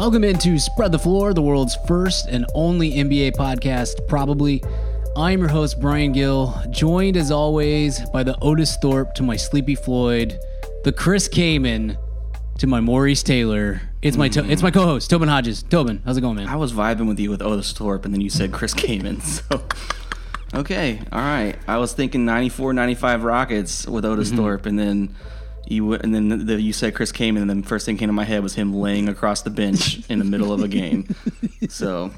[0.00, 4.64] Welcome into Spread the Floor, the world's first and only NBA podcast, probably.
[5.14, 9.74] I'm your host, Brian Gill, joined as always by the Otis Thorpe to my Sleepy
[9.74, 10.38] Floyd,
[10.84, 11.98] the Chris Kaman
[12.60, 13.82] to my Maurice Taylor.
[14.00, 15.62] It's my to- it's my co-host, Tobin Hodges.
[15.64, 16.48] Tobin, how's it going, man?
[16.48, 19.20] I was vibing with you with Otis Thorpe, and then you said Chris Kaman.
[20.52, 21.56] So, okay, all right.
[21.68, 24.36] I was thinking 94, 95 Rockets with Otis Mm-hmm.
[24.38, 25.14] Thorpe, and then
[25.70, 27.96] you w- and then the, the, you said Chris Kaman, and then the first thing
[27.96, 30.68] came to my head was him laying across the bench in the middle of a
[30.68, 31.14] game.
[31.68, 32.10] So,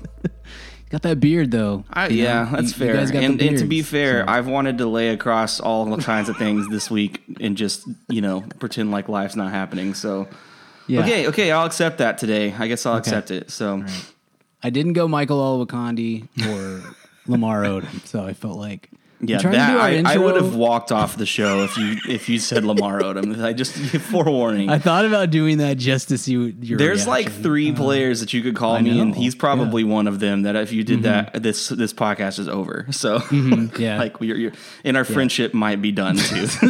[0.91, 1.85] Got that beard though.
[1.91, 2.95] I, You know, yeah, you- that's you fair.
[2.95, 5.97] guys got the And, and to be fair, so- I've wanted to lay across all
[5.99, 9.95] kinds of things this week and just you know pretend like life's not happening.
[9.95, 10.29] So,
[10.87, 11.01] yeah.
[11.01, 12.55] okay, okay, I'll accept that today.
[12.59, 13.51] I guess I'll accept it.
[13.51, 13.85] So.
[14.65, 16.95] I didn't go Michael Olowokandi or
[17.27, 18.89] Lamar Odom, so I felt like
[19.25, 22.65] Yeah, that I, I would have walked off the show if you if you said
[22.65, 23.41] Lamar Odom.
[23.41, 23.73] I just
[24.11, 24.69] forewarning.
[24.69, 27.43] I thought about doing that just to see what your There's like reaction.
[27.45, 30.43] three uh, players that you could call I me, and he's probably one of them.
[30.43, 31.33] That if you did mm-hmm.
[31.35, 32.87] that, this this podcast is over.
[32.91, 33.81] So mm-hmm.
[33.81, 33.97] yeah.
[33.97, 36.49] like you're, you're and our friendship might be done too.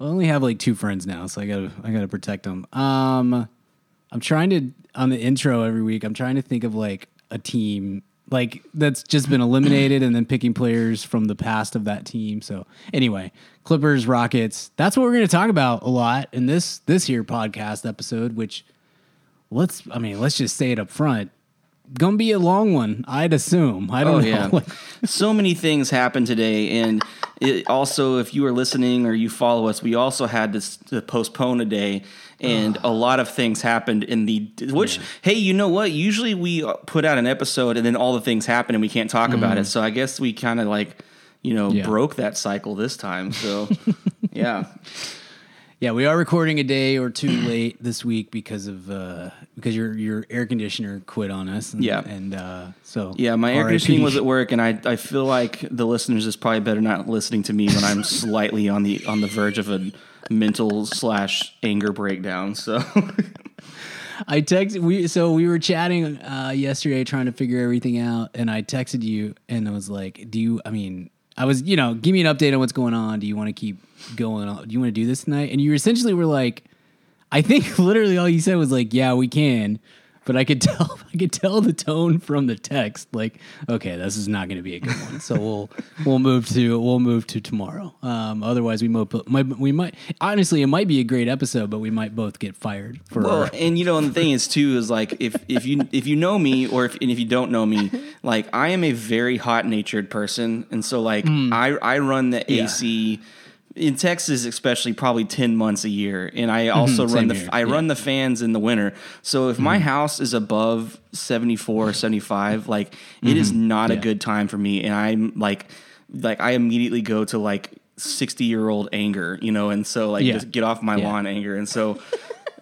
[0.00, 2.66] I only have like two friends now, so I gotta I gotta protect them.
[2.72, 3.48] Um,
[4.10, 6.02] I'm trying to on the intro every week.
[6.02, 10.24] I'm trying to think of like a team like that's just been eliminated, and then
[10.26, 12.42] picking players from the past of that team.
[12.42, 13.30] So anyway,
[13.64, 14.70] Clippers, Rockets.
[14.76, 18.34] That's what we're gonna talk about a lot in this this here podcast episode.
[18.36, 18.64] Which
[19.50, 21.30] let's I mean let's just say it up front.
[21.98, 23.90] Gonna be a long one, I'd assume.
[23.90, 24.50] I don't Oh know.
[24.54, 24.60] yeah,
[25.04, 27.02] so many things happened today, and
[27.38, 31.02] it also, if you are listening or you follow us, we also had this to
[31.02, 32.02] postpone a day,
[32.42, 34.50] and a lot of things happened in the.
[34.70, 35.90] Which, hey, you know what?
[35.92, 39.08] Usually we put out an episode, and then all the things happen, and we can't
[39.10, 39.64] talk about it.
[39.66, 40.96] So I guess we kind of like,
[41.42, 41.70] you know.
[41.72, 41.86] Yeah.
[41.86, 43.32] broke that cycle this time.
[43.32, 43.68] So
[44.32, 44.64] yeah,
[45.80, 49.74] Yeah, we are recording a day or two late this week because of uh, because
[49.74, 51.72] your your air conditioner quit on us.
[51.74, 52.00] And, Yeah.
[52.06, 53.34] and uh, so yeah.
[53.36, 56.60] My air conditioning was at work, and I I feel like the listeners is probably
[56.60, 59.90] better not listening to me when I'm slightly on the on the verge of a
[60.30, 62.54] mental slash anger breakdown.
[62.54, 62.78] So.
[64.28, 68.50] I texted we so we were chatting uh, yesterday trying to figure everything out, and
[68.50, 70.60] I texted you and I was like, "Do you?
[70.64, 73.18] I mean." I was, you know, give me an update on what's going on.
[73.18, 73.78] Do you want to keep
[74.16, 74.68] going on?
[74.68, 75.50] Do you want to do this tonight?
[75.50, 76.64] And you essentially were like,
[77.32, 79.80] I think literally all you said was like, "Yeah, we can,"
[80.24, 83.38] but I could tell, I could tell the tone from the text, like,
[83.68, 85.20] okay, this is not going to be a good one.
[85.20, 85.70] So we'll
[86.06, 87.94] we'll move to we'll move to tomorrow.
[88.02, 89.12] Um, otherwise, we might,
[89.58, 93.00] we might honestly it might be a great episode, but we might both get fired
[93.08, 93.22] for.
[93.22, 96.06] Well, and you know, and the thing is too is like if if you if
[96.06, 97.90] you know me or if and if you don't know me,
[98.22, 102.44] like I am a very hot natured person, and so like I I run the.
[102.48, 102.64] Yeah.
[102.64, 103.20] AC
[103.74, 107.14] in Texas, especially probably ten months a year, and I also Mm-hmm.
[107.14, 107.64] run the here, I yeah.
[107.64, 107.72] Mm-hmm.
[107.72, 108.92] run the fans in the winter.
[109.22, 114.02] So if my house is above 74 or 75, like it is not a Mm-hmm.
[114.02, 115.66] Good time for me, and I'm like
[116.12, 120.24] like I immediately go to like 60 year old anger, you know, and so like
[120.24, 120.34] Yeah.
[120.34, 121.08] just get off my Yeah.
[121.08, 121.98] lawn anger, and so.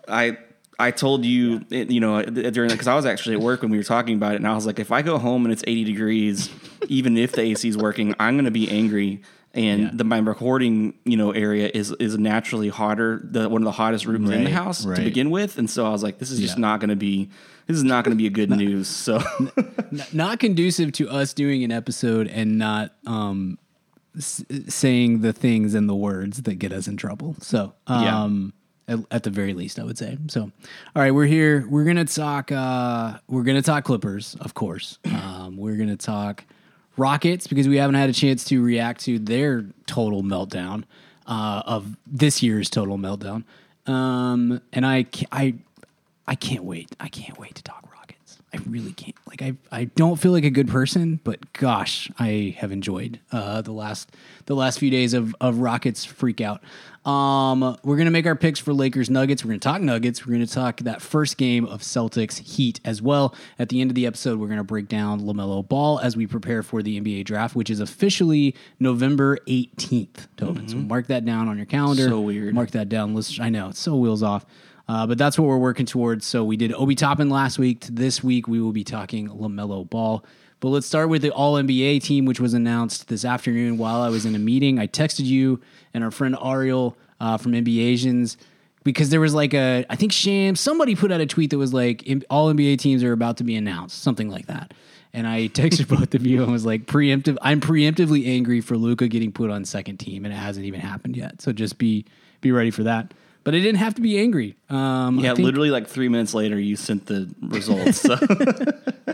[0.08, 0.38] I
[0.78, 3.84] I told you you know during because I was actually at work when we were
[3.84, 6.50] talking about it, and I was like, if I go home and it's 80 degrees,
[6.88, 9.22] even if the AC is working, I'm going to be angry.
[9.52, 9.90] And Yeah.
[9.94, 14.06] the my recording you know area is is naturally hotter, the one of the hottest
[14.06, 14.96] rooms in the house right.
[14.96, 17.28] to begin with, and so I was like, this is just not going to be
[17.66, 18.86] this is not going to be a good news.
[18.88, 19.20] So
[20.12, 23.58] not conducive to us doing an episode and not um
[24.16, 27.34] s- saying the things and the words that get us in trouble.
[27.40, 28.22] So, Yeah.
[28.22, 28.52] um
[28.88, 30.16] at, at the very least I would say.
[30.28, 31.66] So, all right, we're here.
[31.68, 34.98] We're going to talk uh we're going to talk Clippers, of course.
[35.06, 36.44] Um we're going to talk
[37.00, 40.84] Rockets because we haven't had a chance to react to their total meltdown
[41.26, 43.44] uh of this year's total meltdown.
[43.86, 45.54] Um and I I
[46.26, 46.94] I can't wait.
[47.00, 47.79] I can't wait to talk.
[48.52, 49.14] I really can't.
[49.28, 53.62] Like I, I don't feel like a good person, but gosh, I have enjoyed uh,
[53.62, 54.10] the last
[54.46, 56.60] the last few days of of Rockets freak out.
[57.04, 59.44] Um, we're gonna make our picks for Lakers Nuggets.
[59.44, 60.26] We're gonna talk Nuggets.
[60.26, 63.34] We're gonna talk that first game of Celtics Heat as well.
[63.58, 66.64] At the end of the episode, we're gonna break down LaMelo Ball as we prepare
[66.64, 70.26] for the NBA draft, which is officially November eighteenth.
[70.36, 72.08] Tobin, so mark that down on your calendar.
[72.08, 72.52] So weird.
[72.52, 73.14] Mark that down.
[73.14, 73.38] Let's.
[73.38, 74.44] I know it's so wheels off.
[74.90, 76.26] Uh, but that's what we're working towards.
[76.26, 77.86] So we did Obi Toppin last week.
[77.88, 80.24] This week we will be talking LaMelo Ball.
[80.58, 84.08] But let's start with the All NBA team, which was announced this afternoon while I
[84.08, 84.80] was in a meeting.
[84.80, 85.60] I texted you
[85.94, 88.36] and our friend Ariel uh, from NBA Asians
[88.82, 91.72] because there was like a, I think Sham, somebody put out a tweet that was
[91.72, 94.74] like, All NBA teams are about to be announced, something like that.
[95.12, 97.36] And I texted both of you and was like, preemptive.
[97.42, 101.16] I'm preemptively angry for Luka getting put on second team, and it hasn't even happened
[101.16, 101.40] yet.
[101.40, 102.06] So just be
[102.40, 103.14] be ready for that.
[103.44, 104.56] But I didn't have to be angry.
[104.68, 108.00] Um, Yeah, think, literally like three minutes later, you sent the results.
[108.00, 108.14] So.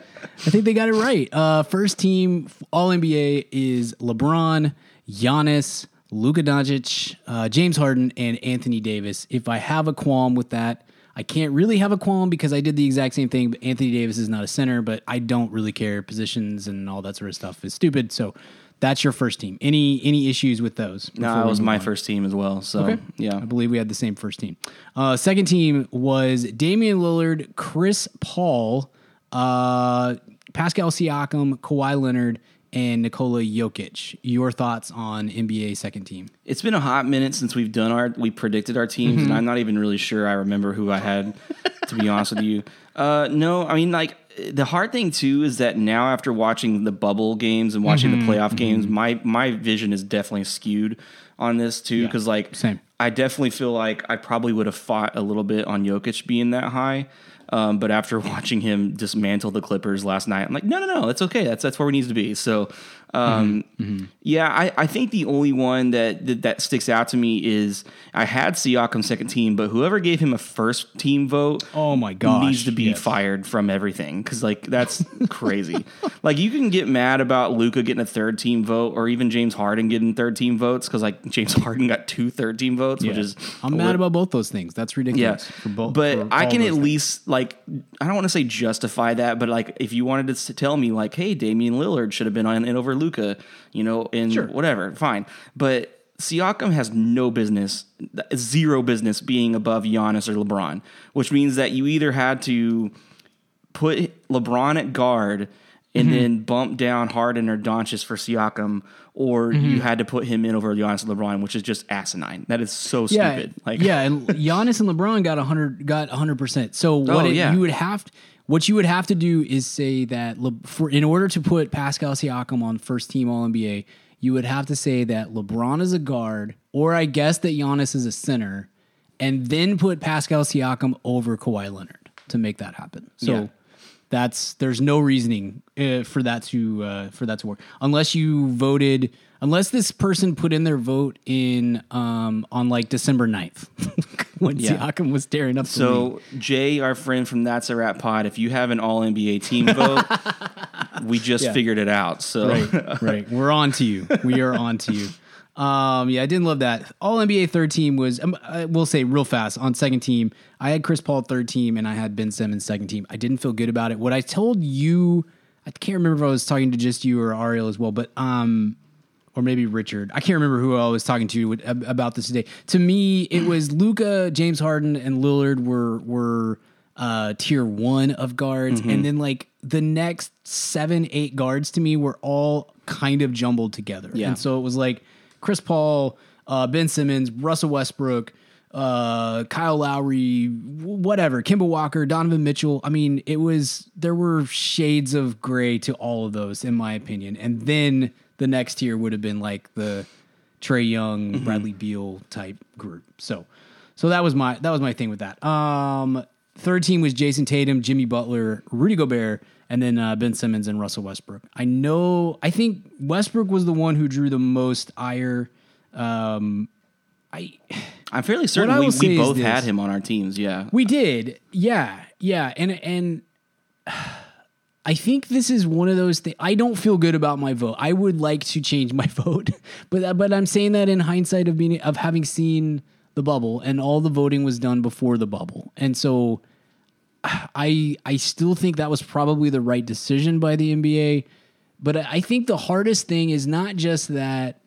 [0.47, 1.29] I think they got it right.
[1.33, 4.75] Uh, first team All NBA is LeBron,
[5.11, 9.27] Giannis, Luka Doncic, uh, James Harden, and Anthony Davis.
[9.31, 10.87] If I have a qualm with that,
[11.17, 13.51] I can't really have a qualm because I did the exact same thing.
[13.51, 16.03] But Anthony Davis is not a center, but I don't really care.
[16.03, 18.13] Positions and all that sort of stuff is stupid.
[18.13, 18.35] So
[18.81, 19.57] that's your first team.
[19.61, 21.11] Any any issues with those?
[21.17, 21.81] no, it was my on?
[21.81, 22.61] first team as well.
[22.63, 23.03] So Okay.
[23.17, 24.57] yeah, I believe we had the same first team.
[24.95, 28.93] Uh, second team was Damian Lillard, Chris Paul,
[29.33, 30.17] uh,
[30.53, 32.41] Pascal Siakam, Kawhi Leonard,
[32.73, 34.19] and Nikola Jokic.
[34.23, 36.27] Your thoughts on NBA second team?
[36.45, 39.25] it's been a hot minute since we've done our we predicted our teams, Mm-hmm.
[39.31, 41.35] and I'm not even really sure I remember who I had.
[41.89, 42.63] to be honest with you,
[42.97, 44.17] uh, no, I mean like
[44.51, 48.27] the hard thing too is that now after watching the bubble games and watching Mm-hmm.
[48.27, 50.99] the playoff games, my my vision is definitely skewed
[51.39, 52.81] on this too because like same.
[52.99, 56.51] I definitely feel like I probably would have fought a little bit on Jokic being
[56.51, 57.09] that high.
[57.53, 61.09] Um, but after watching him dismantle the Clippers last night, I'm like, no, no, no,
[61.11, 61.45] it's okay.
[61.45, 62.35] That's that's where we need to be.
[62.35, 62.69] So,
[63.15, 63.65] um,
[64.23, 67.85] yeah, I, I think the only one that, that that sticks out to me is
[68.13, 72.15] I had Siakam second team, but whoever gave him a first team vote, Oh my
[72.15, 73.01] god, needs to be yes.
[73.01, 75.85] fired from everything because like that's crazy.
[76.23, 79.55] Like you can get mad about Luka getting a third team vote or even James
[79.55, 83.17] Harden getting third team votes because like James Harden got two third team votes, which
[83.17, 84.75] is I'm mad lit- about both those things.
[84.75, 85.47] That's yeah, ridiculous.
[85.49, 86.79] For both, but I can at things.
[86.79, 87.63] least like
[88.01, 90.91] I don't want to say justify that, but like if you wanted to tell me
[90.91, 93.37] like, hey, Damian Lillard should have been on in over Luka,
[93.71, 94.47] you know, and Sure.
[94.49, 95.27] whatever, fine.
[95.55, 97.85] But Siakam has no business,
[98.35, 100.81] zero business being above Giannis or LeBron,
[101.13, 102.91] which means that you either had to
[103.73, 105.43] put LeBron at guard
[105.95, 106.11] and Mm-hmm.
[106.15, 108.83] then bump down Harden or Doncic for Siakam,
[109.15, 109.65] or Mm-hmm.
[109.65, 112.45] you had to put him in over Giannis and LeBron, which is just asinine.
[112.49, 113.55] That is so yeah, stupid.
[113.65, 116.75] Like, yeah, and Giannis and LeBron got hundred got hundred percent.
[116.75, 117.53] So what Oh, it, yeah.
[117.53, 118.05] you would have
[118.45, 121.71] what you would have to do is say that Le, for in order to put
[121.71, 123.87] Pascal Siakam on first team All NBA,
[124.21, 127.95] you would have to say that LeBron is a guard, or I guess that Giannis
[127.95, 128.69] is a center,
[129.21, 133.11] and then put Pascal Siakam over Kawhi Leonard to make that happen.
[133.17, 133.33] So.
[133.33, 133.47] Yeah.
[134.09, 138.53] That's there's no reasoning uh, for that to uh, for that to work unless you
[138.53, 139.13] voted
[139.47, 143.69] unless this person put in their vote in um, on like December 9th
[144.41, 144.77] when Yeah.
[144.77, 145.67] Siakam was tearing up.
[145.67, 149.45] So Jay, our friend from That's a Rap Pod, if you have an All NBA
[149.45, 150.05] team vote,
[151.05, 151.53] we just Yeah.
[151.53, 152.23] figured it out.
[152.23, 154.09] So right, right, we're on to you.
[154.25, 155.09] We are on to you.
[155.57, 156.91] Um, yeah, I didn't love that.
[157.01, 158.19] All NBA third team was.
[158.21, 160.33] Um, I will say real fast on second team.
[160.61, 163.07] I had Chris Paul third team, and I had Ben Simmons second team.
[163.09, 163.99] I didn't feel good about it.
[163.99, 165.25] What I told you,
[165.67, 168.11] I can't remember if I was talking to just you or Ariel as well, but
[168.19, 168.77] um,
[169.37, 170.11] or maybe Richard.
[170.15, 171.53] I can't remember who I was talking to
[171.87, 172.47] about this today.
[172.69, 176.59] To me, it was Luka, James Harden, and Lillard were were
[176.97, 178.91] uh, tier one of guards, Mm-hmm.
[178.91, 183.73] and then like the next seven, eight guards to me were all kind of jumbled
[183.75, 184.11] together.
[184.15, 184.29] Yeah.
[184.29, 185.03] And so it was like
[185.41, 186.17] Chris Paul,
[186.47, 188.33] uh, Ben Simmons, Russell Westbrook.
[188.75, 192.81] Uh, Kyle Lowry, whatever, Kemba Walker, Donovan Mitchell.
[192.85, 196.93] I mean, it was there were shades of gray to all of those, in my
[196.93, 197.39] opinion.
[197.39, 200.07] And then the next tier would have been like the
[200.61, 203.05] Trae Young, Bradley Beal type group.
[203.19, 203.47] So,
[203.95, 205.43] so that was my that was my thing with that.
[205.45, 206.25] Um,
[206.57, 210.81] third team was Jayson Tatum, Jimmy Butler, Rudy Gobert, and then uh, Ben Simmons and
[210.81, 211.43] Russell Westbrook.
[211.55, 212.39] I know.
[212.43, 215.51] I think Westbrook was the one who drew the most ire.
[215.95, 216.69] Um,
[217.33, 217.59] I
[218.13, 220.39] I'm fairly certain we, we both had him on our teams.
[220.39, 220.69] Yeah.
[220.73, 223.23] we did, yeah, yeah, and and
[224.87, 226.37] I think this is one of those things.
[226.39, 227.75] I don't feel good about my vote.
[227.77, 229.51] I would like to change my vote,
[229.91, 232.83] but uh, but I'm saying that in hindsight of being of having seen
[233.15, 236.41] the bubble and all the voting was done before the bubble, and so
[237.25, 241.25] I I still think that was probably the right decision by the NBA.
[241.81, 244.61] But I think the hardest thing is not just that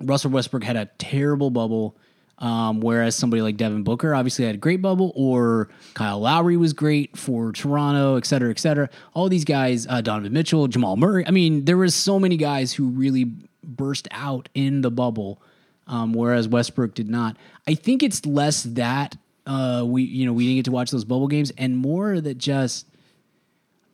[0.00, 1.96] Russell Westbrook had a terrible bubble,
[2.38, 6.72] um, whereas somebody like Devin Booker obviously had a great bubble, or Kyle Lowry was
[6.72, 8.90] great for Toronto, et cetera, et cetera.
[9.14, 11.26] All these guys, uh, Donovan Mitchell, Jamal Murray.
[11.26, 15.40] I mean, there was so many guys who really burst out in the bubble,
[15.86, 17.36] um, whereas Westbrook did not.
[17.66, 21.04] I think it's less that uh, we, you know, we didn't get to watch those
[21.04, 22.86] bubble games, and more that just.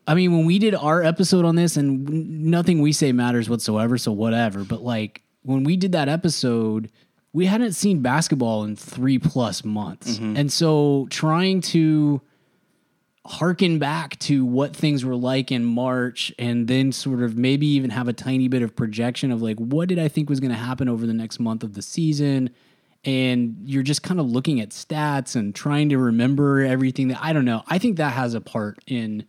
[0.07, 2.09] I mean, when we did our episode on this, and
[2.51, 4.65] nothing we say matters whatsoever, so whatever.
[4.65, 6.91] But like when we did that episode,
[7.33, 10.37] we hadn't seen basketball in three plus months, mm-hmm.
[10.37, 12.21] and so trying to
[13.27, 17.91] harken back to what things were like in March, and then sort of maybe even
[17.91, 20.57] have a tiny bit of projection of like what did I think was going to
[20.57, 22.51] happen over the next month of the season,
[23.05, 27.33] and you're just kind of looking at stats and trying to remember everything that I
[27.33, 27.63] don't know.
[27.69, 29.25] I think that has a part in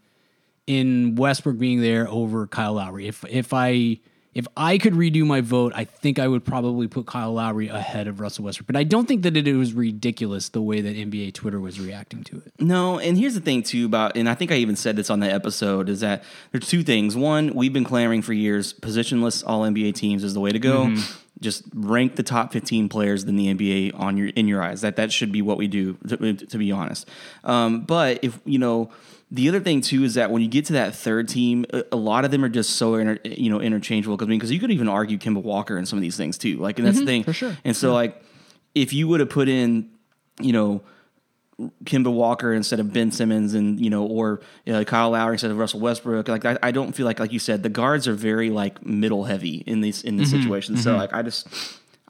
[0.65, 3.07] in Westbrook being there over Kyle Lowry.
[3.07, 3.99] If if I
[4.33, 8.07] if I could redo my vote, I think I would probably put Kyle Lowry ahead
[8.07, 8.67] of Russell Westbrook.
[8.67, 12.23] But I don't think that it, was ridiculous the way that NBA Twitter was reacting
[12.25, 12.53] to it.
[12.57, 15.19] No, and here's the thing too about, and I think I even said this on
[15.19, 17.15] the episode, is that there's two things.
[17.15, 20.85] One, we've been clamoring for years, positionless All NBA teams is the way to go.
[20.85, 21.17] Mm-hmm.
[21.41, 24.81] Just rank the top 15 players in the NBA on your in your eyes.
[24.81, 25.97] That that should be what we do.
[26.07, 27.09] To, to be honest,
[27.43, 28.91] um, but if you know.
[29.33, 31.95] The other thing too is that when you get to that third team, a- a
[31.95, 34.17] lot of them are just so inter, you know interchangeable.
[34.17, 36.37] Because I mean, because you could even argue Kemba Walker and some of these things
[36.37, 36.57] too.
[36.57, 37.31] Like, and that's the thing Mm-hmm.
[37.31, 37.57] for sure.
[37.63, 38.21] And so, like,
[38.75, 39.89] if you would have put in,
[40.41, 40.81] you know,
[41.85, 45.57] Kemba Walker instead of Ben Simmons, and you know, or uh, Kyle Lowry instead of
[45.57, 46.27] Russell Westbrook.
[46.27, 49.25] Like I, I don't feel like, like you said, the guards are very like middle
[49.25, 50.75] heavy in these in this situation.
[50.77, 51.47] So like I just.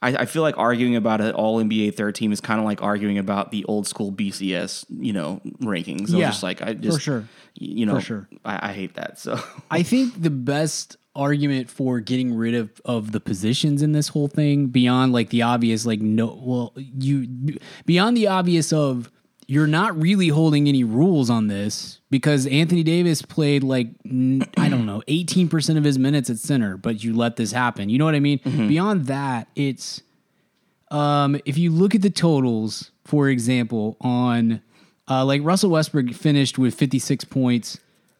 [0.01, 2.81] I, I feel like arguing about an All NBA third team is kind of like
[2.81, 6.13] arguing about the old school BCS, you know, rankings.
[6.13, 7.27] I Yeah, just like I just, sure.
[7.53, 8.29] you know, For sure.
[8.43, 9.19] I, I hate that.
[9.19, 9.39] So
[9.69, 14.29] I think the best argument for getting rid of of the positions in this whole
[14.29, 17.27] thing beyond like the obvious like no well you
[17.85, 19.11] beyond the obvious of
[19.51, 23.89] you're not really holding any rules on this because Anthony Davis played like
[24.55, 27.89] I don't know 18% of his minutes at center but you let this happen.
[27.89, 28.39] You know what I mean?
[28.69, 30.03] Beyond that it's
[30.89, 34.61] um, if you look at the totals, for example, on
[35.09, 37.77] uh, like Russell Westbrook finished with 56 points,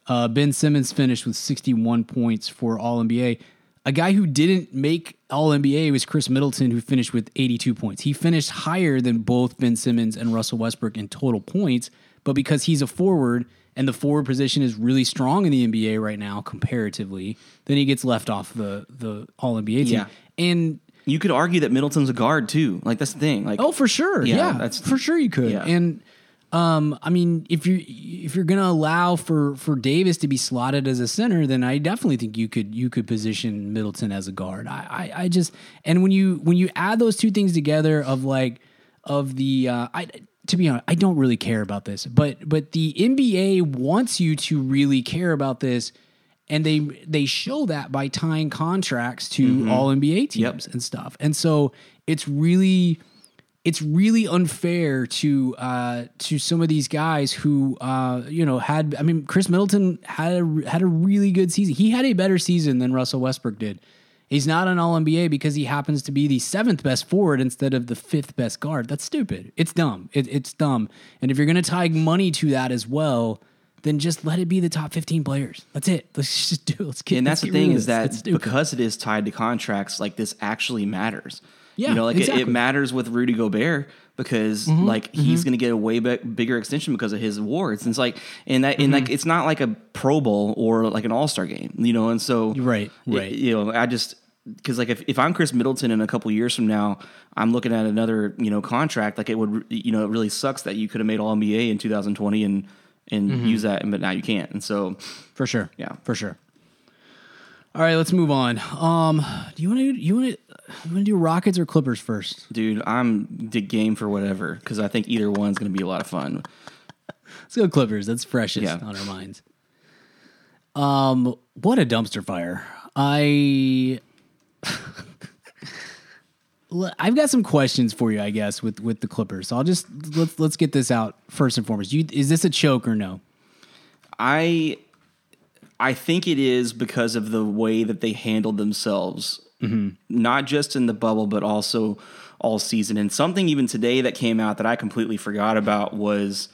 [0.08, 3.40] uh, Ben Simmons finished with 61 points for All NBA.
[3.84, 8.02] A guy who didn't make All NBA was Khris Middleton, who finished with 82 points.
[8.02, 11.90] He finished higher than both Ben Simmons and Russell Westbrook in total points,
[12.22, 16.00] but because he's a forward and the forward position is really strong in the NBA
[16.00, 19.86] right now comparatively, then he gets left off the the All NBA team.
[19.86, 20.06] Yeah.
[20.38, 22.80] And you could argue that Middleton's a guard too.
[22.84, 23.44] Like that's the thing.
[23.44, 24.24] Like Oh, for sure.
[24.24, 25.50] Yeah, Yeah, that's- for sure you could.
[25.50, 25.64] yeah.
[25.64, 26.00] And
[26.52, 30.86] um, I mean, if you if you're gonna allow for for Davis to be slotted
[30.86, 34.32] as a center, then I definitely think you could you could position Middleton as a
[34.32, 34.68] guard.
[34.68, 35.52] I I, I just
[35.84, 38.60] and when you when you add those two things together of like
[39.04, 40.08] of the uh, I
[40.48, 44.36] to be honest, I don't really care about this, but but the NBA wants you
[44.36, 45.92] to really care about this.
[46.48, 51.16] And they they show that by tying contracts to all NBA teams and stuff.
[51.18, 51.72] And so
[52.06, 53.00] it's really
[53.64, 58.96] it's really unfair to uh, to some of these guys who uh, you know had.
[58.98, 61.74] I mean, Khris Middleton had a, had a really good season.
[61.74, 63.80] He had a better season than Russell Westbrook did.
[64.32, 67.74] He's not an All NBA because he happens to be the seventh best forward instead
[67.74, 68.88] of the fifth best guard.
[68.88, 69.52] That's stupid.
[69.58, 70.08] It's dumb.
[70.14, 70.88] It, it's dumb.
[71.20, 73.42] And if you're going to tie money to that as well,
[73.82, 75.66] then just let it be the top 15 players.
[75.74, 76.08] That's it.
[76.16, 76.82] Let's just do.
[76.82, 76.86] it.
[76.86, 77.18] Let's get.
[77.18, 80.86] and that's the thing is that because it is tied to contracts, like this actually
[80.86, 81.42] matters.
[81.76, 82.42] Yeah, you know, like it, exactly.
[82.42, 82.50] Mm-hmm.
[82.50, 86.58] it matters with Rudy Gobert because like he's going to get a way be- bigger
[86.58, 87.82] extension because of his awards.
[87.82, 89.12] And it's like, and that, and like, Mm-hmm.
[89.14, 92.10] it's not like a Pro Bowl or like an All Star game, you know.
[92.10, 93.32] And so, Right, right.
[93.32, 94.16] you know, I just
[94.56, 96.98] because like if, if I'm Khris Middleton in a couple years from now,
[97.36, 99.16] I'm looking at another you know contract.
[99.16, 101.70] Like it would, you know, it really sucks that you could have made All NBA
[101.70, 102.66] in 2020 and
[103.10, 103.46] and Mm-hmm.
[103.46, 104.50] use that, but now you can't.
[104.52, 104.96] And so,
[105.34, 105.70] For sure.
[105.76, 105.92] Yeah.
[106.04, 106.36] For sure.
[107.74, 108.60] All right, let's move on.
[108.78, 109.24] Um,
[109.54, 110.38] do you want to you want to
[110.84, 112.52] you want to do Rockets or Clippers first?
[112.52, 115.86] Dude, I'm the game for whatever because I think either one's going to be a
[115.86, 116.42] lot of fun.
[117.42, 118.06] Let's go Clippers.
[118.06, 118.78] That's freshest Yeah.
[118.86, 119.42] on our minds.
[120.74, 122.66] Um, what a dumpster fire!
[122.94, 124.00] I
[126.98, 129.48] I've got some questions for you, I guess, with with the Clippers.
[129.48, 129.86] So I'll just
[130.16, 131.92] let's let's get this out first and foremost.
[131.92, 133.20] You, is this a choke or no?
[134.18, 134.78] I
[135.82, 139.90] I think it is because of the way that they handled themselves, mm-hmm.
[140.08, 141.98] not just in the bubble, but also
[142.38, 142.96] all season.
[142.96, 146.48] And something even today that came out that I completely forgot about was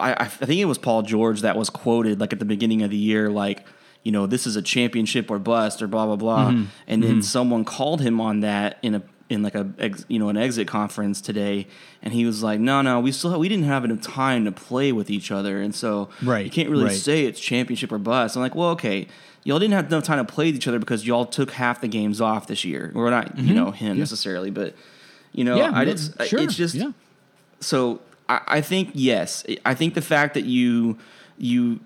[0.00, 2.90] I, I think it was Paul George that was quoted like at the beginning of
[2.90, 3.66] the year, like,
[4.02, 6.50] you know, this is a championship or bust or blah blah blah.
[6.50, 6.64] Mm-hmm.
[6.86, 7.20] And then mm-hmm.
[7.20, 10.68] someone called him on that in a in like a ex, you know an exit
[10.68, 11.66] conference today,
[12.02, 14.52] and he was like, no no, we still have, we didn't have enough time to
[14.52, 16.96] play with each other, and so Right, you can't really right.
[16.96, 18.36] say it's championship or bust.
[18.36, 19.08] I'm like, well, okay.
[19.44, 21.88] Y'all didn't have enough time to play with each other because y'all took half the
[21.88, 23.54] games off this year, or not, you mm-hmm.
[23.56, 24.76] know, him necessarily, but
[25.32, 26.38] you know, I just, sure.
[26.38, 26.92] it's just, yeah.
[27.58, 30.98] so I, I think yes, I think the fact that you
[31.38, 31.80] you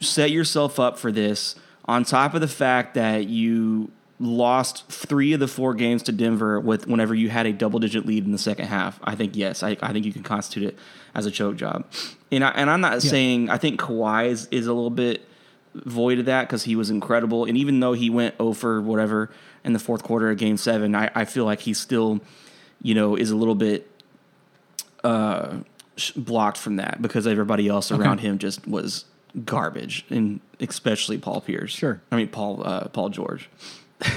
[0.00, 3.90] set yourself up for this, on top of the fact that you
[4.26, 8.06] lost three of the four games to Denver with whenever you had a double digit
[8.06, 10.78] lead in the second half, I think yes, I, I think you can constitute it
[11.14, 11.86] as a choke job.
[12.30, 15.26] And I, and I'm not saying I think Kawhi is, is a little bit
[15.74, 19.30] void of that because he was incredible, and even though he went over whatever
[19.64, 22.20] in the fourth quarter of Game Seven, I, I feel like he still
[22.84, 23.90] you know, is a little bit
[25.02, 25.56] uh,
[26.14, 29.06] blocked from that because everybody else around him just was
[29.44, 31.72] garbage, and especially Paul Pierce.
[31.72, 32.00] Sure.
[32.12, 33.48] I mean Paul uh, Paul George.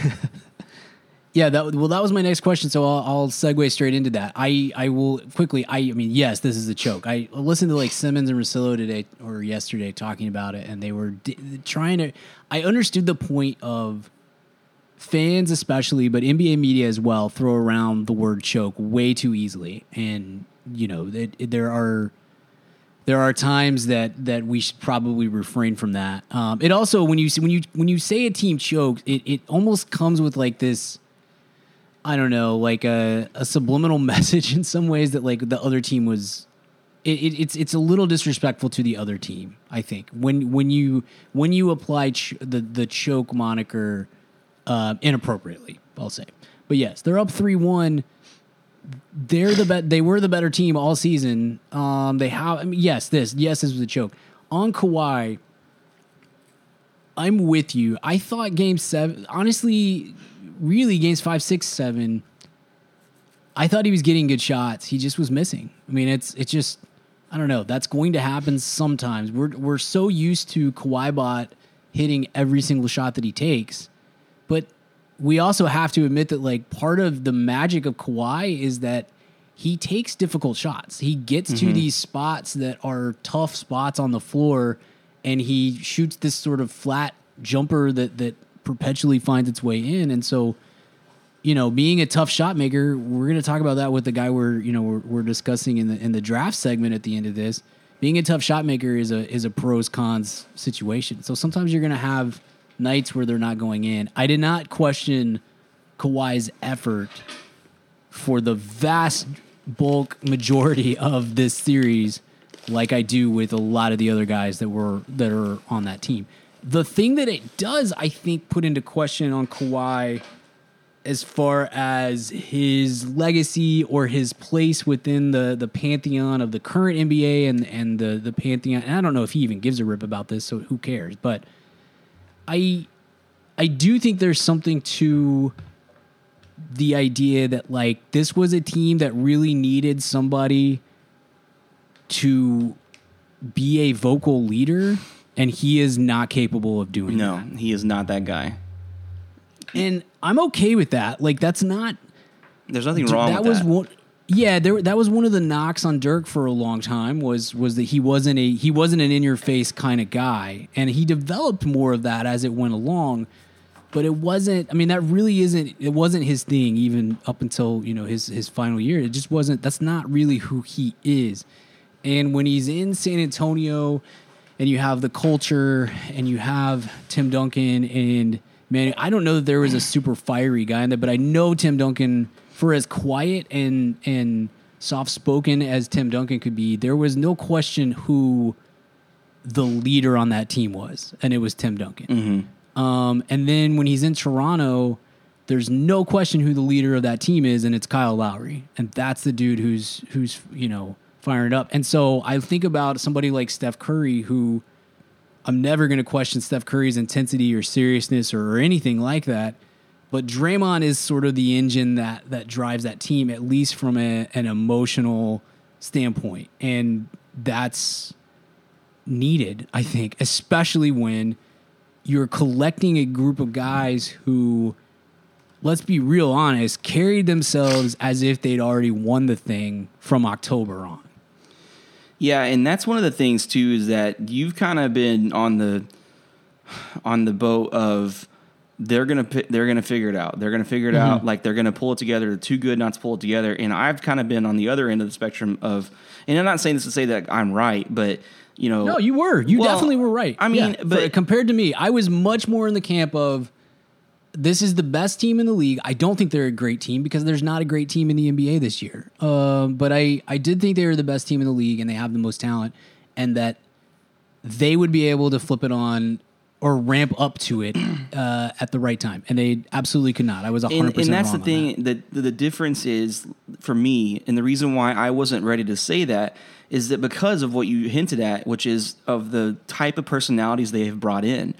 [1.33, 2.71] Yeah, that well, that was my next question.
[2.71, 4.31] So I'll, I'll segue straight into that.
[4.35, 5.67] I, I will quickly.
[5.67, 7.05] I, I mean, yes, this is a choke.
[7.05, 10.91] I listened to like Simmons and Russillo today or yesterday talking about it, and they
[10.91, 12.11] were d- trying to.
[12.49, 14.09] I understood the point of
[14.95, 19.83] fans, especially, but NBA media as well, throw around the word choke way too easily,
[19.93, 22.11] and you know, it- there are
[23.07, 26.25] there are times that that we should probably refrain from that.
[26.29, 29.41] Um, it also when you when you when you say a team choked, it it
[29.47, 30.99] almost comes with like this.
[32.03, 35.81] I don't know, like a, a subliminal message in some ways that like the other
[35.81, 36.45] team was.
[37.05, 39.55] It, it, it's it's a little disrespectful to the other team.
[39.71, 44.09] I think when when you when you apply ch- the the choke moniker
[44.65, 46.25] uh, inappropriately, I'll say.
[46.67, 48.03] But yes, they're up three one
[49.13, 49.89] they're the bet.
[49.89, 51.59] They were the better team all season.
[51.71, 52.59] Um, they have.
[52.59, 53.33] I mean, yes, this.
[53.33, 54.13] Yes, this was a choke
[54.51, 55.39] on Kawhi.
[57.17, 57.97] I'm with you.
[58.03, 59.25] I thought Game Seven.
[59.29, 60.13] Honestly,
[60.59, 62.23] really, games five, six, seven.
[63.55, 64.85] I thought he was getting good shots.
[64.85, 65.71] He just was missing.
[65.89, 66.79] I mean, it's it's just.
[67.29, 67.63] I don't know.
[67.63, 69.31] That's going to happen sometimes.
[69.31, 71.51] We're we're so used to Kawhi Bot
[71.91, 73.89] hitting every single shot that he takes,
[74.47, 74.65] but
[75.19, 79.09] we also have to admit that like part of the magic of Kawhi is that
[79.55, 80.99] he takes difficult shots.
[80.99, 81.73] He gets to mm-hmm.
[81.73, 84.77] these spots that are tough spots on the floor
[85.25, 90.11] and he shoots this sort of flat jumper that that perpetually finds its way in
[90.11, 90.55] and so
[91.47, 94.11] you know, being a tough shot maker, we're going to talk about that with the
[94.11, 97.15] guy we're, you know, we're, we're discussing in the in the draft segment at the
[97.15, 97.63] end of this.
[98.01, 101.23] Being a tough shot maker is a is a pros cons situation.
[101.23, 102.41] So sometimes you're going to have
[102.79, 104.09] nights where they're not going in.
[104.15, 105.41] I did not question
[105.97, 107.09] Kawhi's effort
[108.09, 109.27] for the vast
[109.65, 112.21] bulk majority of this series
[112.69, 115.83] like I do with a lot of the other guys that were that are on
[115.83, 116.27] that team.
[116.63, 120.21] The thing that it does, I think, put into question on Kawhi
[121.05, 126.97] as far as his legacy or his place within the the pantheon of the current
[126.97, 128.83] NBA and and the the pantheon.
[128.83, 131.15] And I don't know if he even gives a rip about this, so who cares?
[131.15, 131.43] But
[132.47, 132.87] I
[133.57, 135.53] I do think there's something to
[136.71, 140.81] the idea that like this was a team that really needed somebody
[142.09, 142.75] to
[143.53, 144.97] be a vocal leader
[145.35, 147.23] and he is not capable of doing that.
[147.23, 147.59] No, that.
[147.59, 148.57] he is not that guy.
[149.75, 151.21] And I'm okay with that.
[151.21, 151.95] Like that's not
[152.67, 153.67] There's nothing wrong that with was that.
[153.67, 153.87] one
[154.27, 157.55] yeah, there that was one of the knocks on Dirk for a long time was
[157.55, 160.89] was that he wasn't a he wasn't an in your face kind of guy and
[160.89, 163.27] he developed more of that as it went along.
[163.91, 167.81] But it wasn't I mean that really isn't it wasn't his thing even up until,
[167.85, 168.99] you know, his his final year.
[168.99, 171.45] It just wasn't that's not really who he is.
[172.03, 174.01] And when he's in San Antonio
[174.59, 179.35] and you have the culture and you have Tim Duncan and man, I don't know
[179.35, 182.73] that there was a super fiery guy in there, but I know Tim Duncan for
[182.73, 187.91] as quiet and and soft spoken as Tim Duncan could be, there was no question
[187.91, 188.55] who
[189.43, 192.49] the leader on that team was, and it was Tim Duncan.
[192.75, 194.97] Um, and then when he's in Toronto,
[195.45, 198.91] there's no question who the leader of that team is, and it's Kyle Lowry, and
[198.91, 201.69] that's the dude who's who's you know firing it up.
[201.71, 204.63] And so I think about somebody like Steph Curry, who
[205.45, 209.53] I'm never going to question Steph Curry's intensity or seriousness or, or anything like that.
[210.09, 213.97] But Draymond is sort of the engine that that drives that team, at least from
[213.97, 215.41] a, an emotional
[215.79, 218.13] standpoint, and that's
[219.05, 221.35] needed, I think, especially when
[222.03, 224.75] you're collecting a group of guys who,
[225.61, 230.85] let's be real honest, carried themselves as if they'd already won the thing from October
[230.85, 231.03] on.
[232.19, 235.57] Yeah, and that's one of the things too is that you've kind of been on
[235.57, 235.85] the
[237.05, 238.27] on the boat of
[238.79, 240.39] they're gonna they're gonna figure it out.
[240.39, 241.11] They're gonna figure it Mm-hmm.
[241.11, 241.25] out.
[241.25, 242.27] Like they're gonna pull it together.
[242.27, 243.53] They're too good not to pull it together.
[243.53, 245.89] And I've kind of been on the other end of the spectrum of,
[246.27, 248.19] and I'm not saying this to say that I'm right, but
[248.55, 249.41] you know, No, you were.
[249.41, 250.35] You Well, definitely were right.
[250.39, 253.15] I mean, Yeah, but- for- compared to me, I was much more in the camp
[253.15, 253.51] of
[254.33, 255.79] this is the best team in the league.
[255.83, 258.31] I don't think they're a great team because there's not a great team in the
[258.31, 259.09] NBA this year.
[259.19, 261.89] Um, but I, I did think they were the best team in the league and
[261.89, 262.75] they have the most talent,
[263.15, 263.57] and that
[264.43, 266.19] they would be able to flip it on
[266.59, 267.77] or ramp up to it
[268.13, 270.43] uh, at the right time, and they absolutely could not.
[270.45, 270.85] I was 100.
[270.85, 273.27] and, percent and that's the thing that the, the difference is
[273.59, 276.35] for me and the reason why i wasn't ready to say that
[276.69, 280.71] is that because of what you hinted at which is of the type of personalities
[280.71, 281.53] they have brought in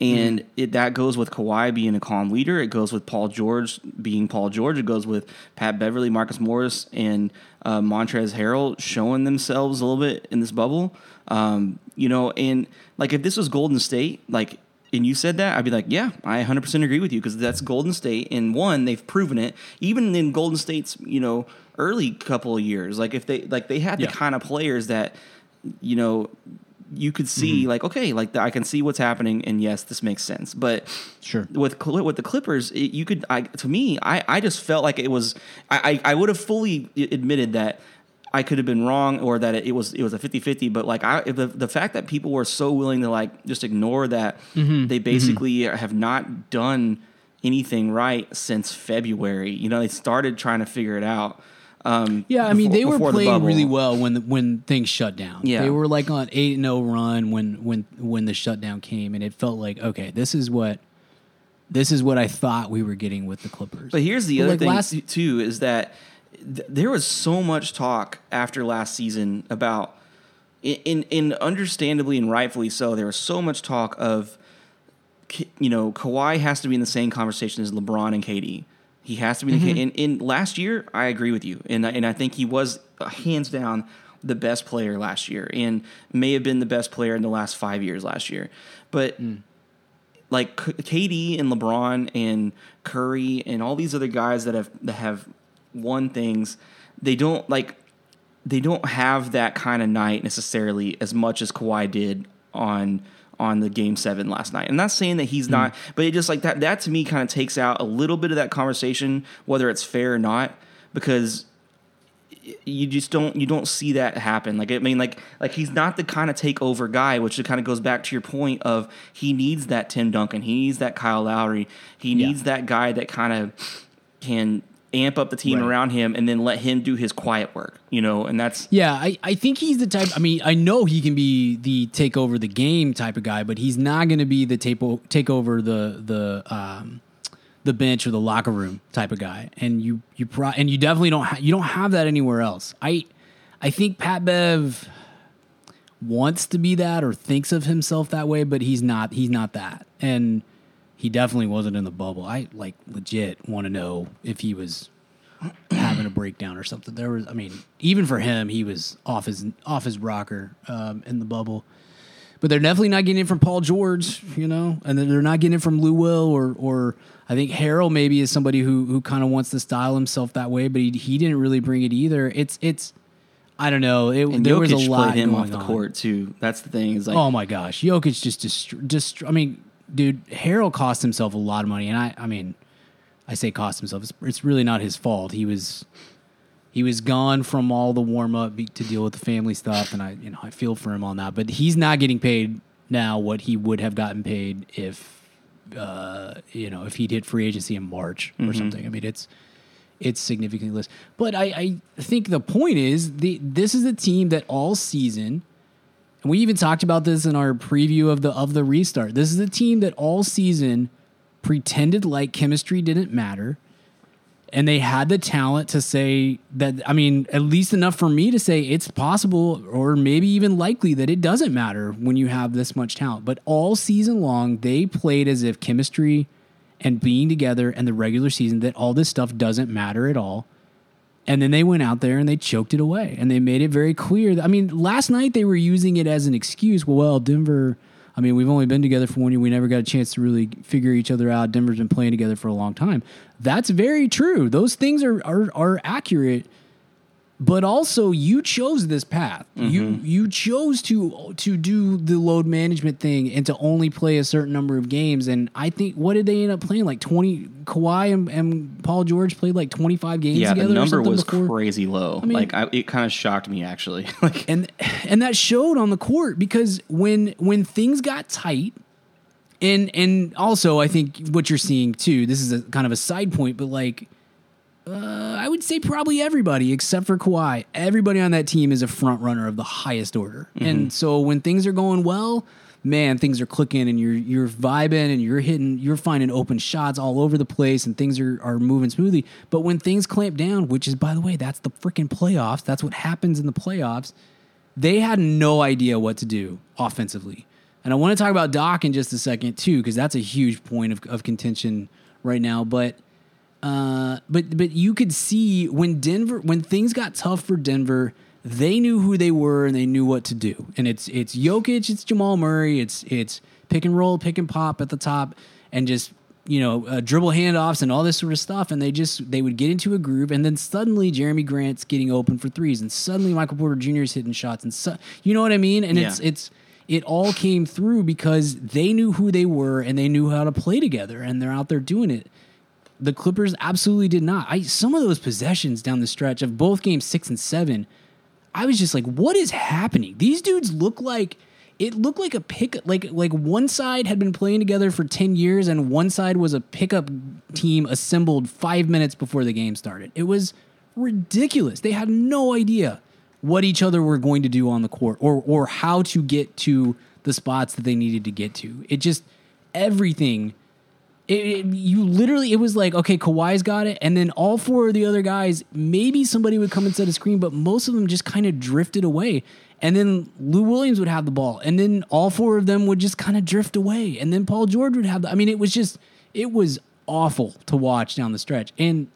[0.00, 2.60] And it, that goes with Kawhi being a calm leader.
[2.60, 4.76] It goes with Paul George being Paul George.
[4.78, 7.32] It goes with Pat Beverley, Marcus Morris, and
[7.64, 10.96] uh, Montrezl Harrell showing themselves a little bit in this bubble.
[11.28, 12.66] Um, you know, and
[12.98, 14.58] like if this was Golden State, like
[14.92, 17.60] and you said that, I'd be like, yeah, I 100% agree with you because that's
[17.60, 18.26] Golden State.
[18.32, 19.54] And one, they've proven it.
[19.80, 21.46] Even in Golden State's, you know,
[21.78, 25.14] early couple of years, like if they like they had the kind of players that,
[25.80, 26.28] you know,
[26.92, 27.68] you could see mm-hmm.
[27.68, 30.54] like okay, like I can see what's happening, and yes, this makes sense.
[30.54, 30.88] But
[31.20, 31.46] Sure.
[31.52, 33.24] with with the Clippers, it, you could.
[33.30, 35.36] I to me, I I just felt like it was.
[35.70, 37.80] I I, I would have fully admitted that.
[38.34, 41.04] I could have been wrong or that it was it was a 50-50 but like
[41.04, 44.86] I the, the fact that people were so willing to like just ignore that Mm-hmm.
[44.86, 47.02] they basically have not done
[47.44, 49.50] anything right since February.
[49.50, 51.42] You know, they started trying to figure it out.
[51.84, 54.60] Um, Yeah, I mean before- they were before the playing really well when the, when
[54.60, 55.40] things shut down.
[55.42, 55.62] Yeah.
[55.62, 59.22] they were like on eight and zero run when when when the shutdown came, and
[59.24, 60.78] it felt like okay, this is what
[61.70, 63.90] this is what I thought we were getting with the Clippers.
[63.92, 65.92] But here's the But, other like, thing last- too is that
[66.36, 69.96] th- there was so much talk after last season about,
[70.62, 74.38] in, in, understandably and rightfully so, there was so much talk of,
[75.58, 78.64] you know, Kawhi has to be in the same conversation as LeBron and KD.
[79.02, 79.52] He has to be.
[79.54, 79.68] Mm-hmm.
[79.68, 82.78] In, in, last year, I agree with you, and I- and I think he was
[83.00, 83.84] uh, hands down
[84.22, 87.56] the best player last year, and may have been the best player in the last
[87.56, 88.48] five years last year.
[88.92, 89.38] But Mm.
[90.30, 92.52] like KD and LeBron and
[92.84, 95.26] Curry and all these other guys that have that have
[95.74, 96.56] won things,
[97.00, 97.76] they don't like
[98.44, 103.02] they don't have that kind of night necessarily as much as Kawhi did on
[103.38, 104.68] on the game seven last night.
[104.68, 105.52] I'm not saying that he's mm.
[105.52, 108.16] not, but it just like that that to me kind of takes out a little
[108.16, 110.54] bit of that conversation, whether it's fair or not,
[110.94, 111.46] because
[112.64, 114.56] you just don't you don't see that happen.
[114.56, 117.64] Like I mean, like like he's not the kind of takeover guy, which kind of
[117.64, 121.22] goes back to your point of he needs that Tim Duncan, he needs that Kyle
[121.22, 122.28] Lowry, he Yeah.
[122.28, 123.86] needs that guy that kind of
[124.20, 124.62] can
[124.94, 125.66] amp up the team Right.
[125.66, 128.26] around him and then let him do his quiet work, you know.
[128.26, 130.08] And that's Yeah, I, I think he's the type.
[130.14, 133.42] I mean, I know he can be the take over the game type of guy,
[133.42, 137.00] but he's not going to be the take, o- take over the the um,
[137.64, 139.50] the bench or the locker room type of guy.
[139.56, 142.74] And you you pro- and you definitely don't ha- you don't have that anywhere else.
[142.82, 143.04] I
[143.60, 144.88] I think Pat Bev
[146.00, 149.12] wants to be that or thinks of himself that way, but he's not.
[149.12, 150.42] He's not that, and
[151.02, 152.24] he definitely wasn't in the bubble.
[152.24, 154.88] I like legit want to know if he was
[155.72, 156.94] having a breakdown or something.
[156.94, 161.02] There was, I mean, even for him, he was off his off his rocker um,
[161.04, 161.64] in the bubble.
[162.38, 165.56] But they're definitely not getting it from Paul George, you know, and they're not getting
[165.56, 166.94] it from Lou Will or or
[167.28, 170.52] I think Harrell maybe is somebody who who kind of wants to style himself that
[170.52, 172.30] way, but he he didn't really bring it either.
[172.32, 172.92] It's it's
[173.58, 174.10] I don't know.
[174.10, 175.66] It, and there Jokic was a lot played him off the on.
[175.66, 176.32] court too.
[176.38, 179.24] That's the thing is like Oh my gosh, Jokic just just just.
[179.24, 182.54] I mean, dude, Harrell cost himself a lot of money, and I I mean,
[183.28, 184.02] I say cost himself.
[184.02, 185.32] It's, it's really not his fault.
[185.32, 185.84] He was
[186.70, 190.02] he was gone from all the warm up to deal with the family stuff, and
[190.02, 191.34] I you know I feel for him on that.
[191.34, 195.22] But he's not getting paid now what he would have gotten paid if
[195.76, 198.84] uh, you know if he'd hit free agency in March or something.
[198.84, 199.28] I mean, it's
[200.00, 200.88] it's significantly less.
[201.16, 201.44] But I,
[201.96, 205.42] I think the point is the this is a team that all season,
[206.22, 209.14] and we even talked about this in our preview of the of the restart.
[209.14, 210.90] This is a team that all season
[211.42, 213.58] pretended like chemistry didn't matter.
[214.54, 218.30] And they had the talent to say that, I mean, at least enough for me
[218.30, 222.52] to say it's possible or maybe even likely that it doesn't matter when you have
[222.52, 223.24] this much talent.
[223.24, 226.28] But all season long, they played as if chemistry
[226.82, 230.46] and being together and the regular season, that all this stuff doesn't matter at all.
[231.26, 233.68] And then they went out there and they choked it away and they made it
[233.68, 234.34] very clear.
[234.34, 236.86] That, I mean, last night they were using it as an excuse.
[236.86, 237.76] Well, Denver,
[238.16, 239.40] I mean, we've only been together for one year.
[239.40, 241.52] We never got a chance to really figure each other out.
[241.52, 243.02] Denver's been playing together for a long time.
[243.38, 244.48] That's very true.
[244.48, 246.46] Those things are, are, are accurate.
[247.42, 249.44] But also, you chose this path.
[249.56, 250.06] You mm-hmm.
[250.06, 254.52] you chose to to do the load management thing and to only play a certain
[254.52, 255.26] number of games.
[255.26, 256.84] And I think what did they end up playing?
[256.84, 257.48] Like twenty.
[257.64, 260.68] Kawhi and, and Paul George played like twenty five games yeah, together.
[260.68, 261.46] the number was before.
[261.48, 262.20] crazy low.
[262.20, 264.06] mean- like I, it kind of shocked me actually.
[264.22, 268.72] like and and that showed on the court because when when things got tight
[269.60, 272.96] and and also I think what you're seeing too this is a kind of a
[272.96, 274.08] side point but like
[274.86, 277.64] uh, I would say probably everybody except for Kawhi.
[277.74, 280.48] Everybody on that team is a front runner of the highest order.
[280.56, 282.44] And so when things are going well
[282.84, 286.98] man things are clicking and you're you're vibing and you're hitting you're finding open shots
[286.98, 289.24] all over the place and things are are moving smoothly.
[289.50, 292.64] But when things clamp down which is by the way that's the freaking playoffs.
[292.64, 294.12] That's what happens in the playoffs.
[294.76, 297.46] They had no idea what to do offensively.
[297.84, 300.20] and I want to talk about Doc in just a second too, because that's a
[300.20, 301.88] huge point of, of contention
[302.24, 302.64] right now.
[302.64, 302.96] But
[303.62, 308.12] uh, but but you could see when Denver when things got tough for Denver,
[308.44, 310.66] they knew who they were and they knew what to do.
[310.76, 314.80] And it's it's Jokic, it's Jamal Murray, it's it's pick and roll, pick and pop
[314.80, 315.36] at the top,
[315.70, 316.12] and just
[316.44, 318.72] you know uh, dribble handoffs and all this sort of stuff.
[318.72, 322.10] And they just they would get into a groove, and then suddenly Jerami Grant's getting
[322.10, 324.02] open for threes, and suddenly Michael Porter Jr.
[324.02, 325.84] is hitting shots, and so, you know what I mean.
[325.84, 326.50] And it's it's
[326.88, 330.50] it all came through because they knew who they were and they knew how to
[330.50, 332.26] play together, and they're out there doing it
[333.02, 334.46] the Clippers absolutely did not.
[334.48, 337.86] I some of those possessions down the stretch of both games six and seven,
[338.54, 340.14] I was just like, what is happening?
[340.18, 341.36] These dudes look like
[341.80, 345.34] it looked like a pick like like one side had been playing together for 10
[345.34, 347.10] years and one side was a pickup
[347.54, 350.12] team assembled five minutes before the game started.
[350.14, 350.54] It was
[350.94, 351.80] ridiculous.
[351.80, 353.00] They had no idea
[353.40, 356.56] what each other were going to do on the court or or how to get
[356.58, 358.84] to the spots that they needed to get to.
[358.88, 359.24] It just
[359.74, 360.54] everything
[361.32, 363.98] it, it- you literally it was like okay Kawhi's got it.
[364.00, 367.12] And then all four of the other guys maybe somebody would come and set a
[367.12, 369.42] screen but most of them just kind of drifted away.
[369.80, 371.58] And then Lou Williams would have the ball.
[371.64, 374.16] And then all four of them would just kind of drift away.
[374.18, 375.98] And then Paul George would have the I mean it was just
[376.34, 378.72] it was awful to watch down the stretch.
[378.78, 379.08] And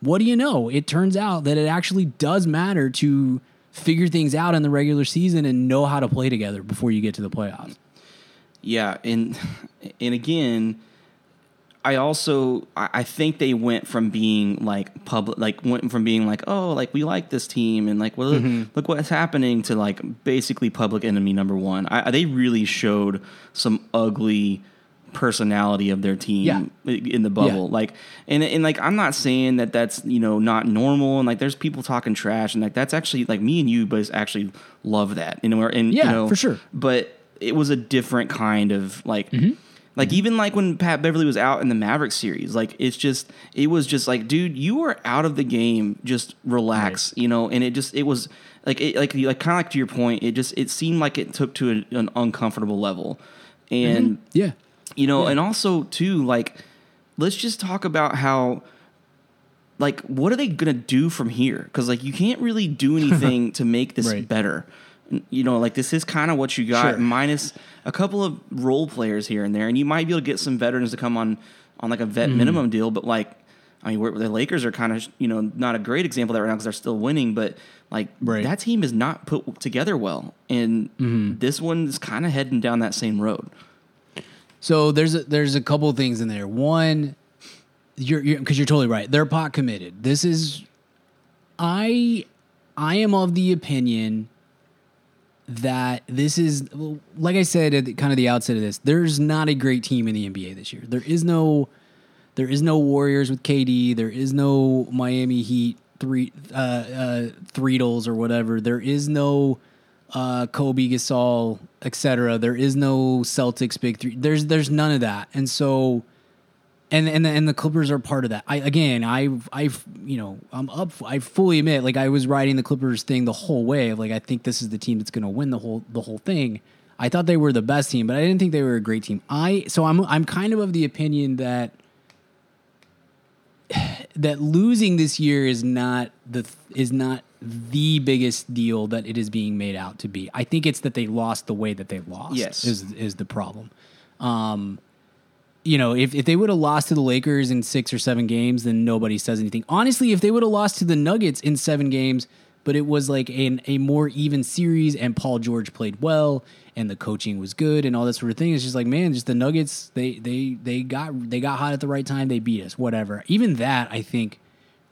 [0.00, 0.68] what do you know?
[0.68, 3.40] It turns out that it actually does matter to
[3.72, 7.00] figure things out in the regular season and know how to play together before you
[7.00, 7.76] get to the playoffs.
[8.62, 9.36] Yeah, and
[10.00, 10.78] and again,
[11.84, 16.42] I also I think they went from being like public, like went from being like
[16.46, 18.30] oh like we like this team and like well
[18.74, 21.86] look what's happening to like basically public enemy number one.
[21.88, 23.20] I, they really showed
[23.52, 24.62] some ugly
[25.12, 26.92] personality of their team Yeah.
[26.92, 27.72] in the bubble Yeah.
[27.78, 27.92] like
[28.26, 31.54] and and like i'm not saying that that's you know not normal and like there's
[31.54, 34.50] people talking trash and like that's actually like me and you but actually
[34.82, 36.58] love that you know and Yeah, you know for sure.
[36.72, 39.52] but it was a different kind of like Mm-hmm.
[39.96, 40.16] Like mm-hmm.
[40.16, 43.68] even like when Pat Beverley was out in the Maverick series like it's just it
[43.68, 47.48] was just like dude you are out of the game just relax you know?
[47.48, 48.28] And it just it was
[48.66, 51.18] like it like like kind of like to your point it just it seemed like
[51.18, 53.18] it took to an, an uncomfortable level.
[53.70, 54.22] And mm-hmm.
[54.32, 54.52] yeah.
[54.96, 55.30] you know Yeah.
[55.30, 56.64] and also too like
[57.16, 58.62] let's just talk about how
[59.78, 61.62] like what are they gonna do from here?
[61.64, 64.26] Because like you can't really do anything to make this Right.
[64.26, 64.66] better
[65.30, 66.98] you know like this is kind of what you got Sure.
[66.98, 67.52] minus
[67.84, 70.38] a couple of role players here and there and you might be able to get
[70.40, 71.36] some veterans to come on
[71.80, 72.38] on like a vet Mm-hmm.
[72.38, 73.30] minimum deal but like
[73.82, 76.42] i mean the lakers are kind of you know not a great example of that
[76.42, 77.56] right now because they're still winning but
[77.90, 78.42] like Right.
[78.44, 81.38] that team is not put together well and Mm-hmm.
[81.38, 83.50] this one's kind of heading down that same road
[84.60, 86.48] So there's a, there's a couple of things in there.
[86.48, 87.14] One,
[87.96, 89.10] you're because you're, totally right.
[89.10, 90.02] They're pot committed.
[90.02, 90.64] This is,
[91.58, 92.24] I,
[92.76, 94.28] I am of the opinion
[95.48, 96.68] that this is
[97.16, 98.78] like I said at the, kind of the outset of this.
[98.78, 100.82] There's not a great team in the NBA this year.
[100.86, 101.68] There is no,
[102.34, 103.94] there is no Warriors with KD.
[103.96, 108.60] There is no Miami Heat three uh, uh, Threedles or whatever.
[108.60, 109.58] There is no
[110.12, 112.38] uh, Kobe Gasol, etc.
[112.38, 114.16] There is no Celtics big three.
[114.16, 116.02] There's there's none of that, and so.
[116.94, 118.44] And, and the, and the Clippers are part of that.
[118.46, 119.68] I again, I I
[120.04, 120.92] you know I'm up.
[121.04, 123.90] I fully admit, like I was riding the Clippers thing the whole way.
[123.90, 126.02] Of like I think this is the team that's going to win the whole the
[126.02, 126.60] whole thing.
[126.96, 129.02] I thought they were the best team, but I didn't think they were a great
[129.02, 129.22] team.
[129.28, 131.72] I so I'm I'm kind of of the opinion that
[134.14, 139.30] that losing this year is not the is not the biggest deal that it is
[139.30, 140.30] being made out to be.
[140.32, 142.36] I think it's that they lost the way that they lost.
[142.36, 142.64] Yes.
[142.64, 143.70] is is the problem.
[144.20, 144.78] Um,
[145.64, 148.26] you know, if, if they would have lost to the Lakers in six or seven
[148.26, 149.64] games, then nobody says anything.
[149.68, 152.28] Honestly, if they would have lost to the Nuggets in seven games,
[152.64, 156.44] but it was like an, a more even series and Paul George played well
[156.76, 159.12] and the coaching was good and all that sort of thing, it's just like, man,
[159.12, 162.40] just the Nuggets, they they they got they got hot at the right time, they
[162.40, 163.22] beat us, whatever.
[163.26, 164.40] Even that, I think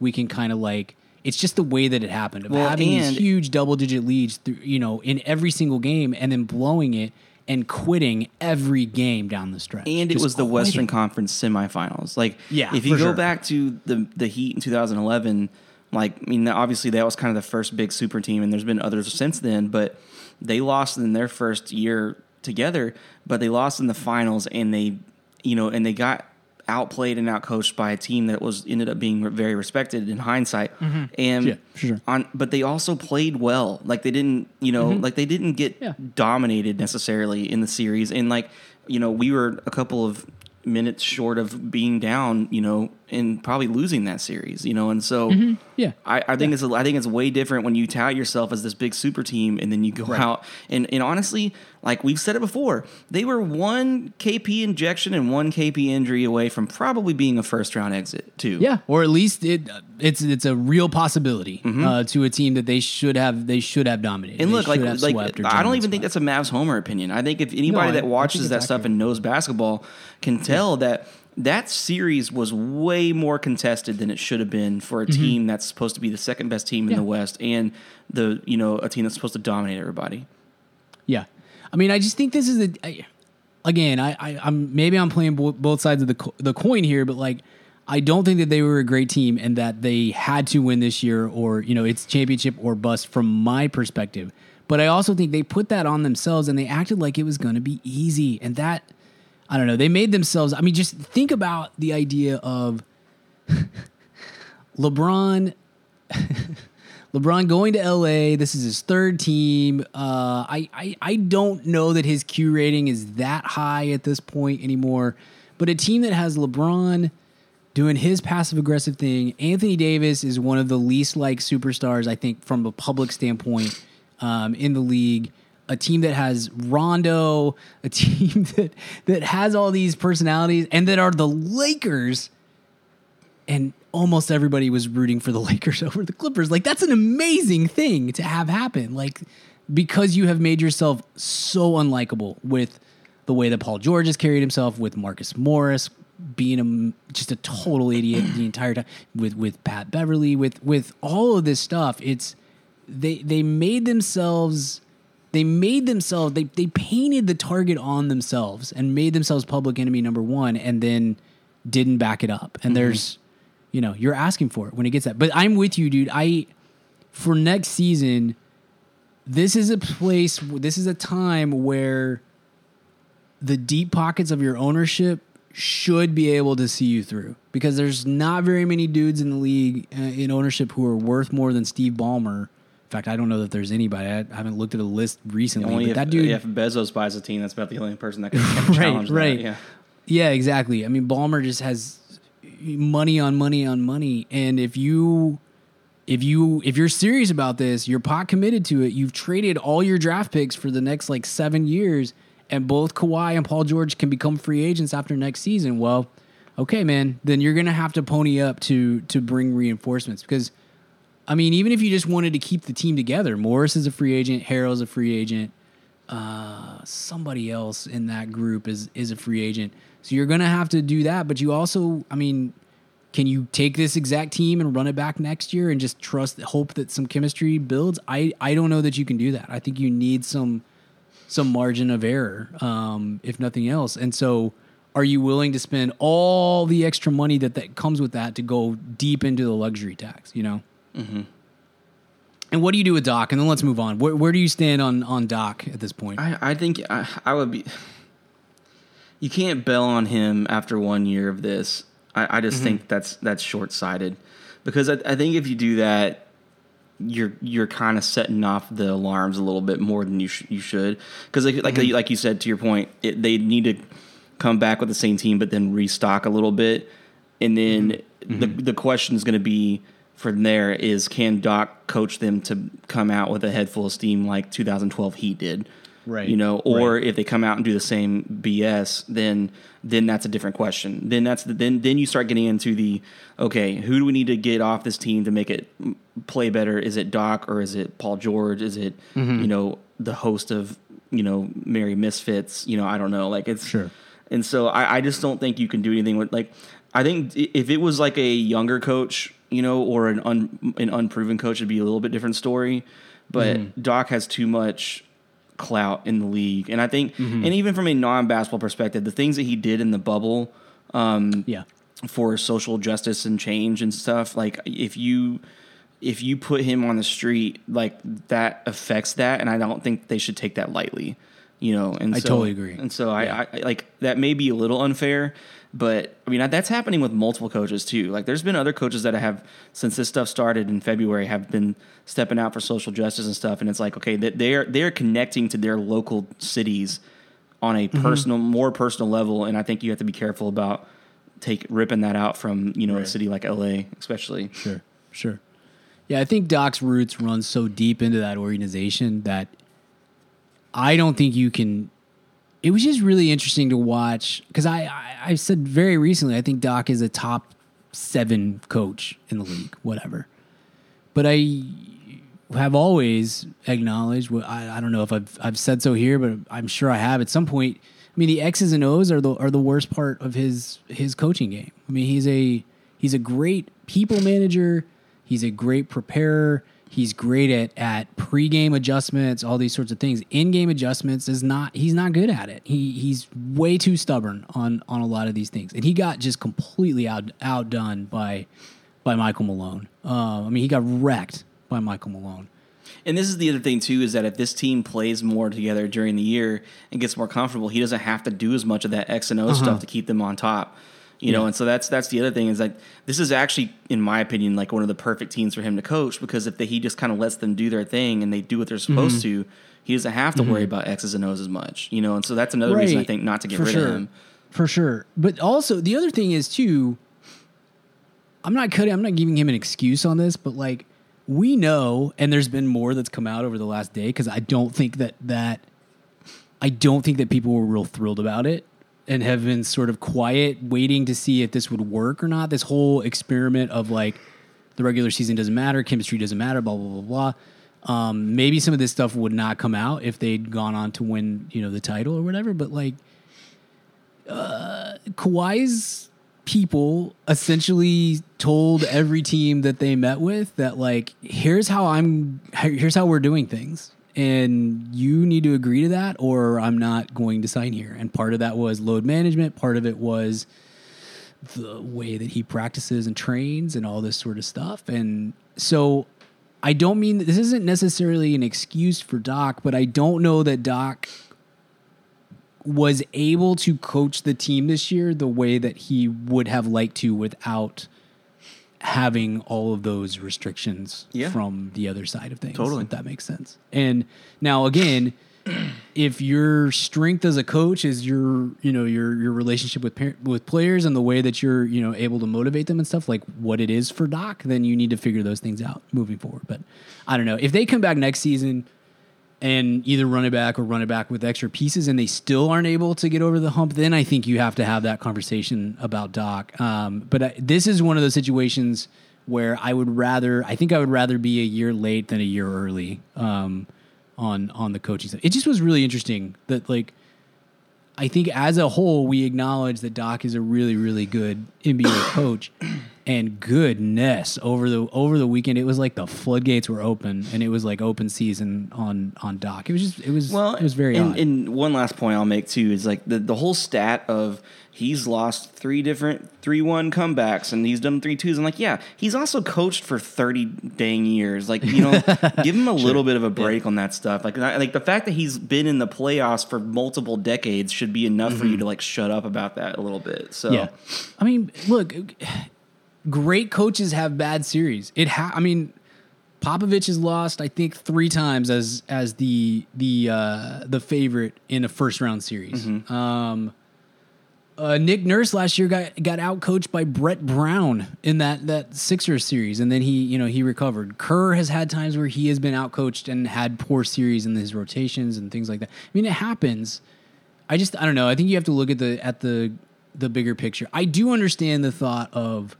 [0.01, 2.91] we can kind of like it's just the way that it happened of Well, having
[2.91, 6.95] these huge double digit leads through, you know, in every single game and then blowing
[6.95, 7.13] it
[7.49, 9.87] and quitting every game down the stretch.
[9.89, 10.87] and it Just was the Western.
[10.87, 12.17] Conference semifinals.
[12.17, 13.13] Like, Yeah, if you go sure.
[13.15, 15.49] back to the the Heat in 2011,
[15.93, 18.65] like, I mean, obviously that was kind of the first big super team, and there's
[18.65, 19.99] been others since then, but
[20.41, 22.95] they lost in their first year together,
[23.27, 24.97] but they lost in the finals, and they,
[25.45, 26.25] you know, and they got
[26.69, 30.71] outplayed and outcoached by a team that was ended up being very respected in hindsight,
[30.81, 31.49] and Mm-hmm.
[31.49, 32.01] Yeah, sure.
[32.07, 33.81] on, but they also played well.
[33.85, 35.85] Like they didn't, you know, like they didn't get Mm-hmm.
[35.85, 35.95] Yeah.
[36.15, 38.13] dominated necessarily in the series.
[38.13, 38.51] And like,
[38.87, 40.27] you know, we were a couple of
[40.65, 44.91] minutes short of being down, you know, and probably losing that series, you know.
[44.91, 45.31] And so,
[45.77, 45.93] Yeah.
[46.07, 48.63] I, I think it's a, I think it's way different when you tout yourself as
[48.63, 52.37] this big super team and then you go out and and honestly, like we've said
[52.37, 57.39] it before, they were one KP injection and one KP injury away from probably being
[57.39, 58.59] a first round exit too.
[58.61, 62.67] Yeah, or at least it it's it's a real possibility uh, to a team that
[62.67, 64.41] they should have they should have dominated.
[64.41, 64.43] Mm-hmm.
[64.43, 67.11] And look, like, like I don't even think that's a Mavs homer opinion.
[67.11, 69.85] I think if anybody No, that watches that it's stuff and knows basketball
[70.21, 75.03] can tell that that series was way more contested than it should have been for
[75.03, 77.01] a team that's supposed to be the second best team in Mm-hmm.
[77.01, 77.73] The West and
[78.11, 80.27] the you know a team that's supposed to dominate everybody.
[81.07, 81.25] Yeah,
[81.73, 82.73] I mean, I just think this is a.
[82.85, 83.07] I,
[83.65, 86.85] again, I, I I'm maybe I'm playing bo- both sides of the co- the coin
[86.85, 87.41] here, but like.
[87.89, 90.79] I don't think that they were a great team and that they had to win
[90.79, 94.33] this year or, you know, it's championship or bust from my perspective.
[94.69, 97.39] But I also think they put that on themselves and they acted like it was
[97.39, 98.41] going to be easy.
[98.41, 98.85] And that,
[99.53, 102.83] I don't know, they made themselves, I mean, just think about the idea of
[104.79, 105.53] LeBron
[107.15, 108.37] LeBron going to LA.
[108.37, 109.83] This is his third team.
[109.95, 114.21] Uh, I, I I don't know that his Q rating is that high at this
[114.21, 115.15] point anymore.
[115.59, 117.11] But a team that has LeBron
[117.75, 122.15] doing his passive aggressive thing, Anthony Davis is one of the least like superstars I
[122.15, 123.85] think from a public standpoint
[124.21, 125.31] um, in the league.
[125.73, 128.73] A team that has Rondo, a team that
[129.07, 132.31] that has all these personalities, and that are the Lakers
[133.49, 136.51] and almost everybody was rooting for the Lakers over the Clippers.
[136.51, 138.95] Like that's an amazing thing to have happen.
[138.95, 139.21] Like
[139.73, 142.79] because you have made yourself so unlikable with
[143.27, 145.89] the way that Paul George has carried himself, with Marcus Morris
[146.37, 150.93] being a, just a total idiot the entire time, with with Pat Beverley, with with
[151.01, 151.99] all of this stuff.
[152.03, 152.37] It's
[152.89, 154.82] they they made themselves
[155.33, 160.01] they made themselves they they painted the target on themselves and made themselves public enemy
[160.01, 161.17] number one and then
[161.69, 162.59] didn't back it up.
[162.63, 163.19] And there's
[163.71, 165.19] you know you're asking for it when it gets that.
[165.19, 166.09] But i'm with you dude.
[166.13, 166.47] I
[167.11, 168.37] for next season
[169.27, 172.23] this is a place this is a time where
[173.41, 175.21] the deep pockets of your ownership
[175.53, 179.37] should be able to see you through because there's not very many dudes in the
[179.37, 182.49] league uh, in ownership who are worth more than Steve Ballmer.
[182.93, 184.07] In fact, I don't know that there's anybody.
[184.07, 187.17] I haven't looked at a list recently, Only but if, that dude, if Bezos buys
[187.17, 189.15] a team, that's about the only person that can right, challenge that.
[189.15, 189.57] right, Yeah.
[190.05, 190.85] yeah, exactly.
[190.85, 191.99] I mean, Ballmer just has
[192.61, 195.39] money on money on money, and if you
[196.07, 198.93] if you if you're serious about this, you're pot committed to it.
[198.93, 202.13] You've traded all your draft picks for the next like seven years,
[202.51, 205.79] and both Kawhi and Paul George can become free agents after next season.
[205.79, 206.09] Well,
[206.59, 210.51] okay, man, then you're gonna have to pony up to to bring reinforcements because.
[211.33, 213.91] I mean, even if you just wanted to keep the team together, Morris is a
[213.91, 215.51] free agent, Harrell's a free agent,
[216.11, 219.73] uh, somebody else in that group is is a free agent.
[220.03, 221.27] So you're gonna have to do that.
[221.27, 222.53] But you also, I mean,
[223.15, 226.39] can you take this exact team and run it back next year and just trust,
[226.43, 227.99] hope that some chemistry builds?
[228.07, 229.47] I I don't know that you can do that.
[229.49, 230.63] I think you need some
[231.29, 233.97] some margin of error, um, if nothing else.
[233.97, 234.53] And so,
[234.95, 238.43] are you willing to spend all the extra money that that comes with that to
[238.43, 240.33] go deep into the luxury tax?
[240.37, 240.63] You know.
[240.95, 241.27] And
[242.61, 243.33] what do you do with Doc?
[243.33, 243.99] And then let's move on.
[243.99, 246.21] Where, where do you stand on on Doc at this point?
[246.21, 247.65] I, I think I, I would be.
[249.21, 251.85] You can't bail on him after one year of this.
[252.15, 252.65] I, I just Mm-hmm.
[252.65, 254.17] think that's that's short sighted,
[254.65, 256.27] because I, I think if you do that,
[257.01, 260.45] you're you're kind of setting off the alarms a little bit more than you sh-
[260.51, 260.99] you should.
[261.27, 261.93] Because like like, Mm-hmm.
[261.95, 263.77] like you said to your point, it, they need to
[264.39, 266.91] come back with the same team, but then restock a little bit,
[267.41, 268.41] and then Mm-hmm.
[268.41, 269.81] the the question is going to be
[270.23, 273.93] from there is can Doc coach them to come out with a head full of
[273.93, 275.69] steam like 2012 Heat did,
[276.05, 276.29] Right.
[276.29, 277.05] You know, or Right.
[277.05, 279.51] if they come out and do the same BS, then
[279.85, 281.09] then that's a different question.
[281.09, 283.01] Then that's the, then then you start getting into the
[283.39, 285.69] okay, who do we need to get off this team to make it
[286.27, 286.77] play better?
[286.79, 288.63] Is it Doc or is it Paul George?
[288.63, 289.43] Is it Mm-hmm.
[289.43, 290.77] you know the host of
[291.13, 292.67] you know Merry Misfits?
[292.67, 293.29] You know, I don't know.
[293.29, 293.91] Like it's Sure.
[294.31, 296.53] and so I, I just don't think you can do anything with like
[296.95, 300.89] I think if it was like a younger coach, you know, or an un, an
[300.91, 302.85] unproven coach, it'd be a little bit different story.
[303.31, 303.81] But Mm-hmm.
[303.81, 305.05] Doc has too much
[305.57, 307.45] clout in the league, and I think, Mm-hmm.
[307.45, 310.53] and even from a non basketball perspective, the things that he did in the bubble
[310.95, 311.63] um, Yeah.
[312.09, 315.41] for social justice and change and stuff, like if you
[316.01, 317.97] if you put him on the street, like
[318.29, 321.17] that affects that, and I don't think they should take that lightly.
[321.61, 322.73] You know, and I so, totally agree.
[322.75, 325.33] And so I, I like that may be a little unfair,
[325.75, 328.11] but I mean that's happening with multiple coaches too.
[328.11, 331.77] Like there's been other coaches that have since this stuff started in February have been
[332.05, 335.49] stepping out for social justice and stuff, and it's like okay, that they're they're connecting
[335.49, 337.01] to their local cities
[337.63, 338.03] on a mm-hmm.
[338.03, 340.87] personal, more personal level, and I think you have to be careful about
[341.41, 344.51] take ripping that out from you know a city like LA, especially.
[344.53, 345.41] Sure, sure.
[346.09, 349.49] Yeah, I think Doc's roots run so deep into that organization that
[350.75, 351.91] I don't think you can.
[352.63, 356.43] It was just really interesting to watch because I, I I said very recently I
[356.43, 357.55] think Doc is a top
[357.93, 360.27] seven coach in the league, whatever.
[361.15, 361.63] But I
[362.55, 364.33] have always acknowledged.
[364.33, 367.21] I, I don't know if I've I've said so here, but I'm sure I have
[367.21, 367.79] at some point.
[367.81, 371.15] I mean, the X's and O's are the are the worst part of his his
[371.15, 371.73] coaching game.
[371.89, 372.65] I mean, he's a
[372.99, 374.85] he's a great people manager.
[375.25, 376.65] He's a great preparer.
[376.93, 380.21] He's great at at pregame adjustments, all these sorts of things.
[380.29, 382.61] In game adjustments is not he's not good at it.
[382.65, 386.19] He he's way too stubborn on on a lot of these things, and he got
[386.19, 388.47] just completely out outdone by
[389.05, 389.89] by Michael Malone.
[390.05, 392.49] Uh, I mean, he got wrecked by Michael Malone.
[393.07, 395.89] And this is the other thing too is that if this team plays more together
[395.89, 398.91] during the year and gets more comfortable, he doesn't have to do as much of
[398.91, 400.77] that X and O stuff to keep them on top.
[401.23, 401.41] You know.
[401.43, 401.47] Yeah.
[401.47, 402.75] and so that's that's the other thing is like
[403.07, 405.83] this is actually, in my opinion, like one of the perfect teams for him to
[405.83, 408.41] coach because if they, he just kind of lets them do their thing and they
[408.41, 409.43] do what they're supposed Mm-hmm.
[409.43, 409.49] to,
[409.85, 411.89] he doesn't have to worry about X's and O's as much.
[411.93, 413.87] You know, and so that's another reason I think not to get For rid sure.
[413.89, 414.09] of him.
[414.51, 415.07] For sure.
[415.17, 416.99] But also the other thing is too
[418.45, 420.85] I'm not cutting I'm not giving him an excuse on this, but like
[421.29, 424.41] we know and there's been more that's come out over the last day cuz I
[424.41, 425.61] don't think that that
[426.61, 428.65] I don't think that people were real thrilled about it
[429.09, 432.51] and have been sort of quiet waiting to see if this would work or not.
[432.51, 434.21] This whole experiment of like
[434.77, 437.33] the regular season doesn't matter, chemistry doesn't matter, blah blah blah blah.
[437.85, 441.03] Um, maybe some of this stuff would not come out if they'd gone on to
[441.03, 442.55] win, you know, the title or whatever.
[442.55, 442.95] But like,
[444.29, 446.09] uh, Kawhi's
[446.45, 452.95] people essentially told every team that they met with that like, here's how I'm, here's
[452.95, 457.43] how we're doing things, and you need to agree to that, or I'm not going
[457.43, 457.97] to sign here.
[457.99, 459.57] And part of that was load management.
[459.57, 460.47] Part of it was
[461.55, 464.89] the way that he practices and trains and all this sort of stuff.
[464.89, 466.07] And so
[466.63, 470.63] I don't mean this isn't necessarily an excuse for Doc, but I don't know that
[470.63, 471.09] Doc
[472.65, 476.97] was able to coach the team this year the way that he would have liked
[476.99, 477.89] to without
[478.83, 481.31] having all of those restrictions Yeah.
[481.31, 482.57] from the other side of things.
[482.57, 482.83] Totally.
[482.83, 483.57] If that makes sense.
[483.73, 484.05] And
[484.41, 485.13] now again,
[485.95, 490.17] if your strength as a coach is your you know your your relationship with par-
[490.23, 493.09] with players and the way that you're you know able to motivate them and stuff
[493.09, 496.19] like what it is for Doc, then you need to figure those things out moving
[496.19, 496.43] forward.
[496.47, 496.61] But
[497.07, 498.67] I don't know if they come back next season
[499.43, 502.49] and either run it back or run it back with extra pieces and they still
[502.49, 505.01] aren't able to get over the hump, then I think you have to have that
[505.01, 506.59] conversation about Doc.
[506.61, 508.87] Um, but I, this is one of those situations
[509.27, 512.25] where I would rather, I think I would rather be a year late than a
[512.25, 513.67] year early um,
[514.17, 515.21] on on the coaching side.
[515.25, 516.95] It just was really interesting that like.
[517.99, 521.93] I think as a whole, we acknowledge that Doc is a really, really good NBA
[522.15, 522.51] coach.
[523.05, 527.43] And goodness, over the over the weekend, it was like the floodgates were open, and
[527.43, 529.69] it was like open season on on Doc.
[529.69, 531.19] It was just, it was, Well, it was very and, odd.
[531.19, 534.41] and one last point I'll make too is like the, the whole stat of
[534.71, 538.39] he's lost three different three one comebacks and he's done three twos.
[538.39, 541.49] I'm like, yeah, he's also coached for thirty dang years.
[541.49, 541.91] Like, you know,
[542.45, 544.25] give him a little bit of a break on that stuff.
[544.25, 548.07] Like, like the fact that he's been in the playoffs for multiple decades should be
[548.07, 550.33] enough for you to like shut up about that a little bit.
[550.33, 550.55] So Mm-hmm.
[550.55, 550.69] Yeah,
[551.19, 551.95] I mean, look,
[553.11, 554.93] great coaches have bad series.
[554.95, 555.73] It ha- I mean,
[556.41, 561.65] Popovich has lost, I think, three times as as the the uh, the favorite in
[561.65, 562.67] a first round series.
[562.91, 563.55] Um,
[564.59, 568.75] uh, Nick Nurse last year got got out coached by Brett Brown in that that
[568.75, 570.99] Sixers series, and then he you know he recovered.
[570.99, 574.35] Kerr has had times where he has been out coached and had poor series in
[574.35, 575.69] his rotations and things like that.
[575.69, 576.81] I mean, it happens.
[577.49, 578.09] I just I don't know.
[578.09, 579.53] I think you have to look at the at the
[579.95, 580.69] the bigger picture.
[580.73, 582.57] I do understand the thought of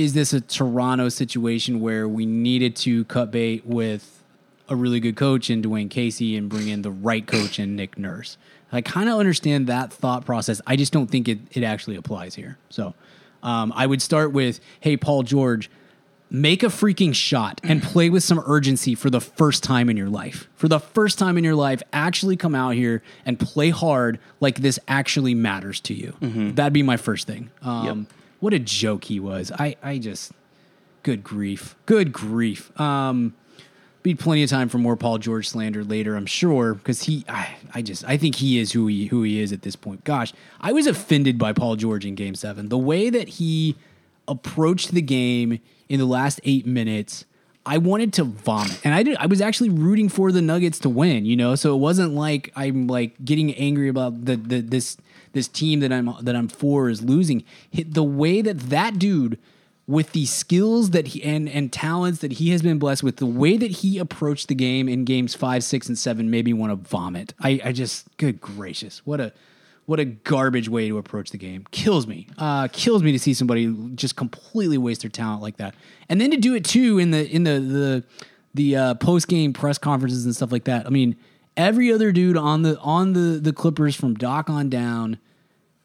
[0.00, 4.22] is this a Toronto situation where we needed to cut bait with
[4.68, 7.98] a really good coach in Dwayne Casey and bring in the right coach in Nick
[7.98, 8.38] Nurse?
[8.72, 10.60] I kind of understand that thought process.
[10.66, 12.56] I just don't think it, it actually applies here.
[12.70, 12.94] So
[13.42, 15.70] um, I would start with, hey, Paul George,
[16.30, 20.08] make a freaking shot and play with some urgency for the first time in your
[20.08, 20.48] life.
[20.54, 24.60] For the first time in your life, actually come out here and play hard like
[24.60, 26.14] this actually matters to you.
[26.54, 27.50] That'd be my first thing.
[27.62, 28.06] Um,
[28.40, 29.52] What a joke he was.
[29.52, 30.32] I, I just,
[31.02, 31.76] good grief.
[31.86, 32.78] Good grief.
[32.80, 33.34] Um,
[34.02, 37.56] be plenty of time for more Paul George slander later, I'm sure, because he, I,
[37.74, 40.04] I just, I think he is who he who he is at this point.
[40.04, 42.70] Gosh, I was offended by Paul George in Game Seven.
[42.70, 43.76] The way that he
[44.26, 45.60] approached the game
[45.90, 47.26] in the last eight minutes,
[47.66, 49.16] I wanted to vomit, and I did.
[49.18, 51.54] I was actually rooting for the Nuggets to win, you know.
[51.54, 54.96] So it wasn't like I'm like getting angry about the, the this
[55.32, 57.44] this team that I'm that I'm for is losing.
[57.72, 59.38] The way that that dude
[59.86, 63.26] with the skills that he and and talents that he has been blessed with, the
[63.26, 66.70] way that he approached the game in games five, six, and seven made me want
[66.70, 67.34] to vomit.
[67.40, 69.32] I, I just, good gracious, what a
[69.90, 71.66] what a garbage way to approach the game.
[71.72, 72.28] Kills me.
[72.38, 75.74] Uh, kills me to see somebody just completely waste their talent like that,
[76.08, 78.04] and then to do it too in the in the the
[78.54, 80.86] the uh, post game press conferences and stuff like that.
[80.86, 81.16] I mean,
[81.56, 85.18] every other dude on the on the the Clippers from Doc on down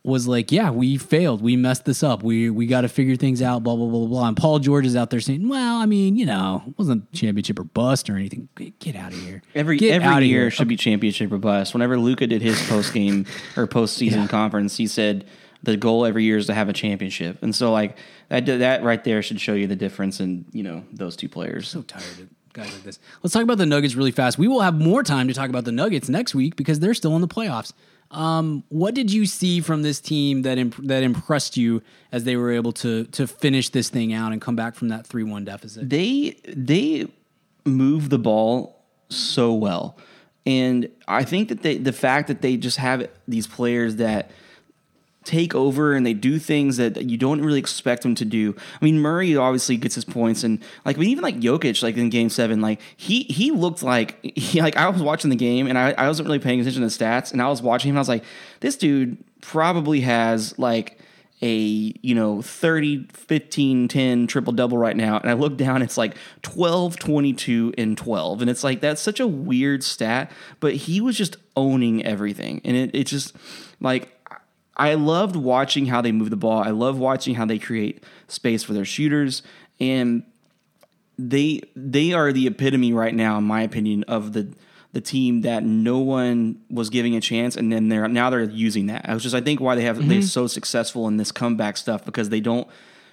[0.06, 1.41] was like, "Yeah, we failed.
[1.41, 2.24] We messed this up.
[2.24, 4.28] We we got to figure things out." Blah blah blah blah.
[4.28, 7.60] And Paul George is out there saying, "Well, I mean, you know, it wasn't championship
[7.60, 8.47] or bust or anything.
[8.56, 9.41] Get, get out of here.
[9.53, 11.74] Every Get every year here." should be championship or bust.
[11.74, 13.26] Whenever Luka did his post game
[13.58, 14.28] or post season Yeah.
[14.28, 15.26] conference, he said
[15.64, 17.41] the goal every year is to have a championship.
[17.41, 17.97] And so like
[18.30, 21.68] that that right there should show you the difference in you know those two players.
[21.68, 22.99] so tired of guys like this.
[23.24, 24.38] Let's talk about the Nuggets really fast.
[24.38, 27.16] We will have more time to talk about the Nuggets next week because they're still
[27.16, 27.74] in the playoffs.
[28.12, 31.82] Um, what did you see from this team that imp- that impressed you
[32.12, 35.06] as they were able to to finish this thing out and come back from that
[35.06, 35.89] three one deficit?
[35.89, 37.08] they they
[37.66, 39.97] move the ball so well
[40.45, 44.30] and i think that they the fact that they just have these players that
[45.26, 48.55] take over and they do things that you don't really expect them to do.
[48.82, 52.09] I mean, Murray obviously gets his points, and like, mean, even like Jokic, like in
[52.09, 55.78] Game Seven, like he he looked like he like I was watching the game and
[55.78, 57.99] I, I wasn't really paying attention to the stats, and I was watching him, and
[57.99, 58.23] I was like,
[58.61, 60.99] this dude probably has like
[61.41, 65.19] a you know 30 15 10 triple double right now.
[65.19, 69.19] And i look down it's like 12 22 and 12 and it's like that's such
[69.19, 72.61] a weird stat but he was just owning everything.
[72.63, 73.36] And it, it just
[73.80, 74.14] like
[74.78, 76.61] I loved watching how they move the ball.
[76.61, 79.41] I love watching how they create space for their shooters,
[79.80, 80.23] and
[81.17, 84.53] they they are the epitome right now, in my opinion, of the
[84.91, 88.88] the team that no one was giving a chance, and then they're now they're using
[88.88, 89.07] that.
[89.09, 90.21] Which is I think why they have they're mm-hmm.
[90.21, 92.67] so successful in this comeback stuff because they don't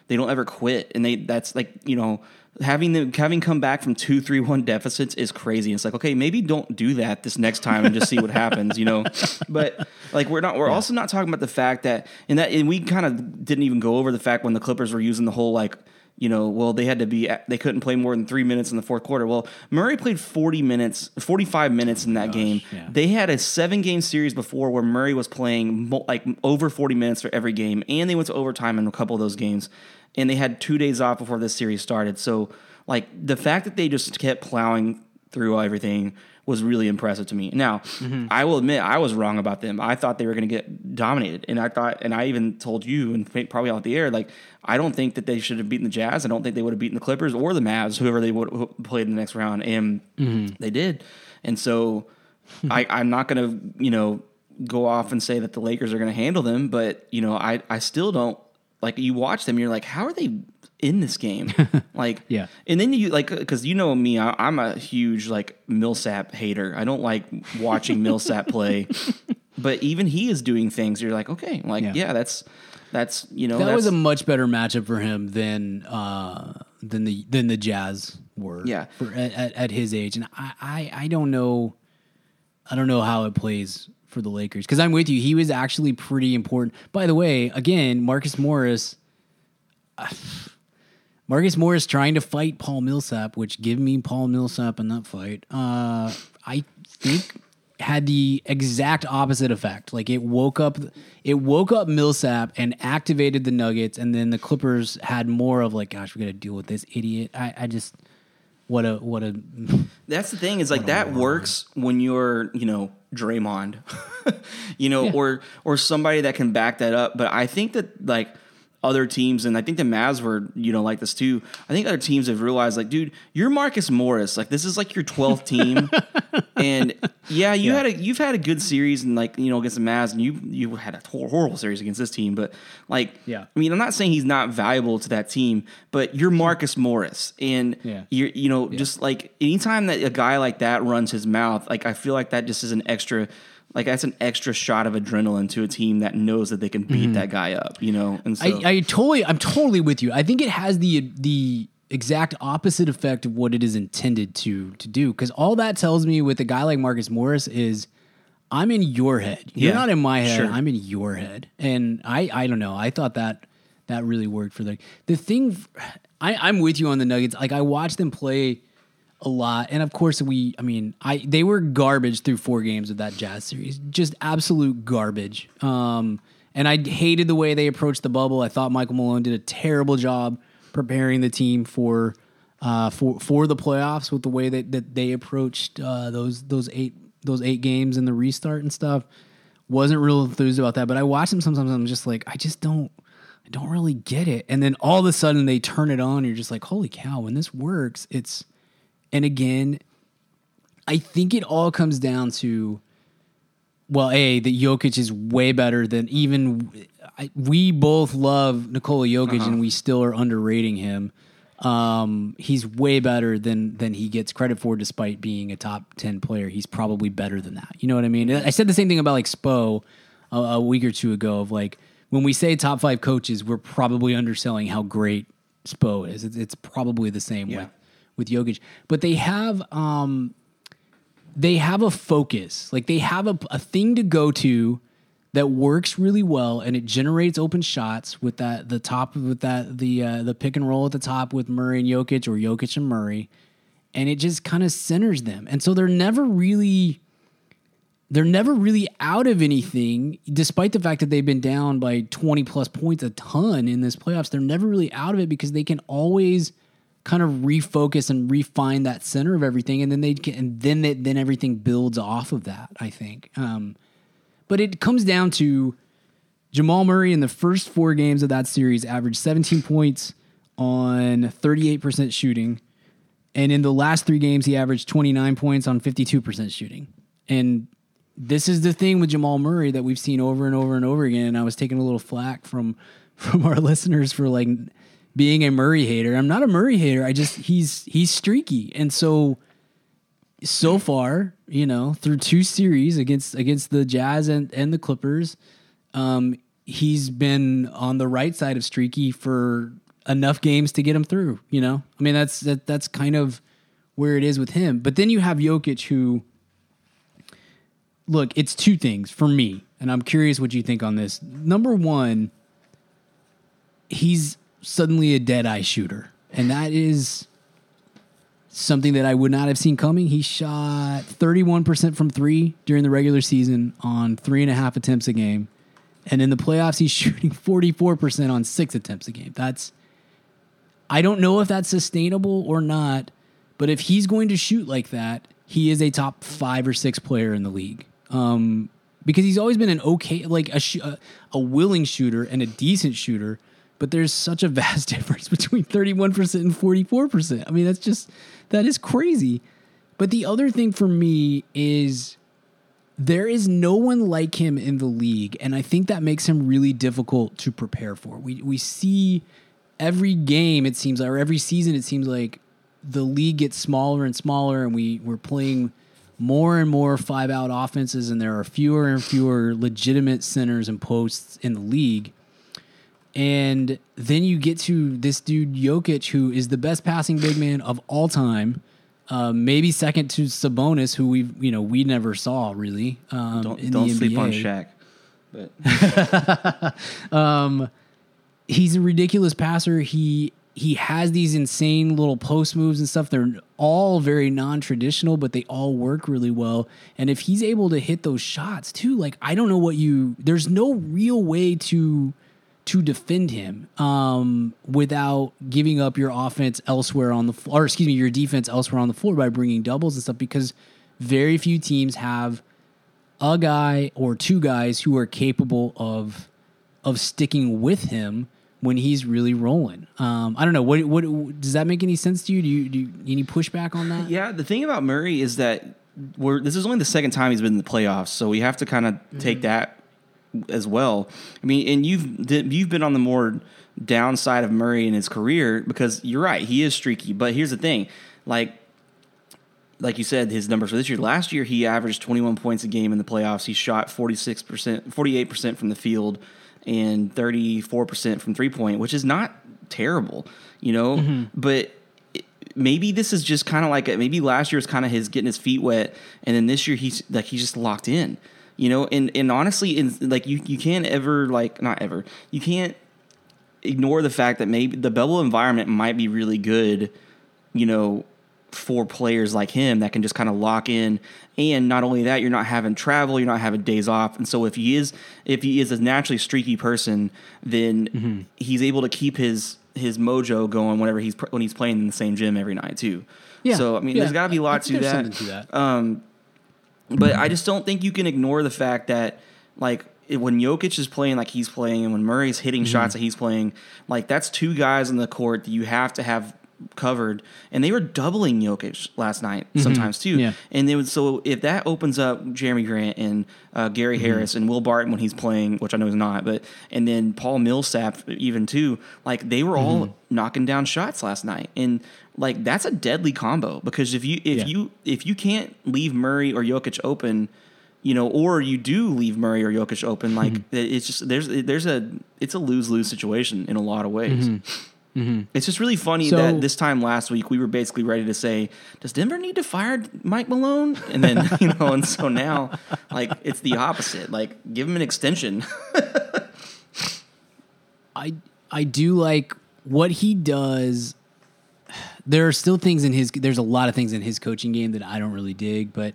[0.08, 2.20] they don't ever quit, and they that's like you know
[2.62, 5.72] having them having come back from two three one deficits is crazy.
[5.72, 8.78] It's like okay, maybe don't do that this next time and just see what happens,
[8.78, 9.04] you know.
[9.48, 12.68] But like we're not we're also not talking about the fact that and that and
[12.68, 15.32] we kind of didn't even go over the fact when the Clippers were using the
[15.32, 15.76] whole like
[16.22, 18.76] you know, well, they had to be, they couldn't play more than three minutes in
[18.76, 19.26] the fourth quarter.
[19.26, 22.60] Well, Murray played 40 minutes, 45 minutes in that game.
[22.70, 22.86] yeah.
[22.88, 26.94] They had a seven game series before where Murray was playing mo- like over 40
[26.94, 29.68] minutes for every game, and they went to overtime in a couple of those games.
[30.14, 32.20] And they had two days off before this series started.
[32.20, 32.50] So,
[32.86, 35.00] like, the fact that they just kept plowing
[35.32, 36.14] through everything
[36.44, 37.50] was really impressive to me.
[37.52, 38.26] Now, Mm-hmm.
[38.30, 39.80] I will admit I was wrong about them.
[39.80, 42.84] I thought they were going to get dominated, and I thought, and I even told
[42.84, 44.28] you, and probably out the air, like
[44.64, 46.24] I don't think that they should have beaten the Jazz.
[46.24, 48.52] I don't think they would have beaten the Clippers or the Mavs, whoever they would
[48.52, 50.54] have played in the next round, and Mm-hmm.
[50.58, 51.04] they did.
[51.44, 52.06] And so,
[52.70, 54.22] I, I'm not going to, you know,
[54.64, 57.34] go off and say that the Lakers are going to handle them, but you know,
[57.36, 58.38] I, I still don't
[58.80, 58.98] like.
[58.98, 60.40] You watch them, you're like, how are they?
[60.82, 61.52] In this game,
[61.94, 62.48] like, Yeah.
[62.66, 66.74] and then you like because you know me, I, I'm a huge like Millsap hater.
[66.76, 67.22] I don't like
[67.60, 68.88] watching Millsap play,
[69.58, 71.00] but even he is doing things.
[71.00, 71.92] You're like, okay, like Yeah.
[71.94, 72.42] yeah, that's
[72.90, 77.24] that's you know That was a much better matchup for him than uh, than the
[77.30, 78.66] than the Jazz were.
[78.66, 78.86] Yeah.
[78.98, 81.76] for, at, at, at his age, and I, I I don't know,
[82.68, 85.20] I don't know how it plays for the Lakers because I'm with you.
[85.22, 86.74] He was actually pretty important.
[86.90, 88.96] By the way, again, Marcus Morris.
[91.32, 95.46] Marcus Morris trying to fight Paul Millsap, which give me Paul Millsap in that fight.
[95.50, 96.12] Uh,
[96.46, 97.36] I think
[97.80, 99.94] had the exact opposite effect.
[99.94, 100.76] Like it woke up,
[101.24, 105.72] it woke up Millsap and activated the Nuggets, and then the Clippers had more of
[105.72, 107.30] like, gosh, we got to deal with this idiot.
[107.32, 107.94] I, I just
[108.66, 109.34] what a what a
[110.08, 113.76] That's the thing is like that works when you're, you know, Draymond,
[114.76, 115.12] you know, Yeah.
[115.14, 117.16] or or somebody that can back that up.
[117.16, 118.28] But I think that like
[118.82, 121.40] other teams, and I think the Mavs were, you know, like this too.
[121.68, 124.36] I think other teams have realized, like, dude, you're Marcus Morris.
[124.36, 125.88] Like, this is like your 12th team,
[126.56, 126.94] and
[127.28, 127.76] yeah, you Yeah.
[127.76, 130.20] had a you've had a good series, and like you know against the Mavs, and
[130.20, 132.34] you you had a hor- horrible series against this team.
[132.34, 132.52] But
[132.88, 133.44] like, Yeah.
[133.54, 137.32] I mean, I'm not saying he's not valuable to that team, but you're Marcus Morris,
[137.40, 138.02] and Yeah.
[138.10, 141.86] you're you know just like anytime that a guy like that runs his mouth, like
[141.86, 143.28] I feel like that just is an extra.
[143.74, 146.82] Like that's an extra shot of adrenaline to a team that knows that they can
[146.82, 147.12] beat mm-hmm.
[147.14, 148.20] that guy up, you know.
[148.24, 150.12] And so, I, I totally, I'm totally with you.
[150.12, 154.72] I think it has the the exact opposite effect of what it is intended to
[154.72, 155.12] to do.
[155.12, 157.86] Because all that tells me with a guy like Marcus Morris is,
[158.50, 159.50] I'm in your head.
[159.54, 160.36] You're Yeah, not in my head.
[160.36, 160.46] sure.
[160.46, 161.48] I'm in your head.
[161.58, 162.74] And I, I don't know.
[162.74, 163.46] I thought that
[163.86, 165.56] that really worked for the the thing.
[166.20, 167.34] I, I'm with you on the Nuggets.
[167.34, 168.60] Like I watched them play
[169.22, 170.54] a lot, and of course we.
[170.58, 174.84] I mean, I they were garbage through four games of that Jazz series, just absolute
[174.84, 175.48] garbage.
[175.60, 176.20] Um,
[176.54, 178.42] and I hated the way they approached the bubble.
[178.42, 180.38] I thought Michael Malone did a terrible job
[180.72, 182.14] preparing the team for
[182.60, 186.68] uh, for for the playoffs with the way that, that they approached uh, those those
[186.72, 189.04] eight those eight games and the restart and stuff.
[189.68, 191.70] Wasn't real enthused about that, but I watch them sometimes.
[191.70, 192.90] I'm just like, I just don't,
[193.46, 194.44] I don't really get it.
[194.48, 196.24] And then all of a sudden they turn it on.
[196.24, 197.20] you're just like, holy cow!
[197.20, 198.44] When this works, it's.
[199.12, 199.78] And again,
[200.88, 202.80] I think it all comes down to,
[203.88, 206.86] well, a that Jokic is way better than even.
[207.18, 209.50] I, we both love Nikola Jokic, Uh-huh.
[209.50, 211.12] and we still are underrating him.
[211.58, 216.20] Um, he's way better than than he gets credit for, despite being a top ten
[216.20, 216.48] player.
[216.48, 217.76] He's probably better than that.
[217.78, 218.32] You know what I mean?
[218.32, 219.82] I said the same thing about like Spo
[220.32, 221.40] a, a week or two ago.
[221.40, 221.78] Of like
[222.10, 225.26] when we say top five coaches, we're probably underselling how great
[225.64, 226.24] Spo is.
[226.24, 227.56] It's, it's probably the same Yeah.
[227.58, 227.68] with
[228.16, 230.34] with Jokic, but they have um
[231.34, 232.72] they have a focus.
[232.72, 234.80] Like they have a, a thing to go to
[235.34, 239.78] that works really well and it generates open shots with that the top with that
[239.78, 242.76] the uh, the pick and roll at the top with Murray and Jokic or Jokic
[242.76, 243.30] and Murray
[243.94, 245.46] and it just kind of centers them.
[245.50, 247.00] And so they're never really
[248.10, 252.44] they're never really out of anything despite the fact that they've been down by 20
[252.44, 254.28] plus points a ton in this playoffs.
[254.28, 256.52] They're never really out of it because they can always
[257.04, 260.82] kind of refocus and refine that center of everything and then they can and then
[260.82, 263.30] they, then everything builds off of that, I think.
[263.36, 263.76] Um
[264.48, 265.74] but it comes down to
[266.52, 270.12] Jamal Murray in the first four games of that series averaged 17 points
[270.58, 272.60] on 38% shooting.
[273.34, 276.88] And in the last three games, he averaged 29 points on 52% shooting.
[277.28, 277.68] And
[278.16, 281.04] this is the thing with Jamal Murray that we've seen over and over and over
[281.04, 281.28] again.
[281.28, 282.76] And I was taking a little flack from
[283.16, 284.48] from our listeners for like
[285.14, 286.14] being a Murray hater.
[286.14, 287.04] I'm not a Murray hater.
[287.04, 288.72] I just he's he's streaky.
[288.74, 289.38] And so
[290.42, 295.36] so far, you know, through two series against against the Jazz and, and the Clippers,
[295.94, 299.72] um, he's been on the right side of streaky for
[300.08, 301.40] enough games to get him through.
[301.50, 303.40] You know, I mean that's that, that's kind of
[303.94, 304.78] where it is with him.
[304.78, 306.22] But then you have Jokic, who
[308.08, 311.22] look, it's two things for me, and I'm curious what you think on this.
[311.22, 312.30] Number one,
[313.88, 317.26] he's suddenly a dead eye shooter, and that is
[318.52, 320.08] something that I would not have seen coming.
[320.08, 325.08] He shot 31% from three during the regular season on three and a half attempts
[325.08, 325.48] a game.
[326.06, 329.32] And in the playoffs, he's shooting 44% on six attempts a game.
[329.34, 329.72] That's,
[330.90, 333.10] I don't know if that's sustainable or not,
[333.56, 336.98] but if he's going to shoot like that, he is a top five or six
[336.98, 337.86] player in the league.
[338.10, 338.68] Um,
[339.04, 340.98] because he's always been an okay, like a, sh- a,
[341.32, 343.38] a willing shooter and a decent shooter,
[343.82, 347.42] but there's such a vast difference between 31% and 44%.
[347.48, 348.08] I mean, that's just,
[348.50, 349.40] that is crazy.
[349.98, 352.16] But the other thing for me is
[352.96, 356.46] there is no one like him in the league, and I think that makes him
[356.46, 358.18] really difficult to prepare for.
[358.18, 359.22] We we see
[359.80, 362.38] every game it seems like, or every season it seems like
[362.88, 365.72] the league gets smaller and smaller, and we we're playing
[366.20, 370.80] more and more five out offenses, and there are fewer and fewer legitimate centers and
[370.80, 372.12] posts in the league.
[373.14, 377.60] And then you get to this dude Jokic, who is the best passing big man
[377.60, 378.62] of all time.
[379.08, 382.98] Uh, maybe second to Sabonis, who we you know we never saw really.
[383.10, 384.42] Um, Don't don't sleep on NBA.
[384.42, 384.68] Shaq.
[387.10, 387.62] But
[388.48, 389.80] He's a ridiculous passer.
[389.80, 393.08] He he has these insane little post moves and stuff.
[393.08, 396.68] They're all very non traditional, but they all work really well.
[396.98, 400.16] And if he's able to hit those shots too, like I don't know what you.
[400.18, 402.12] There's no real way to
[402.64, 407.86] to defend him um, without giving up your offense elsewhere on the floor, or excuse
[407.86, 410.18] me, your defense elsewhere on the floor by bringing doubles and stuff.
[410.18, 410.54] Because
[411.00, 412.42] very few teams have
[413.20, 416.28] a guy or two guys who are capable of
[416.84, 418.28] of sticking with him
[418.60, 419.86] when he's really rolling.
[419.98, 420.62] Um, I don't know.
[420.62, 422.42] What what does that make any sense to you?
[422.42, 424.08] Do you do you, any pushback on that?
[424.08, 425.64] Yeah, the thing about Murray is that
[426.16, 428.56] we're this is only the second time he's been in the playoffs, so we have
[428.58, 429.81] to kind of take that
[430.48, 431.08] as well.
[431.42, 433.40] I mean, and you've you've been on the more
[433.82, 437.12] downside of Murray in his career because you're right, he is streaky.
[437.12, 437.88] But here's the thing,
[438.26, 438.54] like
[439.80, 440.98] like you said, his numbers for this year.
[440.98, 443.46] Last year, he averaged 21 points a game in the playoffs.
[443.46, 446.18] He shot 46 percent, 48 percent from the field,
[446.66, 449.34] and 34 percent from three point, which is not
[449.68, 450.26] terrible,
[450.60, 450.96] you know.
[450.96, 451.24] Mm-hmm.
[451.34, 451.72] But
[452.54, 455.08] maybe this is just kind of like a, maybe last year was kind of his
[455.08, 458.16] getting his feet wet, and then this year he's like he's just locked in,
[458.62, 458.86] you know.
[458.92, 462.74] And and honestly, in like you you can't ever like not ever you can't
[463.62, 466.90] ignore the fact that maybe the bubble environment might be really good,
[467.52, 468.04] you know,
[468.50, 470.98] for players like him that can just kind of lock in.
[471.38, 474.16] And not only that, you're not having travel, you're not having days off.
[474.18, 474.92] And so if he is
[475.24, 477.10] if he is a naturally streaky person,
[477.42, 478.20] then Mm-hmm.
[478.36, 481.92] he's able to keep his his mojo going whenever he's when he's playing in the
[481.92, 483.04] same gym every night too.
[483.42, 483.56] Yeah.
[483.56, 484.02] So I mean, Yeah.
[484.02, 485.12] there's got to be a lot to that.
[485.14, 485.54] to that.
[485.54, 486.02] Um,
[486.90, 489.20] but I just don't think you can ignore the fact that
[489.56, 492.70] like when Jokic is playing like he's playing, and when Murray's hitting Mm-hmm.
[492.72, 493.52] shots that he's playing,
[493.88, 496.36] like that's two guys on the court that you have to have
[496.76, 500.12] covered, and they were doubling Jokic last night sometimes too.
[500.12, 500.20] Mm-hmm.
[500.20, 500.32] Yeah.
[500.52, 504.06] And they would so if that opens up Jerami Grant and uh, Gary Mm-hmm.
[504.06, 507.14] Harris and Will Barton when he's playing, which I know he's not, but and then
[507.14, 510.14] Paul Millsap even too, like they were all Mm-hmm.
[510.14, 511.82] knocking down shots last night, and
[512.16, 514.44] like that's a deadly combo because if you if Yeah.
[514.46, 517.28] you if you can't leave Murray or Jokic open,
[517.82, 520.56] you know, or you do leave Murray or Jokic open, like Mm-hmm.
[520.56, 521.90] it's just there's there's a
[522.20, 524.28] it's a lose lose situation in a lot of ways.
[524.94, 526.16] It's just really funny Mm-hmm.
[526.16, 528.50] So- that this time last week we were basically ready to say,
[528.80, 532.50] "Does Denver need to fire Mike Malone?" And then you know, and so now,
[532.90, 534.10] like it's the opposite.
[534.10, 535.44] Like give him an extension.
[537.96, 538.14] I
[538.50, 539.34] I do like
[539.64, 540.94] what he does.
[542.06, 543.10] There are still things in his.
[543.10, 545.94] There's a lot of things in his coaching game that I don't really dig, but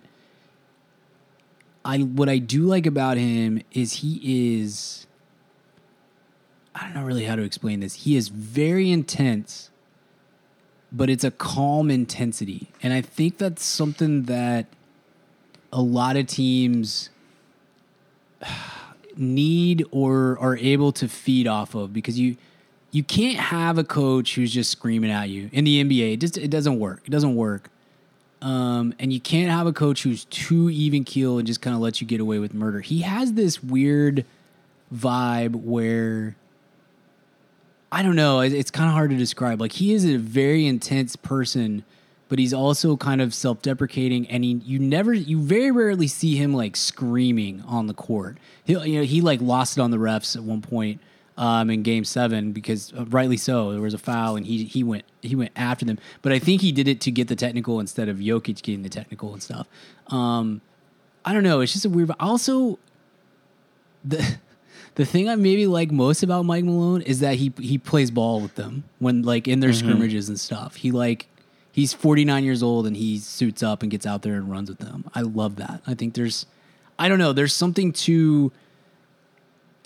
[1.84, 5.06] I what I do like about him is he is.
[6.74, 7.96] I don't know really how to explain this.
[7.96, 9.70] He is very intense,
[10.92, 14.68] but it's a calm intensity, and I think that's something that
[15.74, 17.10] a lot of teams
[19.18, 22.38] need or are able to feed off of because you
[22.92, 26.14] you can't have a coach who's just screaming at you in the NBA.
[26.14, 27.02] It just it doesn't work.
[27.06, 27.70] It doesn't work.
[28.42, 31.82] Um, and you can't have a coach who's too even keel and just kind of
[31.82, 32.82] lets you get away with murder.
[32.82, 34.26] He has this weird
[34.94, 36.36] vibe where
[37.92, 38.42] I don't know.
[38.42, 39.60] it- It's kind of hard to describe.
[39.62, 41.84] Like he is a very intense person,
[42.30, 46.54] but he's also kind of self-deprecating, and he you never you very rarely see him
[46.54, 48.38] like screaming on the court.
[48.64, 51.00] He you know he like lost it on the refs at one point
[51.38, 54.84] um, in Game Seven because uh, rightly so there was a foul and he he
[54.84, 56.00] went he went after them.
[56.22, 58.90] But I think he did it to get the technical instead of Jokic getting the
[58.90, 59.68] technical and stuff.
[60.08, 60.62] Um,
[61.24, 61.62] I don't know.
[61.62, 62.12] It's just a weird.
[62.20, 62.80] Also,
[64.04, 64.38] the
[64.96, 68.42] the thing I maybe like most about Mike Malone is that he he plays ball
[68.42, 70.76] with them when like in their scrimmages and stuff.
[70.76, 71.28] He like
[71.72, 74.80] he's 49 years old and he suits up and gets out there and runs with
[74.80, 75.06] them.
[75.14, 75.84] I love that.
[75.86, 76.48] I think there's
[76.98, 78.52] I don't know, there's something to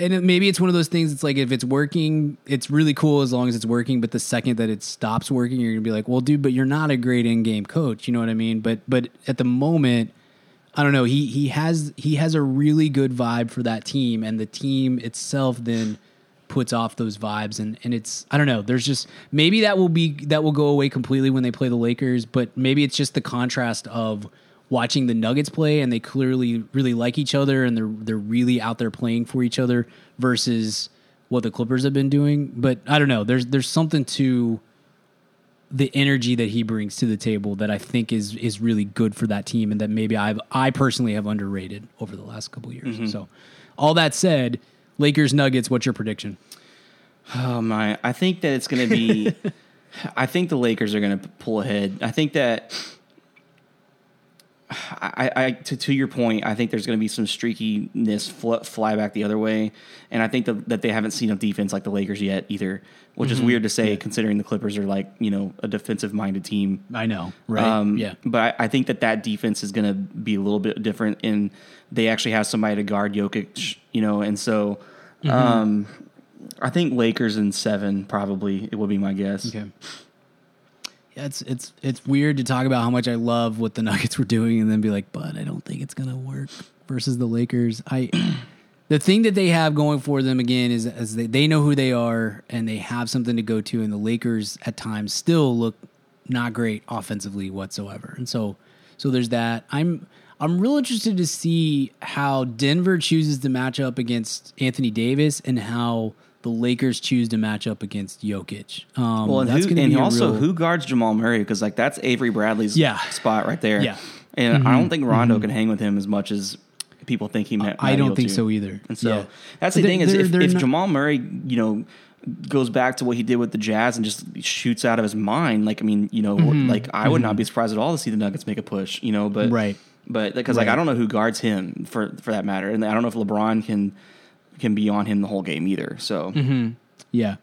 [0.01, 2.93] and it, maybe it's one of those things it's like if it's working, it's really
[2.93, 5.81] cool as long as it's working, but the second that it stops working, you're to
[5.81, 8.33] be like, "Well, dude, but you're not a great in-game coach." You know what I
[8.33, 8.59] mean?
[8.59, 10.11] But but at the moment,
[10.75, 11.03] I don't know.
[11.03, 14.99] He he has he has a really good vibe for that team, and the team
[14.99, 15.97] itself then
[16.47, 18.61] puts off those vibes, and and it's I don't know.
[18.61, 21.75] There's just maybe that will be that will go away completely when they play the
[21.75, 24.27] Lakers, but maybe it's just the contrast of
[24.71, 28.59] watching the Nuggets play, and they clearly really like each other, and they're they're really
[28.59, 29.85] out there playing for each other
[30.17, 30.89] versus
[31.29, 32.51] what the Clippers have been doing.
[32.55, 33.23] But I don't know.
[33.23, 34.59] There's there's something to
[35.69, 39.15] the energy that he brings to the table that I think is is really good
[39.15, 42.73] for that team and that maybe I've I personally have underrated over the last couple
[42.73, 42.95] years.
[42.95, 43.07] Mm-hmm.
[43.07, 43.29] So
[43.77, 44.59] all that said,
[44.97, 46.37] Lakers Nuggets, what's your prediction?
[47.35, 47.97] Oh my!
[48.03, 49.35] I think that it's going to be.
[50.15, 51.99] I think the Lakers are going to pull ahead.
[52.01, 52.73] I think that.
[54.71, 58.57] I, I to, to your point, I think there's going to be some streakiness fl-
[58.63, 59.71] fly back the other way,
[60.09, 62.81] and I think that, that they haven't seen a defense like the Lakers yet either,
[63.15, 66.45] which is weird to say considering the Clippers are like you know a defensive minded
[66.45, 66.83] team.
[66.93, 67.63] I know, right?
[67.65, 68.13] Um, yeah.
[68.25, 71.19] But I, I think that that defense is going to be a little bit different,
[71.23, 71.51] and
[71.91, 74.79] they actually have somebody to guard Jokic, you know, and so
[75.23, 75.29] Mm-hmm.
[75.37, 75.87] um,
[76.59, 79.47] I think Lakers in seven probably it would be my guess.
[79.47, 79.69] Okay.
[81.15, 84.17] Yeah, it's it's it's weird to talk about how much I love what the Nuggets
[84.17, 86.49] were doing and then be like, but I don't think it's gonna work
[86.87, 87.81] versus the Lakers.
[87.87, 88.09] I
[88.87, 91.75] the thing that they have going for them again is as they, they know who
[91.75, 95.57] they are and they have something to go to, and the Lakers at times still
[95.57, 95.75] look
[96.27, 98.13] not great offensively whatsoever.
[98.17, 98.55] And so
[98.97, 99.65] so there's that.
[99.71, 100.07] I'm
[100.39, 105.59] I'm real interested to see how Denver chooses to match up against Anthony Davis and
[105.59, 106.13] how
[106.43, 108.85] the Lakers choose to match up against Jokic.
[108.97, 111.75] Um, Well, and, that's who, and be also real- who guards Jamal Murray because like
[111.75, 112.97] that's Avery Bradley's Yeah.
[113.09, 113.81] spot right there.
[113.81, 113.93] Yeah.
[113.93, 114.39] Mm-hmm.
[114.39, 116.57] and I don't think Rondo can hang with him as much as
[117.05, 117.75] people think he might.
[117.79, 118.33] I don't think to.
[118.33, 118.79] so either.
[118.87, 119.23] And so Yeah.
[119.59, 121.83] that's But the thing is if, if not- Jamal Murray, you know,
[122.47, 125.15] goes back to what he did with the Jazz and just shoots out of his
[125.15, 127.97] mind, like I mean, you know, like I would not be surprised at all to
[127.97, 129.53] see the Nuggets make a push, you know, but Mm-hmm.
[129.55, 129.77] Right.
[130.07, 132.93] but because like I don't know who guards him for for that matter, and I
[132.93, 133.91] don't know if LeBron can
[134.59, 135.95] can be on him the whole game either.
[135.99, 136.71] So Mm-hmm.
[137.11, 137.35] Yeah.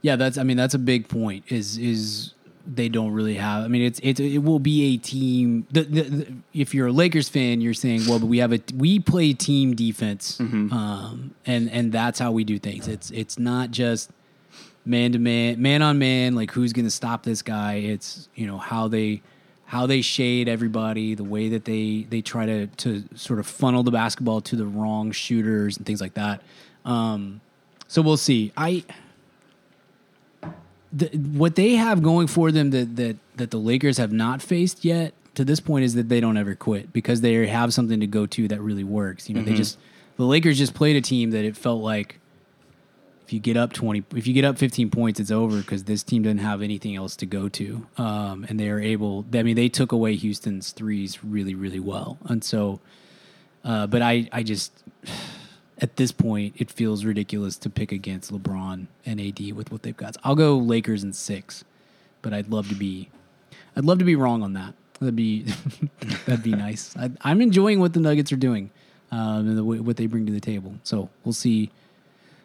[0.00, 0.36] Yeah, that's.
[0.36, 1.44] I mean, that's a big point.
[1.48, 2.34] Is is
[2.66, 3.64] they don't really have.
[3.64, 5.66] I mean, it's it's it will be a team.
[5.70, 8.60] The, the, the, if you're a Lakers fan, you're saying, well, but we have a
[8.76, 12.88] we play team defense, um, and and that's how we do things.
[12.88, 14.10] It's it's not just
[14.84, 16.34] man to man, man on man.
[16.34, 17.74] Like who's going to stop this guy?
[17.74, 19.22] It's you know how they
[19.72, 23.82] how they shade everybody, the way that they they try to to sort of funnel
[23.82, 26.42] the basketball to the wrong shooters and things like that.
[26.84, 27.40] Um,
[27.88, 28.52] so we'll see.
[28.54, 28.84] I
[30.92, 34.84] the, what they have going for them that that that the Lakers have not faced
[34.84, 38.06] yet to this point is that they don't ever quit because they have something to
[38.06, 39.26] go to that really works.
[39.26, 39.78] You know, they just
[40.18, 42.18] the Lakers just played a team that it felt like
[43.32, 46.02] if you get up 20 if you get up 15 points it's over because this
[46.02, 47.86] team doesn't have anything else to go to.
[47.96, 52.18] Um, and they are able i mean they took away houston's threes really really well.
[52.26, 52.80] And so
[53.64, 54.84] uh, but i i just
[55.78, 59.96] at this point it feels ridiculous to pick against lebron and ad with what they've
[59.96, 60.14] got.
[60.16, 61.64] So i'll go lakers in six
[62.20, 63.08] but i'd love to be
[63.76, 64.74] i'd love to be wrong on that.
[65.00, 65.46] That'd be
[66.26, 66.94] that'd be nice.
[66.98, 68.70] I, i'm enjoying what the nuggets are doing
[69.10, 70.74] um, and the, what they bring to the table.
[70.84, 71.70] So we'll see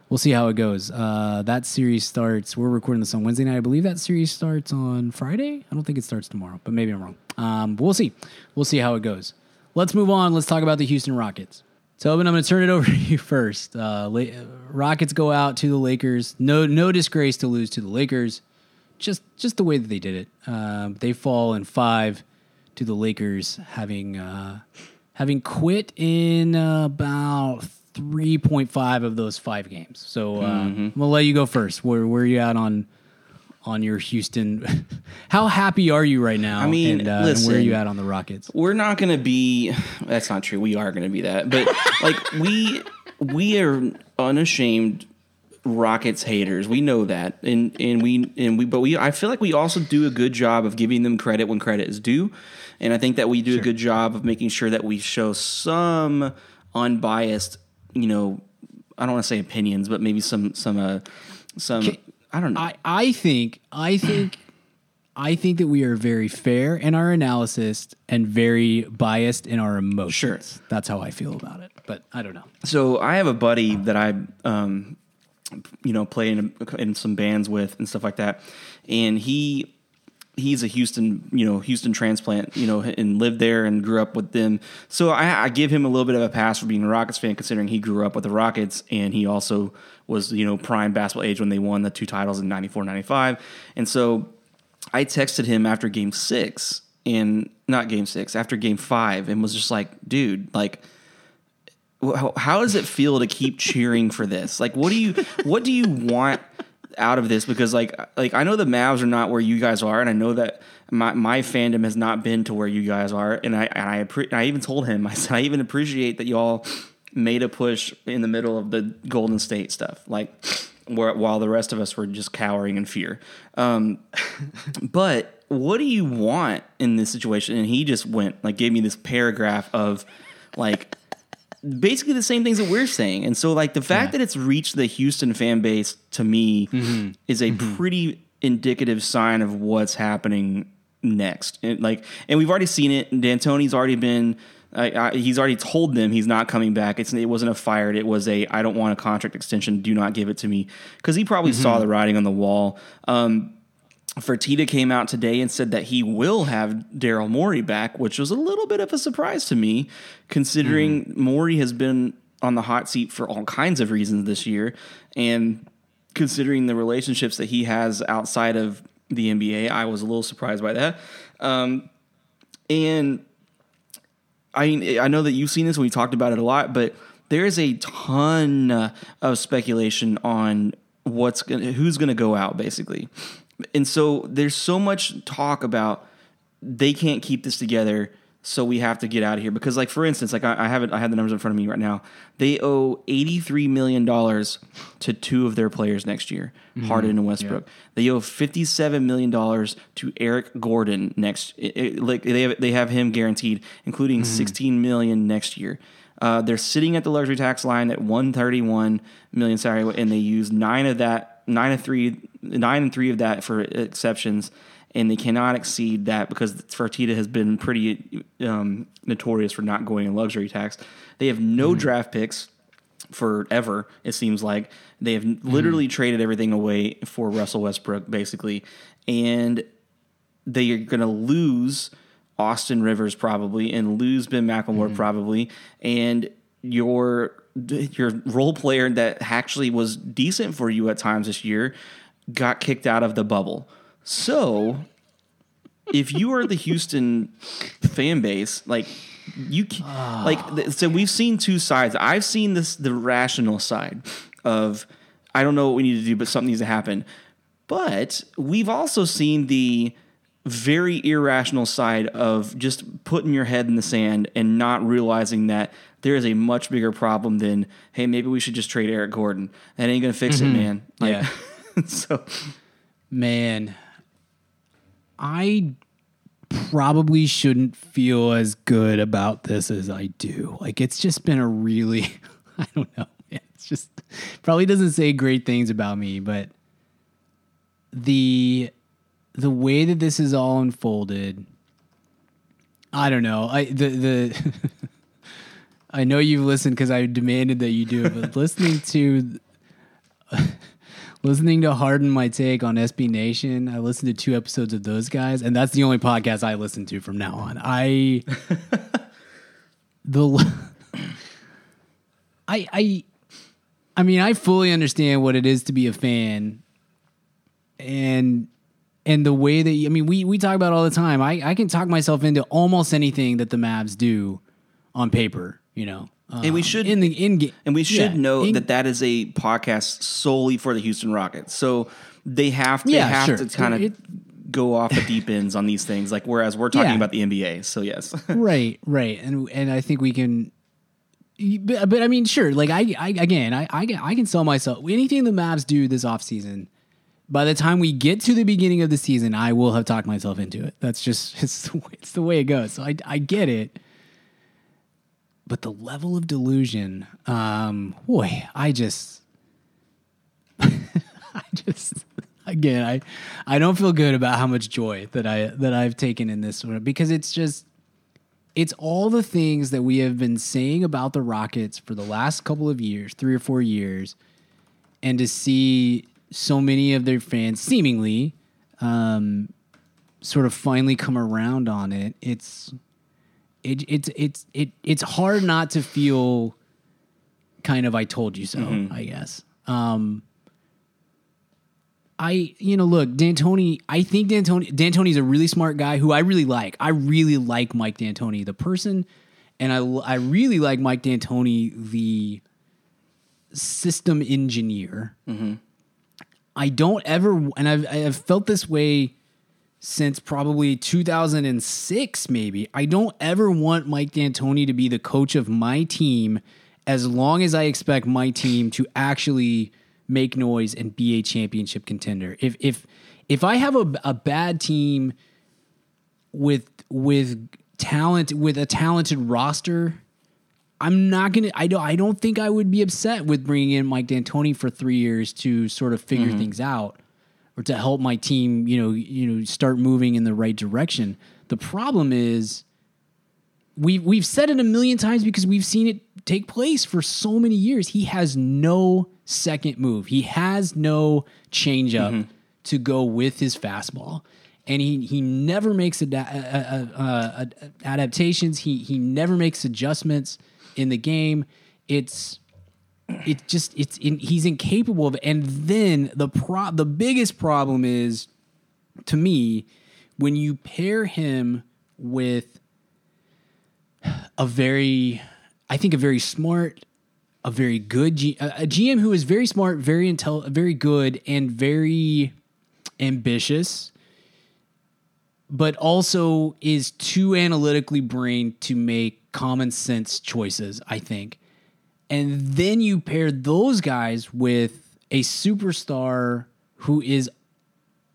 [0.09, 0.91] we'll see how it goes.
[0.91, 2.55] Uh, that series starts.
[2.55, 3.57] We're recording this on Wednesday night.
[3.57, 5.65] I believe that series starts on Friday.
[5.71, 7.15] I don't think it starts tomorrow, but maybe I'm wrong.
[7.37, 8.13] Um, we'll see.
[8.55, 9.33] We'll see how it goes.
[9.75, 10.33] Let's move on.
[10.33, 11.63] Let's talk about the Houston Rockets.
[11.99, 13.75] Tobin, I'm going to turn it over to you first.
[13.75, 14.25] Uh, La-
[14.69, 16.35] Rockets go out to the Lakers.
[16.39, 18.41] No, no disgrace to lose to the Lakers.
[18.99, 20.27] Just, just the way that they did it.
[20.47, 22.23] Um, they fall in five
[22.75, 24.61] to the Lakers, having uh,
[25.13, 26.55] having quit in
[27.99, 30.03] uh, about 3.5 of those five games.
[30.05, 31.83] So uh, I'm gonna let you go first.
[31.83, 32.87] Where where are you at on
[33.63, 34.85] on your Houston?
[35.29, 36.59] How happy are you right now?
[36.61, 38.49] I mean, and, uh, and where are you at on the Rockets?
[38.53, 39.73] we're not going to be
[40.05, 41.67] that's not true we are going to be that but
[42.01, 42.81] like we
[43.19, 45.05] we are unashamed
[45.65, 49.41] rockets haters we know that and and we and we but we i feel like
[49.41, 52.31] we also do a good job of giving them credit when credit is due
[52.79, 55.33] and i think that we do a good job of making sure that we show
[55.33, 56.33] some
[56.73, 57.57] unbiased
[58.01, 58.39] you know
[58.97, 60.99] i don't want to say opinions but maybe some some uh
[61.57, 61.97] some
[62.33, 64.37] i don't know I, I think I think
[65.19, 69.77] I think that we are very fair in our analysis and very biased in our
[69.77, 70.13] emotions.
[70.13, 70.39] Sure.
[70.69, 71.71] That's how I feel about it.
[71.87, 72.43] But I don't know.
[72.63, 74.13] So I have a buddy that I,
[74.45, 74.95] um,
[75.83, 78.41] you know, play in, in some bands with and stuff like that,
[78.87, 79.73] and he
[80.37, 84.15] he's a Houston, you know, Houston transplant, you know, and lived there and grew up
[84.15, 84.59] with them.
[84.87, 87.17] So I, I give him a little bit of a pass for being a Rockets
[87.17, 89.73] fan, considering he grew up with the Rockets and he also
[90.05, 93.41] was, you know, prime basketball age when they won the two titles in 94, 95.
[93.75, 94.29] And so
[94.93, 99.55] I texted him after game six and not game six, after game five and was
[99.55, 100.81] just like, dude, like,
[102.01, 104.59] how, how does it feel to keep cheering for this?
[104.59, 105.13] Like, what do you
[105.43, 106.41] what do you want
[106.97, 107.45] out of this?
[107.45, 110.13] Because like like I know the Mavs are not where you guys are, and I
[110.13, 110.61] know that
[110.91, 114.03] my my fandom has not been to where you guys are, and I and I
[114.03, 116.65] appre- I even told him I said I even appreciate that y'all
[117.13, 120.33] made a push in the middle of the Golden State stuff, like
[120.87, 123.19] where while the rest of us were just cowering in fear.
[123.55, 123.99] Um,
[124.81, 127.57] but what do you want in this situation?
[127.57, 130.05] And he just went like gave me this paragraph of
[130.55, 130.96] like
[131.79, 133.25] basically the same things that we're saying.
[133.25, 137.11] And so like the fact that it's reached the Houston fan base to me mm-hmm.
[137.27, 137.75] is a mm-hmm.
[137.75, 140.71] pretty indicative sign of what's happening
[141.03, 141.59] next.
[141.63, 143.09] And like and we've already seen it.
[143.11, 144.37] D'Antoni's already been
[144.73, 146.99] I, I, he's already told them he's not coming back.
[146.99, 147.95] It's, it wasn't a fired.
[147.95, 149.81] It was a I don't want a contract extension.
[149.81, 151.81] Do not give it to me because he probably saw mm-hmm.
[151.81, 152.77] the writing on the wall.
[153.07, 153.56] Um,
[154.17, 158.31] Fertitta came out today and said that he will have Daryl Morey back, which was
[158.31, 159.89] a little bit of a surprise to me,
[160.27, 164.73] considering Morey has been on the hot seat for all kinds of reasons this year,
[165.15, 165.67] and
[166.13, 170.61] considering the relationships that he has outside of the NBA, I was a little surprised
[170.63, 170.99] by that.
[171.39, 171.89] Um,
[172.69, 173.23] and
[174.53, 175.77] I mean, I know that you've seen this.
[175.77, 176.95] We talked about it a lot, but
[177.29, 178.91] there is a ton
[179.21, 183.07] of speculation on what's gonna, who's going to go out, basically.
[183.73, 186.05] And so there's so much talk about
[186.61, 188.11] they can't keep this together,
[188.43, 189.51] so we have to get out of here.
[189.51, 191.53] Because, like for instance, like I, I have it, I have the numbers in front
[191.53, 192.01] of me right now.
[192.37, 194.59] They owe 83 million dollars
[194.99, 196.53] to two of their players next year,
[196.83, 197.67] Harden and Westbrook.
[197.95, 201.53] They owe 57 million dollars to Eric Gordon next.
[201.57, 205.79] it- it- like they have, they have him guaranteed, including 16 million next year.
[206.21, 209.01] Uh, they're sitting at the luxury tax line at 131
[209.31, 213.17] million salary, and they use nine of that, nine of three, nine and three of
[213.17, 214.51] that for exceptions,
[214.93, 220.05] and they cannot exceed that because Fertitta has been pretty um, notorious for not going
[220.05, 220.77] in luxury tax.
[221.17, 221.79] They have no mm-hmm.
[221.79, 222.49] draft picks.
[223.11, 223.87] forever.
[224.03, 225.47] It seems like they have mm-hmm.
[225.47, 228.63] literally traded everything away for Russell Westbrook, basically,
[229.07, 229.63] and
[230.45, 231.91] they are going to lose
[232.37, 234.95] Austin Rivers probably and lose Ben McLemore mm-hmm.
[234.95, 235.49] probably,
[235.81, 236.29] and
[236.61, 237.36] your
[237.97, 241.73] your role player that actually was decent for you at times this year
[242.33, 243.67] got kicked out of the bubble.
[244.03, 244.85] So,
[245.93, 247.27] if you are the Houston
[247.81, 248.87] fan base, like
[249.35, 251.95] you, ca- like th- so, we've seen two sides.
[251.99, 254.01] I've seen this the rational side
[254.43, 254.85] of
[255.33, 257.05] I don't know what we need to do, but something needs to happen.
[257.67, 259.93] But we've also seen the
[260.45, 265.73] very irrational side of just putting your head in the sand and not realizing that
[266.07, 269.51] there is a much bigger problem than hey maybe we should just trade Eric Gordon.
[269.75, 270.53] That ain't gonna fix it, mm-hmm.
[270.53, 270.87] man.
[271.01, 271.29] Like, Yeah.
[271.85, 272.23] so
[273.11, 273.75] Man,
[275.19, 275.73] I
[276.47, 280.57] probably shouldn't feel as good about this as I do.
[280.61, 282.21] Like it's just been a really
[282.57, 283.07] I don't know.
[283.29, 283.89] It's just
[284.43, 286.51] probably doesn't say great things about me, but
[287.91, 288.71] the
[289.33, 291.45] the way that this is all unfolded
[292.93, 293.49] I don't know.
[293.49, 294.53] I the the
[295.89, 299.39] I know you've listened because I demanded that you do it, but listening to
[301.23, 305.07] listening to Harden My Take on SB Nation, I listened to two episodes of those
[305.07, 307.57] guys, and that's the only podcast I listen to from now on.
[307.61, 308.23] I
[310.05, 310.53] the
[312.47, 313.03] I I
[313.95, 316.63] I mean, I fully understand what it is to be a fan,
[317.79, 318.47] and
[319.05, 321.21] and the way that I mean, we we talk about it all the time.
[321.21, 324.41] I I can talk myself into almost anything that the Mavs do
[324.93, 325.61] on paper.
[325.77, 328.47] You know, And we Um, should- in the in game, And we should Yeah, note
[328.47, 331.53] in- that that is a podcast solely for the Houston Rockets.
[331.53, 331.87] So
[332.25, 333.37] they have to Yeah, have sure.
[333.37, 336.11] to kind of It- go off the deep ends on these things.
[336.11, 336.95] Like whereas we're talking Yeah.
[336.95, 337.61] about the NBA.
[337.63, 340.51] So yes, right, right, and and I think we can.
[341.39, 342.51] But, but I mean, sure.
[342.51, 345.87] Like I, I again, I, I, can- I can sell myself anything the Mavs do
[345.87, 346.65] this offseason.
[347.29, 350.07] By the time we get to the beginning of the season, I will have talked
[350.07, 350.73] myself into it.
[350.79, 352.73] That's just it's the way, it's the way it goes.
[352.73, 353.77] So I I get it.
[355.47, 359.21] But the level of delusion, um, boy, I just,
[360.59, 362.05] I just,
[362.45, 363.01] again, I,
[363.45, 366.65] I don't feel good about how much joy that I that I've taken in this
[366.65, 367.65] one because it's just,
[368.55, 372.43] it's all the things that we have been saying about the Rockets for the last
[372.43, 374.15] couple of years, three or four years,
[375.01, 378.35] and to see so many of their fans seemingly,
[378.81, 379.53] um,
[380.19, 382.15] sort of finally come around on it.
[382.21, 382.73] It's,
[383.67, 386.55] it, it's it's it it's hard not to feel
[387.63, 388.59] kind of I told you so,
[388.91, 389.43] I guess.
[389.65, 390.23] Um
[392.17, 396.19] I you know look, D'Antoni, I think D'Antoni D'Antoni's a really smart guy who I
[396.19, 396.77] really like.
[396.79, 399.05] I really like Mike D'Antoni the person
[399.59, 402.41] and I I really like Mike D'Antoni the
[403.53, 405.15] system engineer.
[406.55, 409.13] I don't ever and I've I've felt this way
[409.79, 412.67] since probably 2006 maybe.
[412.73, 416.39] I don't ever want Mike D'Antoni to be the coach of my team
[416.85, 419.71] as long as I expect my team to actually
[420.07, 422.37] make noise and be a championship contender.
[422.39, 422.87] If if
[423.29, 425.13] if I have a, a bad team
[426.31, 430.01] with with talent with a talented roster,
[430.79, 431.51] I'm not gonna.
[431.53, 431.81] I don't.
[431.81, 435.33] I don't think I would be upset with bringing in Mike D'Antoni for three years
[435.33, 436.37] to sort of figure mm-hmm.
[436.37, 436.99] things out,
[437.57, 438.67] or to help my team.
[438.67, 441.17] You know, you know, start moving in the right direction.
[441.49, 442.63] The problem is,
[443.75, 447.39] we've we've said it a million times because we've seen it take place for so
[447.39, 447.89] many years.
[447.89, 450.07] He has no second move.
[450.07, 452.27] He has no changeup
[452.65, 454.21] to go with his fastball.
[454.69, 457.45] And he, he never makes uh, uh, uh, uh,
[457.85, 458.59] adaptations.
[458.59, 460.37] He he never makes adjustments
[460.75, 461.45] in the game.
[461.87, 462.39] It's
[463.07, 465.15] it just it's in, he's incapable of.
[465.23, 468.27] And then the pro the biggest problem is
[469.05, 469.65] to me
[470.17, 471.63] when you pair him
[471.97, 472.59] with
[474.37, 475.21] a very
[475.69, 476.85] I think a very smart
[477.45, 481.21] a very good G, a, a GM who is very smart, very intel, very good
[481.27, 482.33] and very
[482.99, 483.91] ambitious
[485.49, 491.39] but also is too analytically brained to make common sense choices, I think.
[492.09, 496.45] And then you pair those guys with a superstar
[496.77, 497.29] who is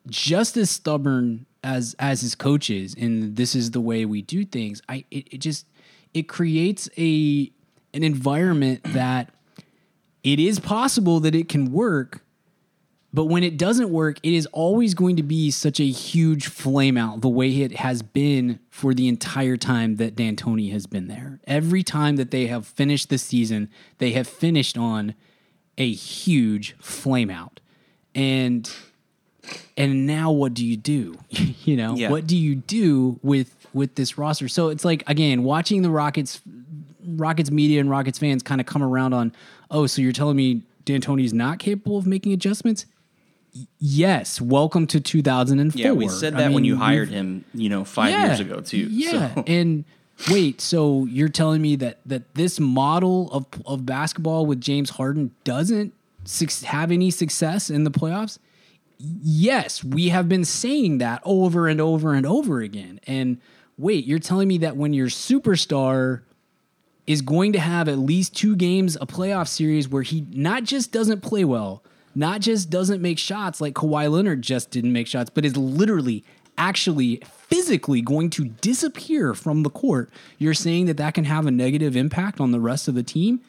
[0.08, 4.44] just as stubborn as as his coach is, and this is the way we do
[4.44, 4.82] things.
[4.88, 5.66] I it, it just
[6.12, 7.50] it creates a
[7.94, 9.30] an environment that
[10.24, 12.21] it is possible that it can work,
[13.14, 16.96] but when it doesn't work, it is always going to be such a huge flame
[16.96, 21.38] out the way it has been for the entire time that D'Antoni has been there.
[21.46, 25.14] Every time that they have finished the season, they have finished on
[25.76, 27.60] a huge flame out.
[28.14, 28.70] And
[29.76, 31.18] and now what do you do?
[31.30, 32.10] you know, Yeah.
[32.10, 34.48] what do you do with with this roster?
[34.48, 36.40] So it's like again, watching the Rockets
[37.06, 39.32] Rockets media and Rockets fans kind of come around on,
[39.70, 42.86] oh, so you're telling me D'Antoni's not capable of making adjustments?
[43.78, 44.40] Yes.
[44.40, 45.80] Welcome to 2004.
[45.80, 48.88] Yeah, we said I that when you hired him, you know, five years ago too.
[48.90, 49.44] Yeah, So.
[49.46, 49.84] and
[50.30, 55.32] wait, so you're telling me that that this model of of basketball with James Harden
[55.44, 55.92] doesn't
[56.64, 58.38] have any success in the playoffs?
[58.98, 63.00] Yes, we have been saying that over and over and over again.
[63.06, 63.38] And
[63.76, 66.22] wait, you're telling me that when your superstar
[67.06, 70.92] is going to have at least two games, a playoff series where he not just
[70.92, 71.82] doesn't play well,
[72.14, 76.24] not just doesn't make shots like Kawhi Leonard just didn't make shots, but is literally
[76.58, 80.10] actually physically going to disappear from the court.
[80.38, 83.40] You're saying that that can have a negative impact on the rest of the team?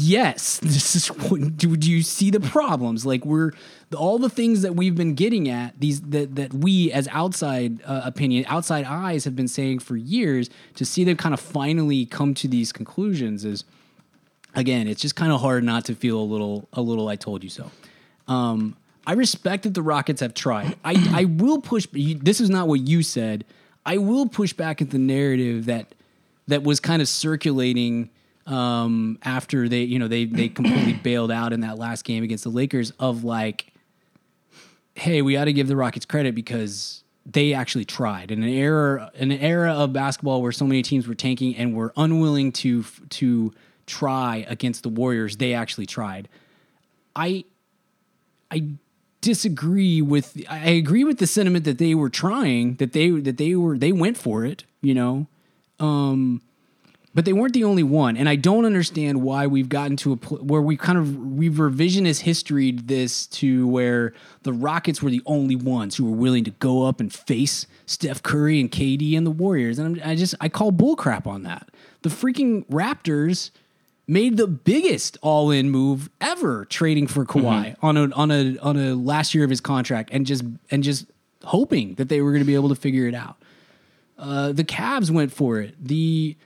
[0.00, 3.06] Yes, this is what do, do you see the problems?
[3.06, 3.52] Like we're
[3.96, 8.02] all the things that we've been getting at these that that we as outside uh,
[8.04, 10.50] opinion, outside eyes have been saying for years.
[10.74, 13.64] To see them kind of finally come to these conclusions is
[14.56, 17.44] again, it's just kind of hard not to feel a little a little I told
[17.44, 17.70] you so.
[18.26, 18.76] Um,
[19.06, 20.76] I respect that the Rockets have tried.
[20.84, 21.86] I I will push.
[21.92, 23.44] This is not what you said.
[23.84, 25.94] I will push back at the narrative that
[26.48, 28.10] that was kind of circulating
[28.46, 32.42] um, after they you know they they completely bailed out in that last game against
[32.42, 33.72] the Lakers of like,
[34.94, 39.10] hey, we got to give the Rockets credit because they actually tried in an era
[39.16, 43.52] an era of basketball where so many teams were tanking and were unwilling to to
[43.86, 45.36] try against the Warriors.
[45.36, 46.28] They actually tried.
[47.14, 47.44] I
[48.50, 48.74] I
[49.20, 53.56] disagree with I agree with the sentiment that they were trying that they that they
[53.56, 55.26] were they went for it, you know.
[55.80, 56.42] Um
[57.12, 60.16] but they weren't the only one and I don't understand why we've gotten to a
[60.16, 64.12] pl- where we kind of we've revisionist historied this to where
[64.42, 68.22] the Rockets were the only ones who were willing to go up and face Steph
[68.22, 71.70] Curry and KD and the Warriors and I'm, I just I call bullcrap on that.
[72.02, 73.50] The freaking Raptors
[74.08, 78.94] made the biggest all-in move ever trading for Kawhi on a on a on a
[78.94, 81.06] last year of his contract and just and just
[81.44, 83.36] hoping that they were going to be able to figure it out.
[84.18, 85.74] Uh, the Cavs went for it.
[85.84, 86.36] The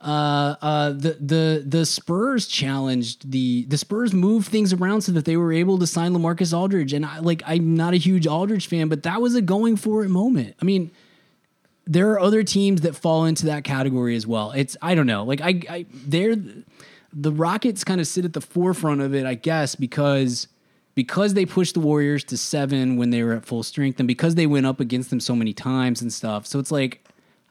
[0.00, 5.26] uh, uh, the the the Spurs challenged the the Spurs moved things around so that
[5.26, 6.94] they were able to sign LaMarcus Aldridge.
[6.94, 10.02] And I like I'm not a huge Aldridge fan, but that was a going for
[10.02, 10.56] it moment.
[10.60, 10.90] I mean,
[11.86, 14.52] there are other teams that fall into that category as well.
[14.52, 15.24] It's I don't know.
[15.24, 16.36] Like I, I they're
[17.12, 20.48] the Rockets kind of sit at the forefront of it, I guess, because
[20.94, 24.34] because they pushed the Warriors to seven when they were at full strength, and because
[24.34, 26.46] they went up against them so many times and stuff.
[26.46, 27.04] So it's like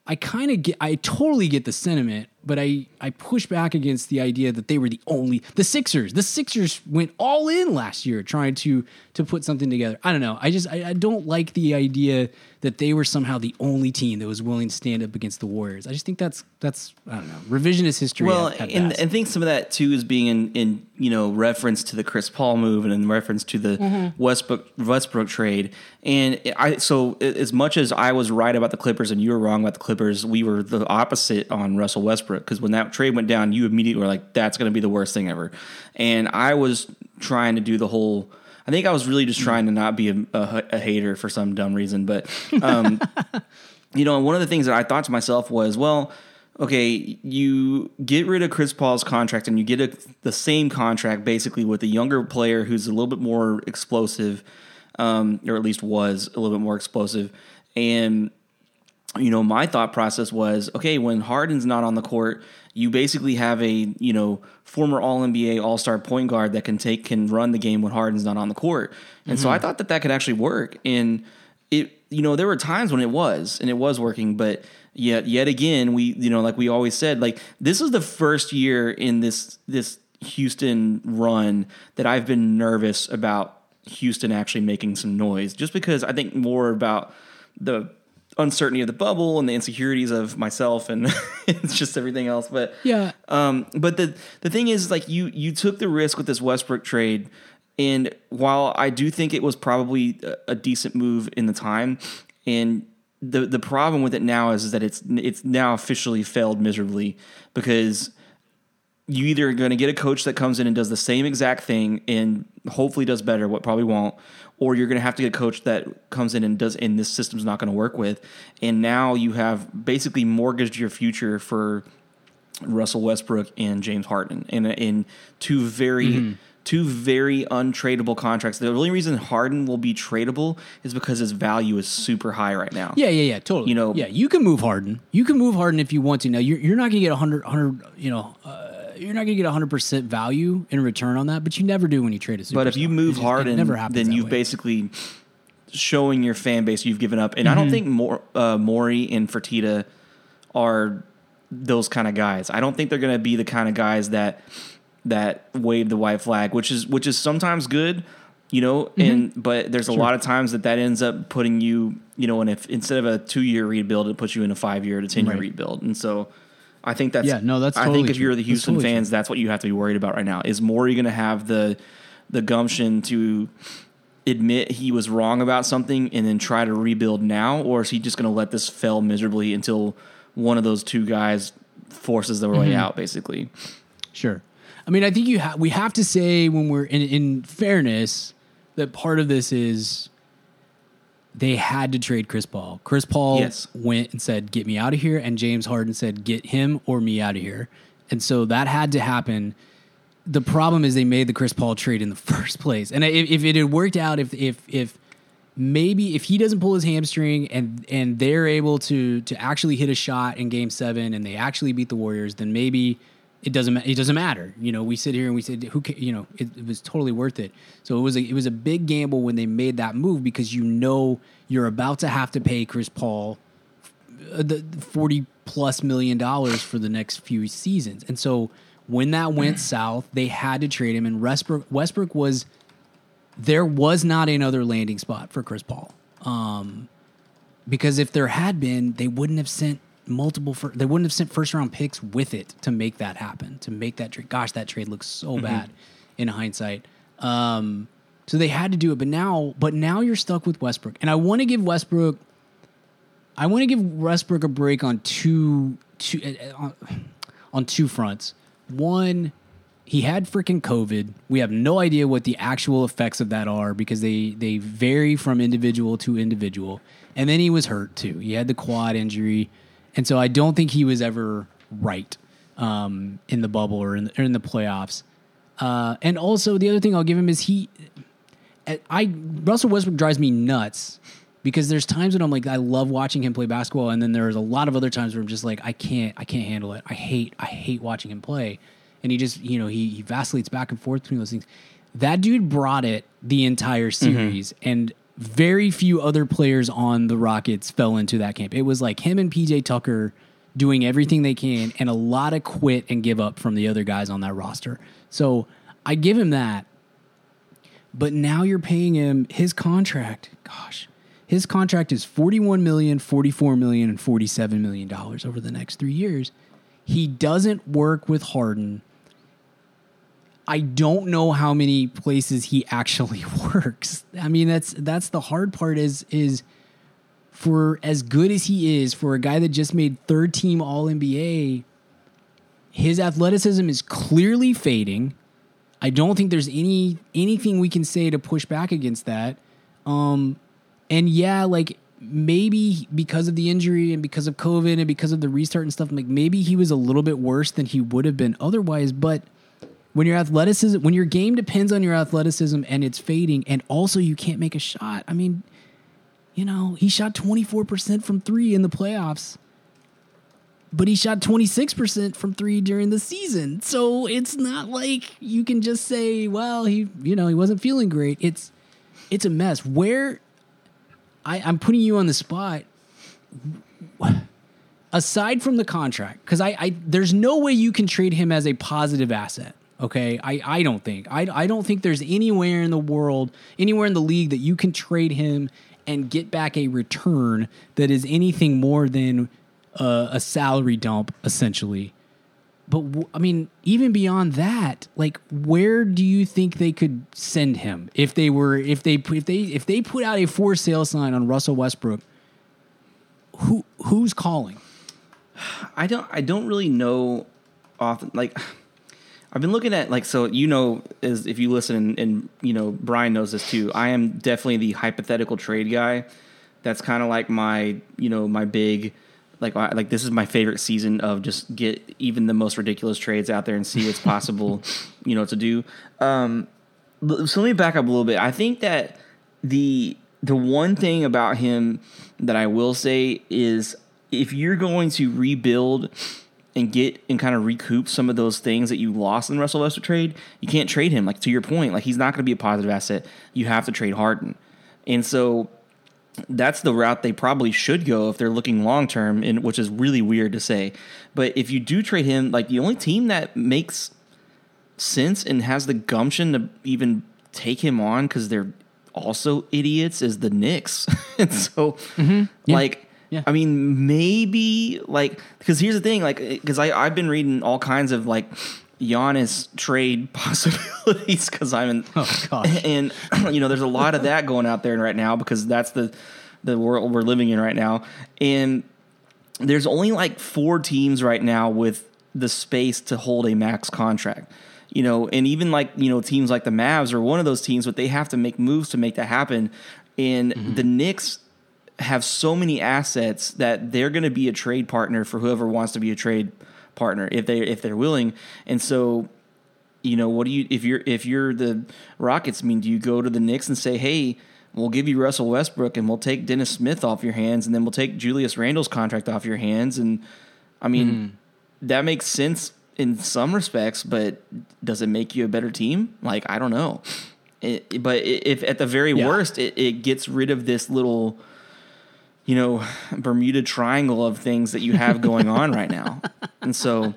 [0.07, 4.09] I kind of get, I totally get the sentiment, but I I push back against
[4.09, 6.13] the idea that they were the only the Sixers.
[6.13, 8.85] The Sixers went all in last year trying to
[9.15, 9.99] to put something together.
[10.03, 10.37] I don't know.
[10.41, 12.29] I just I, I don't like the idea
[12.61, 15.47] that they were somehow the only team that was willing to stand up against the
[15.47, 15.87] Warriors.
[15.87, 18.27] I just think that's that's I don't know revisionist history.
[18.27, 19.01] Well, and best.
[19.01, 22.03] I think some of that too is being in, in you know reference to the
[22.03, 24.21] Chris Paul move and in reference to the Mm-hmm.
[24.21, 25.73] Westbrook Westbrook trade.
[26.03, 29.39] And I so as much as I was right about the Clippers and you were
[29.39, 33.15] wrong about the Clippers, we were the opposite on Russell Westbrook because when that trade
[33.15, 35.51] went down, you immediately were like, "That's going to be the worst thing ever."
[35.95, 36.87] And I was
[37.19, 38.31] trying to do the whole.
[38.67, 41.27] I think I was really just trying to not be a, a, a hater for
[41.27, 42.29] some dumb reason, but
[42.61, 43.01] um,
[43.95, 46.11] you know, one of the things that I thought to myself was, well,
[46.59, 51.23] okay, you get rid of Chris Paul's contract and you get a, the same contract
[51.23, 54.43] basically with a younger player who's a little bit more explosive,
[54.99, 57.31] um, or at least was a little bit more explosive.
[57.75, 58.29] And,
[59.17, 63.35] you know, my thought process was, okay, when Harden's not on the court, you basically
[63.35, 67.27] have a, you know, former All NBA All Star point guard that can take, can
[67.27, 68.93] run the game when Harden's not on the court.
[69.25, 69.55] And so mm-hmm.
[69.55, 70.77] I thought that that could actually work.
[70.85, 71.23] And,
[71.71, 74.63] it you know there were times when it was and it was working but
[74.93, 78.51] yet yet again we you know like we always said like this is the first
[78.51, 81.65] year in this this Houston run
[81.95, 86.69] that I've been nervous about Houston actually making some noise just because I think more
[86.69, 87.13] about
[87.59, 87.89] the
[88.39, 91.07] uncertainty of the bubble and the insecurities of myself and
[91.47, 92.47] it's just everything else.
[92.47, 96.25] But yeah, um, but the the thing is, like you you took the risk with
[96.25, 97.29] this Westbrook trade,
[97.77, 101.99] and while I do think it was probably a, a decent move in the time,
[102.47, 102.87] and
[103.21, 107.17] the the problem with it now is, is that it's it's now officially failed miserably
[107.53, 108.11] because
[109.07, 111.25] you either are going to get a coach that comes in and does the same
[111.25, 114.13] exact thing and hopefully does better, what probably won't,
[114.59, 116.99] or you're going to have to get a coach that comes in and does and
[116.99, 118.21] this system's not going to work with.
[118.61, 121.83] And now you have basically mortgaged your future for
[122.61, 125.05] Russell Westbrook and James Harden in in
[125.39, 126.33] two very Mm-hmm.
[126.65, 128.59] two very untradeable contracts.
[128.59, 132.71] The only reason Harden will be tradable is because his value is super high right
[132.73, 132.93] now.
[132.97, 133.69] Yeah, yeah, yeah, totally.
[133.69, 134.99] You know- yeah, you can move Harden.
[135.11, 136.29] You can move Harden if you want to.
[136.29, 138.68] Now, you're, you're not going to get 100, 100, you know, uh,
[138.99, 142.03] you're not going to get 100% value in return on that, but you never do
[142.03, 142.53] when you trade a superstar.
[142.55, 144.31] But if you move just- Harden, never happens then you've way.
[144.31, 144.89] basically
[145.71, 147.35] showing your fan base you've given up.
[147.37, 147.59] And I Mm-hmm.
[147.61, 149.85] don't think Mor- uh, Morey and Fertitta
[150.55, 151.03] are
[151.51, 152.49] those kind of guys.
[152.49, 154.41] I don't think they're going to be the kind of guys that
[155.05, 158.03] that wave the white flag, which is which is sometimes good,
[158.51, 158.85] you know.
[158.85, 159.01] Mm-hmm.
[159.01, 162.41] And but there's a lot of times that that ends up putting you, you know,
[162.41, 165.01] and if instead of a two year rebuild, it puts you in a five year
[165.01, 165.41] to ten year Right.
[165.41, 165.81] rebuild.
[165.81, 166.27] And so.
[166.83, 168.23] I think that's Yeah, no, that's I think if true.
[168.23, 168.95] you're the That's Houston totally true.
[168.97, 170.41] fans, that's what you have to be worried about right now.
[170.45, 171.77] Is Morey going to have the
[172.29, 173.49] the gumption to
[174.27, 177.99] admit he was wrong about something and then try to rebuild now, or is he
[177.99, 179.95] just going to let this fail miserably until
[180.35, 181.51] one of those two guys
[181.89, 182.59] forces their Mm-hmm.
[182.59, 182.95] way out?
[182.95, 183.49] Basically,
[184.11, 184.41] Sure.
[184.87, 188.33] I mean, I think you ha- we have to say when we're in, in fairness
[188.75, 190.08] that part of this is
[191.35, 192.81] they had to trade Chris Paul.
[192.83, 193.67] Chris Paul Yes.
[193.73, 196.99] went and said, "Get me out of here," and James Harden said, "Get him or
[197.01, 197.69] me out of here."
[198.11, 199.53] And so that had to happen.
[200.25, 203.29] The problem is they made the Chris Paul trade in the first place, and if,
[203.29, 204.97] if it had worked out, if if if
[205.55, 209.89] maybe if he doesn't pull his hamstring and and they're able to to actually hit
[209.89, 212.97] a shot in game 7 and they actually beat the Warriors then maybe
[213.43, 216.11] it doesn't it doesn't matter you know we sit here and we said who you
[216.11, 217.51] know it, it was totally worth it
[217.83, 220.53] so it was a, it was a big gamble when they made that move because
[220.53, 223.37] you know you're about to have to pay Chris Paul
[224.33, 228.05] uh, the 40 plus million dollars for the next few seasons.
[228.07, 228.51] And so
[228.87, 232.45] when that went south, they had to trade him and Westbrook Westbrook was
[233.37, 235.93] there was not another landing spot for Chris Paul.
[236.23, 236.89] Um
[237.67, 239.79] because if there had been, they wouldn't have sent
[240.09, 243.59] multiple fir- they wouldn't have sent first round picks with it to make that happen,
[243.59, 244.29] to make that trade.
[244.29, 245.69] Gosh, that trade looks so bad
[246.17, 246.85] in hindsight.
[247.19, 247.87] Um
[248.27, 250.97] so they had to do it, but now but now you're stuck with Westbrook.
[251.01, 252.17] And I want to give Westbrook
[253.39, 256.73] I want to give Westbrook a break on two, two uh, on,
[257.53, 258.33] on two fronts.
[258.67, 259.31] One,
[259.85, 261.13] he had freaking COVID.
[261.29, 265.15] We have no idea what the actual effects of that are because they they vary
[265.15, 266.81] from individual to individual.
[267.15, 268.19] And then he was hurt too.
[268.19, 269.49] He had the quad injury,
[269.99, 272.15] and so I don't think he was ever right
[272.55, 275.03] um, in the bubble or in the, or in the playoffs.
[275.59, 277.67] Uh, and also the other thing I'll give him is he
[278.89, 279.11] I
[279.43, 281.01] Russell Westbrook drives me nuts
[281.43, 284.37] because there's times when I'm like I love watching him play basketball, and then there's
[284.37, 286.83] a lot of other times where I'm just like I can't I can't handle it.
[286.87, 288.57] I hate I hate watching him play,
[289.03, 291.45] and he just you know he, he vacillates back and forth between those things.
[291.93, 297.69] That dude brought it the entire series, and very few other players on the Rockets
[297.69, 298.53] fell into that camp.
[298.53, 300.13] It was like him and PJ Tucker
[300.55, 303.83] doing everything they can, and a lot of quit and give up from the other
[303.83, 304.79] guys on that roster.
[305.09, 305.45] So
[305.85, 306.65] I give him that.
[307.93, 310.29] But now you're paying him his contract.
[310.45, 310.87] Gosh,
[311.27, 315.91] his contract is 41 million, 44 million, and 47 million dollars over the next three
[315.91, 316.31] years.
[316.85, 318.83] He doesn't work with Harden.
[320.49, 323.23] I don't know how many places he actually
[323.53, 324.03] works.
[324.19, 326.41] I mean, that's that's the hard part is is
[327.29, 330.87] for as good as he is for a guy that just made third team all
[330.87, 331.63] NBA,
[332.71, 335.13] his athleticism is clearly fading.
[335.83, 339.37] I don't think there's any anything we can say to push back against that.
[339.85, 340.37] Um,
[340.89, 345.21] and yeah, like maybe because of the injury and because of COVID and because of
[345.21, 348.05] the restart and stuff, like maybe he was a little bit worse than he would
[348.05, 348.91] have been otherwise.
[348.91, 349.21] But
[349.99, 353.99] when your athleticism, when your game depends on your athleticism and it's fading, and also
[353.99, 355.03] you can't make a shot.
[355.09, 355.43] I mean,
[356.35, 359.35] you know, he shot 24% from three in the playoffs
[360.71, 363.61] but he shot 26% from three during the season.
[363.61, 367.89] So it's not like you can just say, well, he, you know, he wasn't feeling
[367.89, 368.19] great.
[368.21, 368.53] It's,
[369.11, 369.65] it's a mess.
[369.65, 370.21] Where
[371.25, 372.63] I, I'm putting you on the spot,
[374.93, 378.47] aside from the contract, because I, I, there's no way you can trade him as
[378.47, 379.55] a positive asset.
[379.79, 380.19] Okay.
[380.23, 383.93] I, I don't think, I, I don't think there's anywhere in the world, anywhere in
[383.93, 385.49] the league that you can trade him
[385.87, 389.29] and get back a return that is anything more than
[389.75, 391.93] uh, a salary dump, essentially.
[392.67, 397.57] But w- I mean, even beyond that, like, where do you think they could send
[397.57, 400.85] him if they were if they if they if they put out a for sale
[400.85, 402.01] sign on Russell Westbrook?
[403.37, 404.59] Who who's calling?
[405.75, 407.25] I don't I don't really know
[407.79, 408.37] often like
[409.31, 412.53] I've been looking at like so you know as if you listen and, and you
[412.53, 413.71] know Brian knows this too.
[413.73, 416.05] I am definitely the hypothetical trade guy.
[416.63, 418.93] That's kind of like my you know my big
[419.39, 422.97] like I- like this is my favorite season of just get even the most ridiculous
[422.97, 424.61] trades out there and see what's possible
[425.05, 425.63] you know to do.
[425.99, 426.47] Um,
[427.01, 428.17] so let me back up a little bit.
[428.19, 428.97] I think that
[429.43, 431.79] the the one thing about him
[432.19, 433.75] that I will say is
[434.11, 435.89] if you're going to rebuild
[436.55, 439.41] and get and kind of recoup some of those things that you lost in the
[439.41, 441.05] Russell Westbrook trade, you can't trade him.
[441.05, 443.05] Like to your point, like he's not going to be a positive asset.
[443.33, 444.35] You have to trade Harden,
[444.87, 445.49] and so
[446.27, 449.69] that's the route they probably should go if they're looking long term, and which is
[449.69, 450.73] really weird to say.
[451.15, 453.91] But if you do trade him, like the only team that makes
[454.77, 458.51] sense and has the gumption to even take him on because they're
[458.93, 460.87] also idiots is the Knicks.
[461.17, 462.51] and so, mm-hmm.
[462.51, 463.23] like, Yeah.
[463.25, 467.59] I mean, maybe like because here's the thing, like, because I I've been reading all
[467.59, 468.29] kinds of like
[468.79, 471.85] Giannis trade possibilities because I'm in.
[471.95, 472.63] Oh, gosh.
[472.65, 472.93] And
[473.31, 475.93] you know, there's a lot of that going out there right now because that's the
[476.43, 477.83] the world we're living in right now,
[478.21, 478.63] and
[479.39, 484.31] there's only like four teams right now with the space to hold a max contract.
[484.71, 487.41] You know, and even like, you know, teams like the Mavs are one of those
[487.41, 489.49] teams, but they have to make moves to make that happen.
[489.97, 490.53] And mm-hmm.
[490.53, 491.17] the Knicks
[491.79, 495.73] have so many assets that they're going to be a trade partner for whoever wants
[495.73, 496.31] to be a trade
[496.75, 498.13] partner if they if they're willing.
[498.45, 499.09] And so,
[499.81, 501.63] you know, what do you if you're if you're the
[501.97, 504.17] Rockets, I mean, do you go to the Knicks and say, "Hey,
[504.53, 507.63] we'll give you Russell Westbrook and we'll take Dennis Smith off your hands and then
[507.63, 510.01] we'll take Julius Randle's contract off your hands." And
[510.61, 511.67] I mean, hmm.
[511.67, 514.21] that makes sense in some respects, but
[514.63, 515.93] does it make you a better team?
[516.01, 516.81] Like, I don't know.
[517.41, 519.05] It, but if at the very Yeah.
[519.07, 521.17] worst, it, it gets rid of this little,
[522.29, 525.99] you know, Bermuda Triangle of things that you have going on right now.
[526.41, 526.93] And so,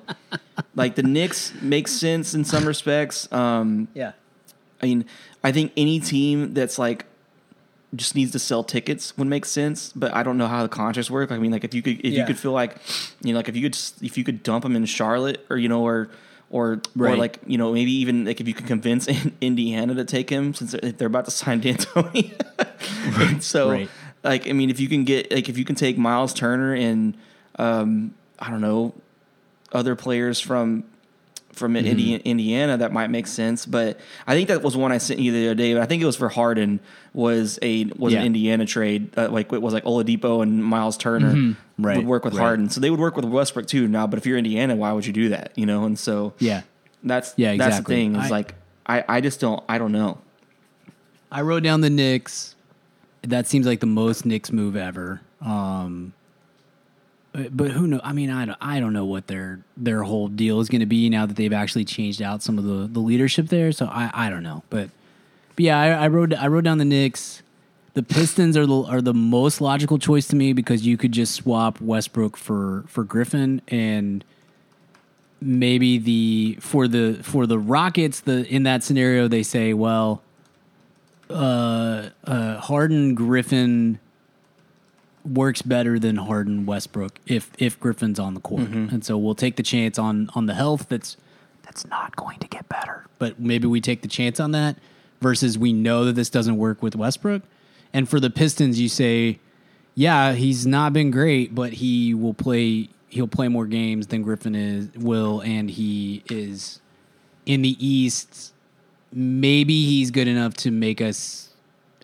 [0.75, 3.29] like, the Knicks makes sense in some respects.
[3.31, 4.11] Um, Yeah.
[4.81, 5.05] I mean,
[5.43, 7.05] I think any team that's like
[7.95, 11.09] just needs to sell tickets would make sense, but I don't know how the contracts
[11.09, 11.31] work.
[11.31, 12.77] I mean, like if you could, if you could feel like,
[13.21, 15.67] you know, like if you could, if you could dump them in Charlotte or you
[15.67, 16.09] know, or
[16.49, 19.09] or or like you know, maybe even like if you could convince
[19.41, 22.31] Indiana to take him since they're, they're about to sign D'Antoni.
[23.19, 23.89] And so, Right.
[24.23, 27.15] Like, I mean, if you can get like if you can take Miles Turner and
[27.57, 28.93] um, I don't know
[29.71, 30.83] other players from
[31.51, 31.85] from Mm-hmm.
[31.85, 33.65] Indi- Indiana that might make sense.
[33.67, 35.73] But I think that was one I sent you the other day.
[35.75, 36.79] But I think it was for Harden
[37.13, 38.21] was a was Yeah.
[38.21, 39.11] an Indiana trade.
[39.15, 41.83] Uh, like it was like Oladipo and Miles Turner Mm-hmm.
[41.85, 42.41] Right, would work with right.
[42.43, 43.87] Harden, so they would work with Westbrook too.
[43.87, 45.51] Now, but if you're Indiana, why would you do that?
[45.55, 46.61] You know, and so Yeah.
[47.03, 47.95] that's Yeah, that's the exactly.
[47.95, 48.15] thing.
[48.15, 48.55] Is I- like
[48.85, 50.19] I I just don't I don't know.
[51.31, 52.52] I wrote down the Knicks.
[53.23, 55.21] That seems like the most Knicks move ever.
[55.41, 56.13] Um,
[57.31, 57.99] but, who know?
[58.03, 60.85] I mean, I don't, I don't know what their their whole deal is going to
[60.85, 63.71] be now that they've actually changed out some of the, the leadership there.
[63.71, 64.61] So I, I don't know.
[64.69, 64.91] But,
[65.55, 67.41] but yeah, I, I wrote I wrote down the Knicks.
[67.95, 71.33] The Pistons are the are the most logical choice to me because you could just
[71.33, 74.23] swap Westbrook for for Griffin and
[75.41, 80.21] maybe the for the for the Rockets the in that scenario they say well
[81.33, 83.99] uh, uh, Harden Griffin
[85.25, 89.55] works better than Harden Westbrook if if Griffin's on the court, and so we'll take
[89.55, 91.17] the chance on on the health that's
[91.63, 94.77] that's not going to get better, but maybe we take the chance on that
[95.21, 97.41] versus we know that this doesn't work with Westbrook,
[97.93, 99.39] and for the Pistons you say,
[99.95, 104.55] yeah, he's not been great, but he will play he'll play more games than Griffin
[104.55, 106.79] is will, and he is
[107.45, 108.52] in the East
[109.13, 111.49] maybe he's good enough to make us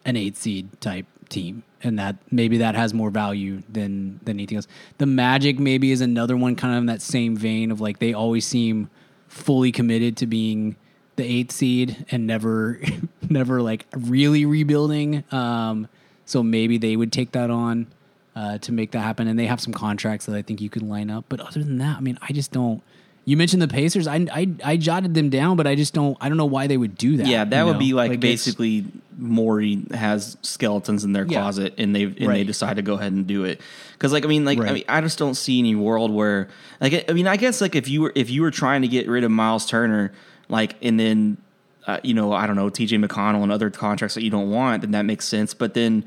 [0.06, 4.58] an eight seed type team and that maybe that has more value than than anything
[4.58, 4.68] else.
[4.98, 8.14] The magic maybe is another one kind of in that same vein of like they
[8.14, 8.90] always seem
[9.28, 10.76] fully committed to being
[11.16, 12.82] the eighth seed and never
[13.30, 15.24] never like really rebuilding.
[15.32, 15.88] Um
[16.26, 17.88] so maybe they would take that on
[18.36, 19.28] uh, to make that happen.
[19.28, 21.26] And they have some contracts that i think you can line up.
[21.30, 22.84] But other than that i mean i just don't
[23.30, 24.08] you mentioned the Pacers.
[24.08, 26.18] I, I I jotted them down, but I just don't.
[26.20, 27.28] I don't know why they would do that.
[27.28, 27.80] Yeah, that would know?
[27.80, 28.86] be like, it's- basically
[29.18, 31.42] Morey has skeletons in their Yeah.
[31.42, 33.62] closet and they and they decide to go ahead and do it.
[34.00, 36.48] Cuz like I mean like I mean I just don't see any world where
[36.82, 39.08] like I mean I guess like if you were if you were trying to get
[39.08, 40.12] rid of Miles Turner
[40.48, 41.38] like and then
[41.86, 44.82] uh, you know I don't know TJ McConnell and other contracts that you don't want
[44.82, 46.06] then that makes sense but then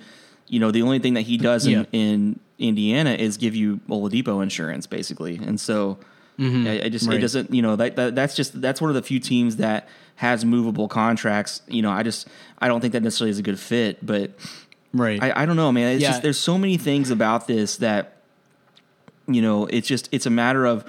[0.48, 1.84] you know the only thing that he does Yeah.
[1.92, 5.36] in, in Indiana is give you Oladipo insurance basically.
[5.36, 5.98] And so
[6.42, 6.66] Mm-hmm.
[6.66, 9.02] I, I just it doesn't you know that, that that's just that's one of the
[9.02, 11.62] few teams that has movable contracts.
[11.68, 12.28] You know, I just
[12.58, 14.32] I don't think that necessarily is a good fit, but
[14.92, 15.22] right.
[15.22, 15.94] I, I don't know, man.
[15.94, 16.10] It's Yeah.
[16.10, 18.16] just there's so many things about this that
[19.26, 20.84] you know it's just it's a matter of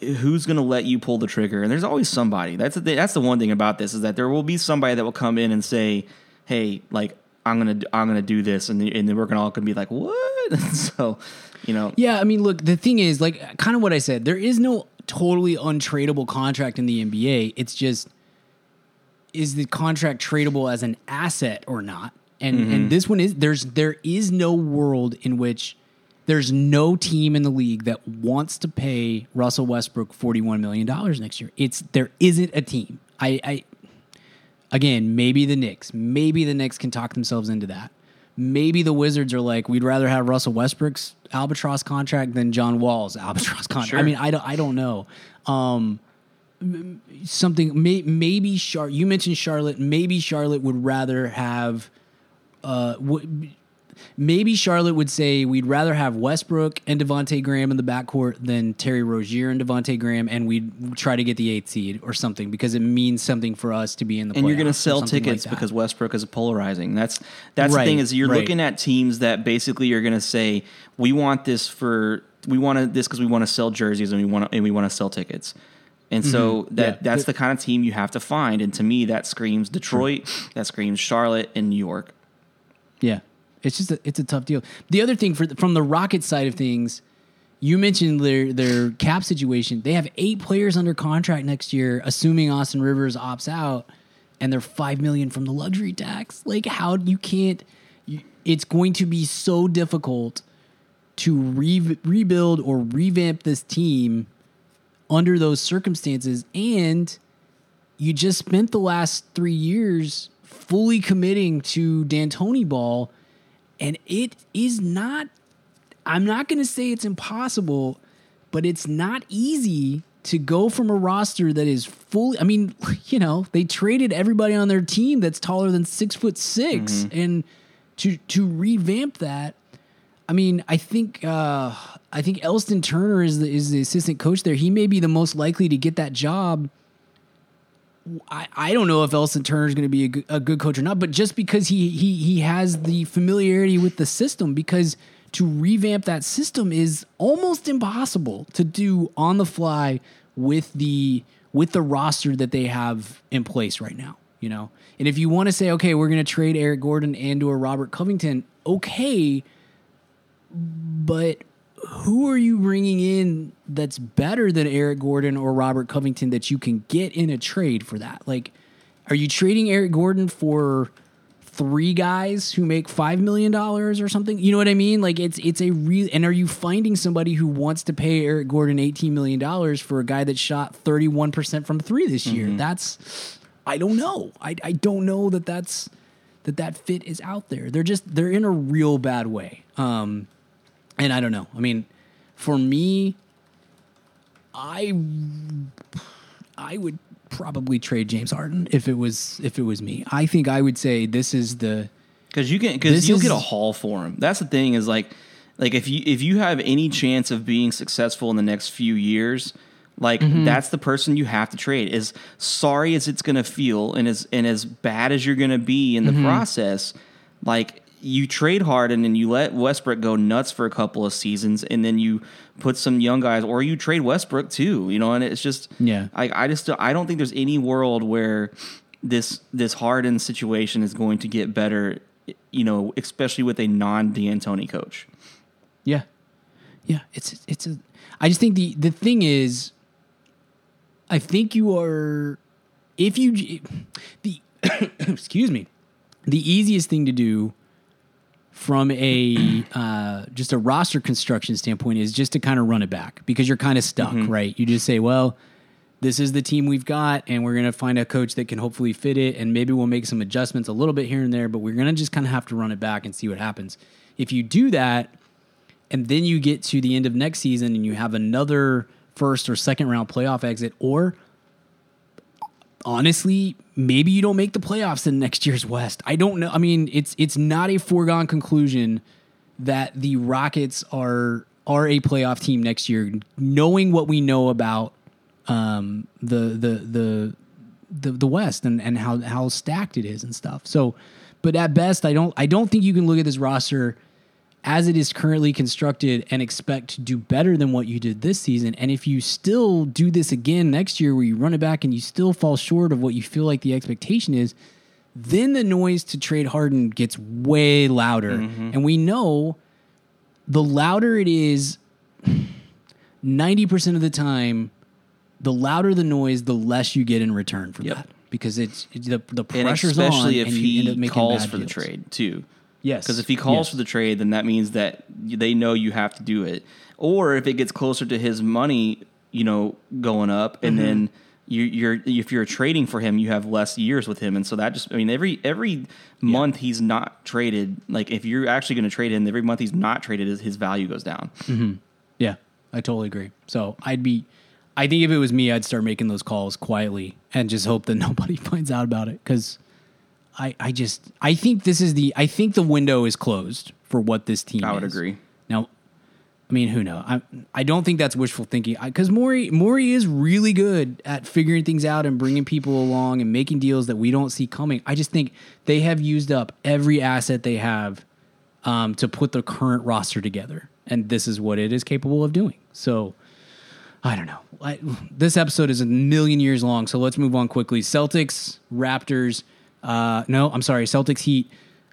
[0.00, 1.62] who's going to let you pull the trigger?
[1.62, 2.56] And there's always somebody.
[2.56, 5.04] That's the that's the one thing about this is that there will be somebody that
[5.04, 6.06] will come in and say,
[6.44, 7.16] "Hey, like
[7.46, 9.74] I'm gonna I'm gonna do this," and the, and then we're gonna all gonna be
[9.74, 11.18] like, "What?" so,
[11.64, 14.24] you know, Yeah, I mean, look, the thing is, like, kind of what I said.
[14.24, 17.54] There is no totally untradeable contract in the NBA.
[17.56, 18.08] It's just
[19.32, 22.12] is the contract tradable as an asset or not?
[22.40, 22.88] And and mm-hmm.
[22.88, 25.76] this one is there's there is no world in which
[26.26, 30.86] there's no team in the league that wants to pay Russell Westbrook forty one million
[30.86, 31.50] dollars next year.
[31.56, 33.00] It's there isn't a team.
[33.18, 33.64] I, I
[34.70, 37.90] again, maybe the Knicks, maybe the Knicks can talk themselves into that.
[38.36, 43.16] Maybe the Wizards are like, we'd rather have Russell Westbrook's albatross contract than John Wall's
[43.16, 44.00] albatross contract.
[44.00, 45.06] I mean, I don't, I don't know.
[45.46, 46.00] Um,
[47.24, 48.88] something may, maybe Char.
[48.88, 49.78] You mentioned Charlotte.
[49.78, 51.88] Maybe Charlotte would rather have.
[52.64, 53.48] Uh, w-
[54.16, 58.74] maybe Charlotte would say we'd rather have Westbrook and Devonte Graham in the backcourt than
[58.74, 62.50] Terry Rozier and Devonte Graham, and we'd try to get the eighth seed or something
[62.50, 64.36] because it means something for us to be in the.
[64.36, 66.94] and you're going to sell something like tickets because Westbrook is polarizing.
[66.94, 67.20] That's
[67.54, 68.40] that's Right, the thing is you're right.
[68.40, 70.64] looking at teams that basically are going to say
[70.98, 74.26] we want this for we want this because we want to sell jerseys and we
[74.30, 75.54] want and we want to sell tickets.
[76.08, 77.04] And so that Mm-hmm.
[77.04, 77.10] Yeah.
[77.14, 78.62] that's the kind of team you have to find.
[78.62, 82.12] And to me, that screams Detroit, that screams Charlotte, and New York.
[83.00, 83.20] Yeah,
[83.62, 84.62] it's just a, it's a tough deal.
[84.90, 87.02] The other thing for from the Rocket side of things,
[87.60, 89.82] you mentioned their their cap situation.
[89.82, 93.88] They have eight players under contract next year, assuming Austin Rivers opts out,
[94.40, 96.42] and they're five million from the luxury tax.
[96.44, 97.62] Like how you can't.
[98.04, 100.42] You, it's going to be so difficult
[101.16, 104.26] to re- rebuild or revamp this team
[105.08, 107.18] under those circumstances and
[107.98, 113.10] you just spent the last three years fully committing to D'Antoni ball,
[113.80, 115.28] and it is not.
[116.04, 117.98] I'm not going to say it's impossible,
[118.52, 122.38] but it's not easy to go from a roster that is fully.
[122.38, 122.74] I mean,
[123.06, 127.44] you know, they traded everybody on their team that's taller than six foot 6 and
[127.98, 129.54] to to revamp that.
[130.28, 131.74] I mean, I think uh,
[132.12, 134.54] I think Elston Turner is the is the assistant coach there.
[134.54, 136.68] He may be the most likely to get that job.
[138.30, 140.78] I, I don't know if Elston Turner is going to be a good, good coach
[140.78, 144.96] or not, but just because he he he has the familiarity with the system, because
[145.32, 150.00] to revamp that system is almost impossible to do on the fly
[150.36, 154.16] with the with the roster that they have in place right now.
[154.40, 157.14] You know, and if you want to say, okay, we're going to trade Eric Gordon
[157.16, 159.42] and or Robert Covington, okay,
[160.50, 161.38] but
[161.86, 166.58] who are you bringing in that's better than Eric Gordon or Robert Covington that you
[166.58, 168.22] can get in a trade for that?
[168.26, 168.52] Like,
[169.08, 170.90] are you trading Eric Gordon for
[171.42, 174.38] three guys who make five million dollars or something?
[174.38, 175.00] You know what I mean?
[175.00, 176.08] Like, it's it's a real.
[176.12, 180.00] And are you finding somebody who wants to pay Eric Gordon eighteen million dollars for
[180.00, 182.50] a guy that shot thirty one percent from three this year?
[182.50, 184.32] That's I don't know.
[184.40, 185.88] I I don't know that that's
[186.44, 187.70] that that fit is out there.
[187.70, 189.62] They're just they're in a real bad way.
[189.76, 190.28] Um,
[190.98, 191.46] and I don't know.
[191.56, 191.84] I mean,
[192.34, 193.14] for me,
[194.54, 194.92] I
[196.56, 196.98] I would
[197.30, 200.04] probably trade James Harden if it was if it was me.
[200.10, 201.88] I think I would say this is the
[202.28, 204.16] because you can because you'll is- get a haul for him.
[204.18, 205.06] That's the thing is like
[205.58, 208.94] like if you if you have any chance of being successful in the next few
[208.94, 209.52] years,
[209.98, 210.44] like mm-hmm.
[210.44, 211.92] that's the person you have to trade.
[211.92, 215.50] As sorry as it's going to feel and as and as bad as you're going
[215.50, 216.24] to be in the mm-hmm.
[216.24, 216.92] process,
[217.44, 221.64] like you trade Harden and you let Westbrook go nuts for a couple of seasons,
[221.64, 222.22] and then you
[222.60, 224.90] put some young guys, or you trade Westbrook too.
[224.90, 226.08] You know, and it's just Yeah.
[226.14, 228.50] I I just I don't think there's any world where
[229.02, 231.98] this this Harden situation is going to get better.
[232.50, 235.06] You know, especially with a non D'Antoni coach.
[235.84, 236.02] yeah
[236.86, 237.78] yeah it's it's a
[238.20, 239.72] I just think the the thing is
[241.08, 242.38] I think you are
[242.98, 243.60] if you
[244.22, 244.40] the
[245.00, 245.66] excuse me
[246.24, 247.52] the easiest thing to do
[248.56, 252.88] from a uh, just a roster construction standpoint is just to kind of run it
[252.88, 254.58] back because you're kind of stuck, right?
[254.58, 255.36] You just say, well,
[256.00, 258.58] this is the team we've got, and we're going to find a coach that can
[258.58, 261.48] hopefully fit it, and maybe we'll make some adjustments a little bit here and there,
[261.48, 263.36] but we're going to just kind of have to run it back and see what
[263.36, 263.76] happens.
[264.16, 265.14] If you do that,
[265.90, 269.48] and then you get to the end of next season and you have another first
[269.50, 271.14] or second round playoff exit, or
[272.86, 276.02] honestly, maybe you don't make the playoffs in next year's West.
[276.06, 276.48] I don't know.
[276.50, 279.02] I mean, it's it's not a foregone conclusion
[279.58, 284.92] that the Rockets are are a playoff team next year, knowing what we know about
[285.48, 287.36] um, the the the
[287.90, 290.66] the the West and and how how stacked it is and stuff.
[290.66, 290.94] So,
[291.42, 293.96] but at best, I don't I don't think you can look at this roster
[294.68, 298.40] as it is currently constructed and expect to do better than what you did this
[298.40, 298.74] season.
[298.74, 301.94] And if you still do this again next year where you run it back and
[301.94, 304.56] you still fall short of what you feel like the expectation is,
[305.14, 308.32] then the noise to trade Harden gets way louder.
[308.38, 308.70] Mm-hmm.
[308.74, 309.56] And we know
[310.48, 311.78] the louder it is,
[313.24, 314.70] 90% of the time,
[315.40, 317.96] the louder the noise, the less you get in return for Yep.
[317.96, 318.08] that.
[318.30, 320.06] Because it's, it's the, the and pressure's on.
[320.06, 322.44] especially if and you end up he making calls for the trade too.
[322.82, 323.04] Yes.
[323.04, 323.70] Because if he calls Yes.
[323.70, 326.64] for the trade, then that means that they know you have to do it.
[326.98, 330.86] Or if it gets closer to his money, you know, going up, and Mm-hmm.
[330.86, 331.10] then
[331.48, 334.56] you, you're if you're trading for him, you have less years with him, and so
[334.56, 335.86] that just I mean every every
[336.20, 337.76] month he's not traded.
[337.88, 340.56] Like if you're actually going to trade him, every month he's not traded, his, his
[340.56, 341.30] value goes down.
[342.18, 342.36] Yeah,
[342.72, 343.30] I totally agree.
[343.46, 344.24] So I'd be,
[344.76, 347.86] I think if it was me, I'd start making those calls quietly and just hope
[347.86, 349.20] that nobody finds out about it.
[349.22, 349.58] Because
[350.38, 354.00] I, I just, I think this is the, I think the window is closed for
[354.00, 354.64] what this team.
[354.64, 354.94] I would is.
[354.94, 355.16] agree.
[355.48, 355.68] Now,
[356.48, 357.04] I mean, who knows?
[357.06, 357.22] I,
[357.54, 361.84] I don't think that's wishful thinking because Morey, Morey is really good at figuring things
[361.84, 364.82] out and bringing people along and making deals that we don't see coming.
[364.86, 365.32] I just think
[365.64, 368.04] they have used up every asset they have
[368.64, 372.32] um, to put the current roster together, and this is what it is capable of
[372.32, 372.56] doing.
[372.72, 373.14] So,
[374.04, 374.38] I don't know.
[374.60, 374.78] I,
[375.10, 377.80] this episode is a million years long, so let's move on quickly.
[377.80, 379.42] Celtics, Raptors.
[379.86, 381.50] Uh, no, I'm sorry, Celtics Heat.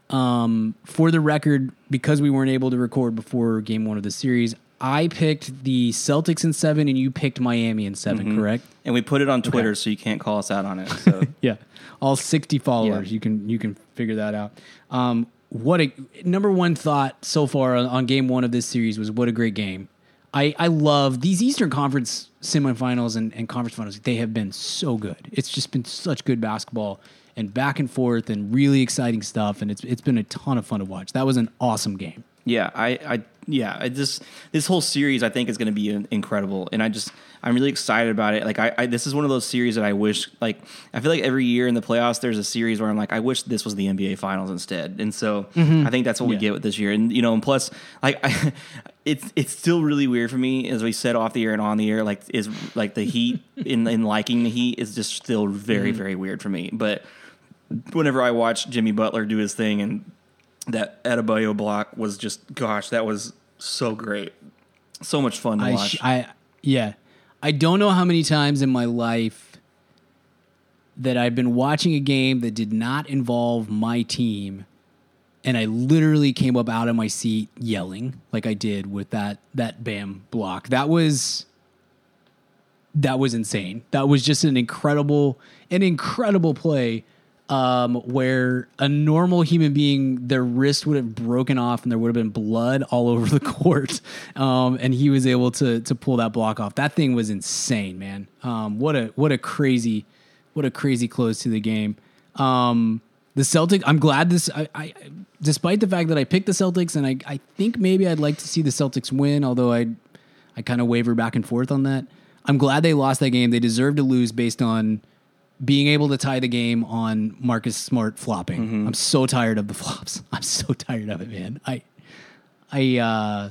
[0.10, 4.12] Um, for the record, because we weren't able to record before game one of the
[4.12, 8.66] series, I picked the Celtics in seven, and you picked Miami in 7 correct?
[8.84, 10.90] And we put it on Twitter, so you can't call us out on it.
[11.04, 11.56] So Yeah,
[12.02, 13.08] all sixty followers.
[13.10, 13.14] Yeah.
[13.14, 14.52] You can you can figure that out.
[14.92, 15.94] Um, what a
[16.26, 19.32] number one thought so far on, on game one of this series was what a
[19.32, 19.88] great game.
[20.34, 24.00] I I love these Eastern Conference semifinals and, and conference finals.
[24.02, 25.30] They have been so good.
[25.32, 27.00] It's just been such good basketball
[27.36, 29.62] and back and forth and really exciting stuff.
[29.62, 31.14] And it's it's been a ton of fun to watch.
[31.14, 32.24] That was an awesome game.
[32.46, 36.06] Yeah, I, I yeah, I just this whole series I think is going to be
[36.12, 37.12] incredible, and I just
[37.42, 38.46] I'm really excited about it.
[38.46, 40.58] Like I, I, this is one of those series that I wish like
[40.94, 43.20] I feel like every year in the playoffs there's a series where I'm like I
[43.20, 45.88] wish this was the NBA Finals instead, and so mm-hmm.
[45.88, 48.20] I think that's what we get with this year, and you know, and plus like
[48.24, 48.54] I,
[49.06, 51.78] it's it's still really weird for me as we said off the air and on
[51.78, 55.48] the air, like is like the Heat in in liking the Heat is just still
[55.48, 55.98] very mm-hmm.
[55.98, 57.04] very weird for me, but
[57.92, 60.12] whenever I watched Jimmy Butler do his thing and
[60.68, 64.34] that Adebayo block was just gosh, that was so great.
[65.02, 65.90] So much fun to I, watch.
[65.90, 66.28] sh- I
[66.62, 66.94] yeah,
[67.42, 69.58] I don't know how many times in my life
[70.96, 74.66] that I've been watching a game that did not involve my team,
[75.44, 79.40] and I literally came up out of my seat yelling like I did with that
[79.54, 80.70] that Bam block.
[80.70, 81.46] That was
[82.96, 83.84] that was insane.
[83.92, 87.04] That was just an incredible an incredible play
[87.50, 92.08] um, where a normal human being, their wrist would have broken off and there would
[92.08, 94.02] have been blood all over the court.
[94.36, 96.76] Um, and he was able to to pull that block off.
[96.76, 98.28] That thing was insane, man.
[98.44, 100.06] Um, what a what a crazy
[100.54, 101.98] what a crazy close to the game.
[102.36, 103.02] Um,
[103.36, 103.84] the Celtics.
[103.86, 104.50] I'm glad this.
[104.54, 104.94] I, I,
[105.42, 108.38] despite the fact that I picked the Celtics, and I, I think maybe I'd like
[108.38, 109.88] to see the Celtics win, although I,
[110.56, 112.06] I kind of waver back and forth on that.
[112.46, 113.52] I'm glad they lost that game.
[113.52, 115.02] They deserve to lose based on
[115.64, 118.88] being able to tie the game on Marcus Smart flopping.
[118.88, 120.22] I'm so tired of the flops.
[120.32, 121.60] I'm so tired of it, man.
[121.66, 121.84] I,
[122.72, 123.50] I, uh,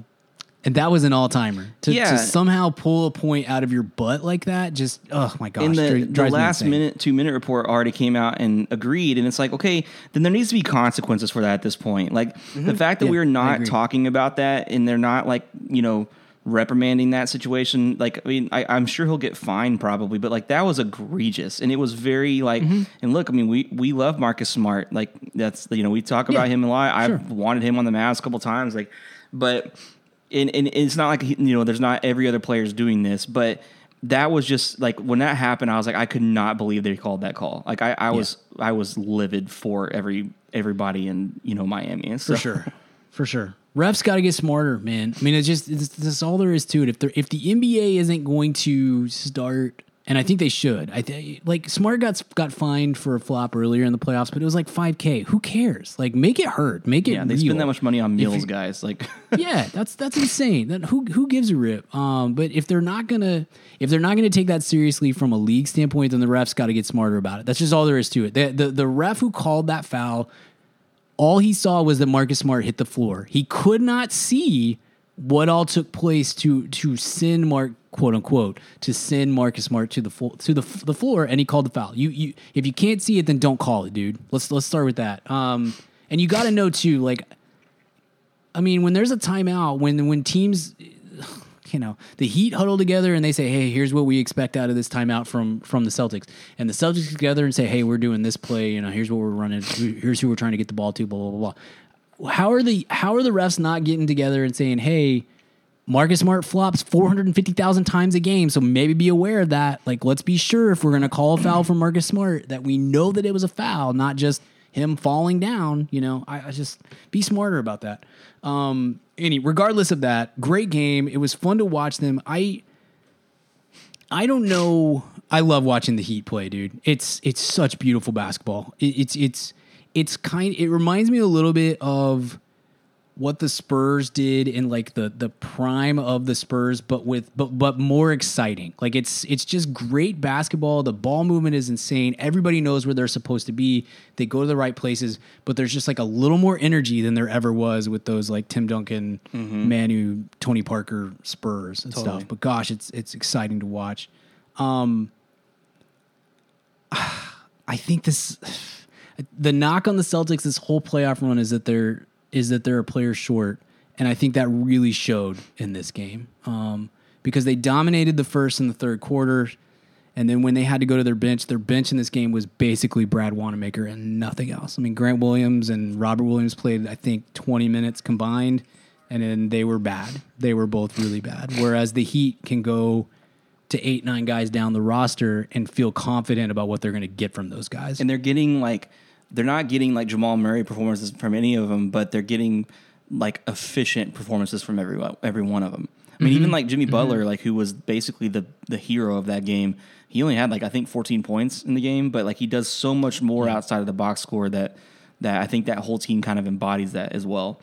[0.65, 2.13] and that was an all timer to, Yeah.
[2.13, 4.75] to somehow pull a point out of your butt like that.
[4.75, 8.41] Just oh my gosh, and the, the last minute, two minute report already came out
[8.41, 11.63] and agreed, and it's like, okay, then there needs to be consequences for that at
[11.63, 12.13] this point.
[12.13, 13.15] Like the fact that Mm-hmm.
[13.15, 16.07] Yeah, we're not talking about that, and they're not like you know
[16.45, 17.97] reprimanding that situation.
[17.99, 21.61] Like I mean, I, I'm sure he'll get fined probably, but like that was egregious,
[21.61, 22.63] and it was very like.
[22.63, 22.83] Mm-hmm.
[23.03, 24.93] And look, I mean, we we love Marcus Smart.
[24.93, 26.95] Like that's you know we talk about Yeah, him a lot.
[26.95, 28.91] I've wanted him on the Mavs a couple times, like,
[29.33, 29.75] but
[30.33, 33.63] and, and it's not like you know there's not every other player's doing this but
[34.03, 36.97] that was just like when that happened i was like i could not believe they
[36.97, 41.55] called that call like i, I was i was livid for every everybody in you
[41.55, 42.67] know miami and so for sure,
[43.11, 43.55] for sure.
[43.75, 45.15] Refs got to get smarter, man.
[45.19, 46.89] I mean, it's just it's, that's all there is to it.
[46.91, 51.41] If if the NBA isn't going to start, and I think they should, I think
[51.47, 54.55] like Smart got got fined for a flop earlier in the playoffs, but it was
[54.55, 55.21] like five k.
[55.21, 55.99] Who cares?
[55.99, 57.13] Like, make it hurt, make it.
[57.13, 57.45] yeah they real.
[57.45, 59.09] spend that much money on meals guys like
[59.39, 60.69] yeah, that's that's insane.
[60.69, 61.95] That who who gives a rip?
[61.95, 63.47] Um, but if they're not gonna
[63.81, 66.67] if they're not gonna take that seriously from a league standpoint, then the refs got
[66.67, 67.47] to get smarter about it.
[67.47, 68.35] That's just all there is to it.
[68.35, 70.29] The, the the ref who called that foul,
[71.17, 73.27] all he saw was that Marcus Smart hit the floor.
[73.31, 74.79] He could not see
[75.17, 80.01] what all took place to to send Mark quote unquote to send Marcus Smart to
[80.01, 81.93] the fo- to the the floor, and he called the foul.
[81.95, 84.19] You you if you can't see it, then don't call it, dude.
[84.31, 85.29] Let's let's start with that.
[85.31, 85.75] Um,
[86.11, 87.27] and you got to know too, like
[88.55, 90.75] I mean, when there's a timeout, when when teams,
[91.73, 94.71] you know, the Heat huddle together and they say, "Hey, here's what we expect out
[94.71, 96.27] of this timeout from from the Celtics,"
[96.59, 98.73] and the Celtics together and say, "Hey, we're doing this play.
[98.73, 99.63] You know, here's what we're running.
[99.63, 101.53] Here's who we're trying to get the ball to." Blah blah
[102.19, 102.31] blah.
[102.31, 105.27] How are the how are the refs not getting together and saying, "Hey"?
[105.85, 109.81] Marcus Smart flops 450,000 times a game, so maybe be aware of that.
[109.85, 112.63] Like, let's be sure if we're going to call a foul for Marcus Smart that
[112.63, 114.41] we know that it was a foul, not just
[114.73, 115.89] him falling down.
[115.91, 116.81] You know, I, I just
[117.11, 118.05] be smarter about that.
[118.43, 121.07] Um, any regardless of that, great game.
[121.07, 122.21] It was fun to watch them.
[122.27, 122.63] I
[124.11, 125.05] I don't know.
[125.31, 126.81] I love watching the Heat play, dude.
[126.85, 128.75] It's it's such beautiful basketball.
[128.79, 129.55] It, it's it's
[129.95, 130.55] it's kind.
[130.55, 132.39] It reminds me a little bit of
[133.15, 137.59] what the Spurs did in like the the prime of the Spurs, but with but
[137.59, 138.73] but more exciting.
[138.81, 140.83] Like it's it's just great basketball.
[140.83, 142.17] The ball movement is insane.
[142.19, 143.87] Everybody knows where they're supposed to be.
[144.17, 147.13] They go to the right places, but there's just like a little more energy than
[147.15, 152.21] there ever was with those like Tim Duncan, Manu, Tony Parker Spurs and Totally.
[152.21, 152.29] stuff.
[152.29, 154.09] But gosh, it's it's exciting to watch.
[154.57, 155.11] Um,
[156.93, 158.39] I think this
[159.39, 162.79] the knock on the Celtics this whole playoff run is that they're is that they're
[162.79, 163.61] a player short,
[163.99, 166.91] and I think that really showed in this game um,
[167.23, 169.51] because they dominated the first and the third quarter,
[170.17, 172.33] and then when they had to go to their bench, their bench in this game
[172.33, 174.79] was basically Brad Wanamaker and nothing else.
[174.79, 178.63] I mean, Grant Williams and Robert Williams played I think twenty minutes combined,
[179.09, 180.21] and then they were bad.
[180.39, 181.53] They were both really bad.
[181.59, 183.07] Whereas the Heat can go
[183.71, 187.09] to eight nine guys down the roster and feel confident about what they're going to
[187.09, 188.01] get from those guys.
[188.01, 188.91] and they're getting like
[189.33, 192.67] they're not getting like Jamal Murray performances from any of them, but they're getting
[193.11, 195.89] like efficient performances from every every one of them.
[196.21, 196.53] I mean, even mm-hmm.
[196.53, 196.93] like Jimmy mm-hmm.
[196.93, 199.77] Butler, like who was basically the the hero of that game.
[200.09, 202.69] He only had like I think 14 points in the game, but like he does
[202.69, 204.77] so much more outside of the box score that
[205.23, 207.61] that I think that whole team kind of embodies that as well.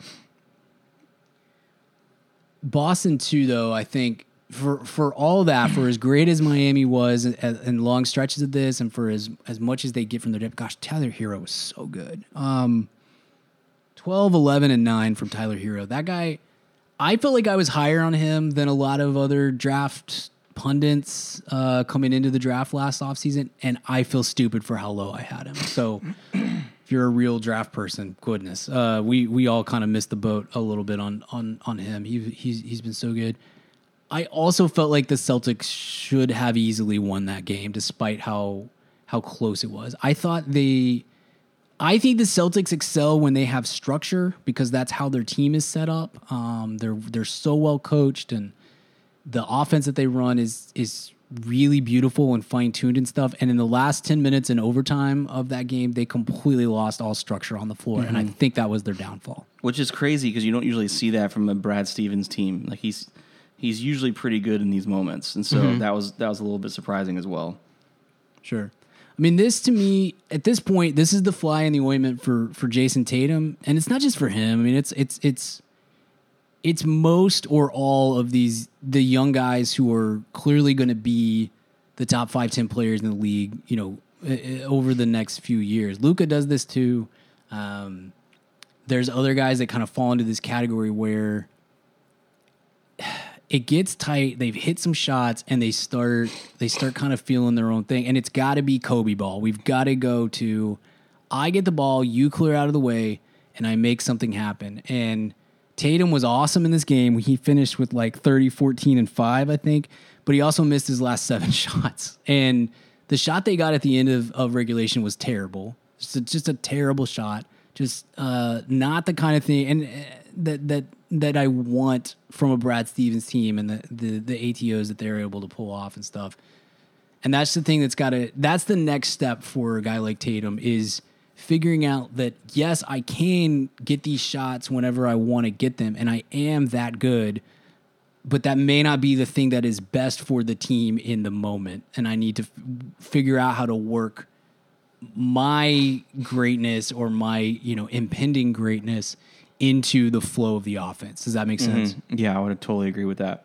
[2.62, 3.72] Boston too, though.
[3.72, 8.42] I think for for all that, for as great as Miami was in, long stretches
[8.42, 11.10] of this, and for as as much as they get from their depth, gosh, Tyler
[11.10, 12.24] Herro was so good.
[12.34, 12.88] Um,
[13.96, 15.86] 12, 11, and nine from Tyler Herro.
[15.86, 16.38] That guy,
[16.98, 21.42] I felt like I was higher on him than a lot of other draft pundits
[21.48, 25.22] uh, coming into the draft last offseason, and I feel stupid for how low I
[25.22, 25.54] had him.
[25.54, 26.02] So.
[26.32, 30.16] if you're a real draft person, goodness, uh, we we all kind of missed the
[30.16, 32.02] boat a little bit on on on him.
[32.02, 33.36] He he's he's been so good.
[34.10, 38.68] I also felt like the Celtics should have easily won that game, despite how
[39.06, 39.94] how close it was.
[40.02, 41.04] I thought they,
[41.80, 45.64] I think the Celtics excel when they have structure because that's how their team is
[45.64, 46.30] set up.
[46.30, 48.52] Um, they're they're so well coached, and
[49.24, 51.12] the offense that they run is is
[51.46, 53.32] really beautiful and fine tuned and stuff.
[53.40, 57.14] And in the last ten minutes in overtime of that game, they completely lost all
[57.14, 59.46] structure on the floor, and I think that was their downfall.
[59.60, 62.64] which is crazy because you don't usually see that from a Brad Stevens team.
[62.68, 63.08] Like he's
[63.60, 66.58] he's usually pretty good in these moments, and so that was that was a little
[66.58, 67.58] bit surprising as well.
[68.42, 68.72] Sure.
[69.06, 72.22] I mean, this to me at this point, this is the fly in the ointment
[72.22, 74.60] for for Jayson Tatum, and it's not just for him.
[74.60, 75.60] I mean, it's it's it's
[76.62, 81.50] it's most or all of these the young guys who are clearly going to be
[81.96, 83.58] the top five ten players in the league.
[83.66, 86.00] You know, uh, uh, over the next few years.
[86.00, 87.08] Luka does this too.
[87.50, 88.12] Um,
[88.86, 91.46] there's other guys that kind of fall into this category where
[93.50, 94.38] it gets tight.
[94.38, 98.06] They've hit some shots and they start they start kind of feeling their own thing.
[98.06, 99.40] And it's got to be Kobe ball.
[99.40, 100.78] We've got to go to
[101.30, 103.20] I get the ball, you clear out of the way,
[103.56, 104.82] and I make something happen.
[104.88, 105.34] And
[105.76, 107.18] Tatum was awesome in this game.
[107.18, 109.88] He finished with like 30, 14, and 5, I think.
[110.24, 112.18] But he also missed his last seven shots.
[112.26, 112.70] And
[113.08, 115.76] the shot they got at the end of, of regulation was terrible.
[115.98, 117.46] Just just a terrible shot.
[117.74, 119.86] Just uh, not the kind of thing and uh,
[120.38, 124.88] that that that I want from a Brad Stevens team and the, the the ATOs
[124.88, 126.36] that they're able to pull off and stuff.
[127.22, 130.18] And that's the thing that's got to that's the next step for a guy like
[130.18, 131.02] Tatum is
[131.34, 135.96] figuring out that yes, I can get these shots whenever I want to get them
[135.98, 137.40] and I am that good,
[138.24, 141.30] but that may not be the thing that is best for the team in the
[141.30, 142.50] moment and I need to f-
[143.04, 144.28] figure out how to work
[145.16, 149.16] my greatness or my, you know, impending greatness
[149.60, 151.24] into the flow of the offense.
[151.24, 151.94] Does that make sense?
[152.08, 153.44] Yeah, I would totally agree with that.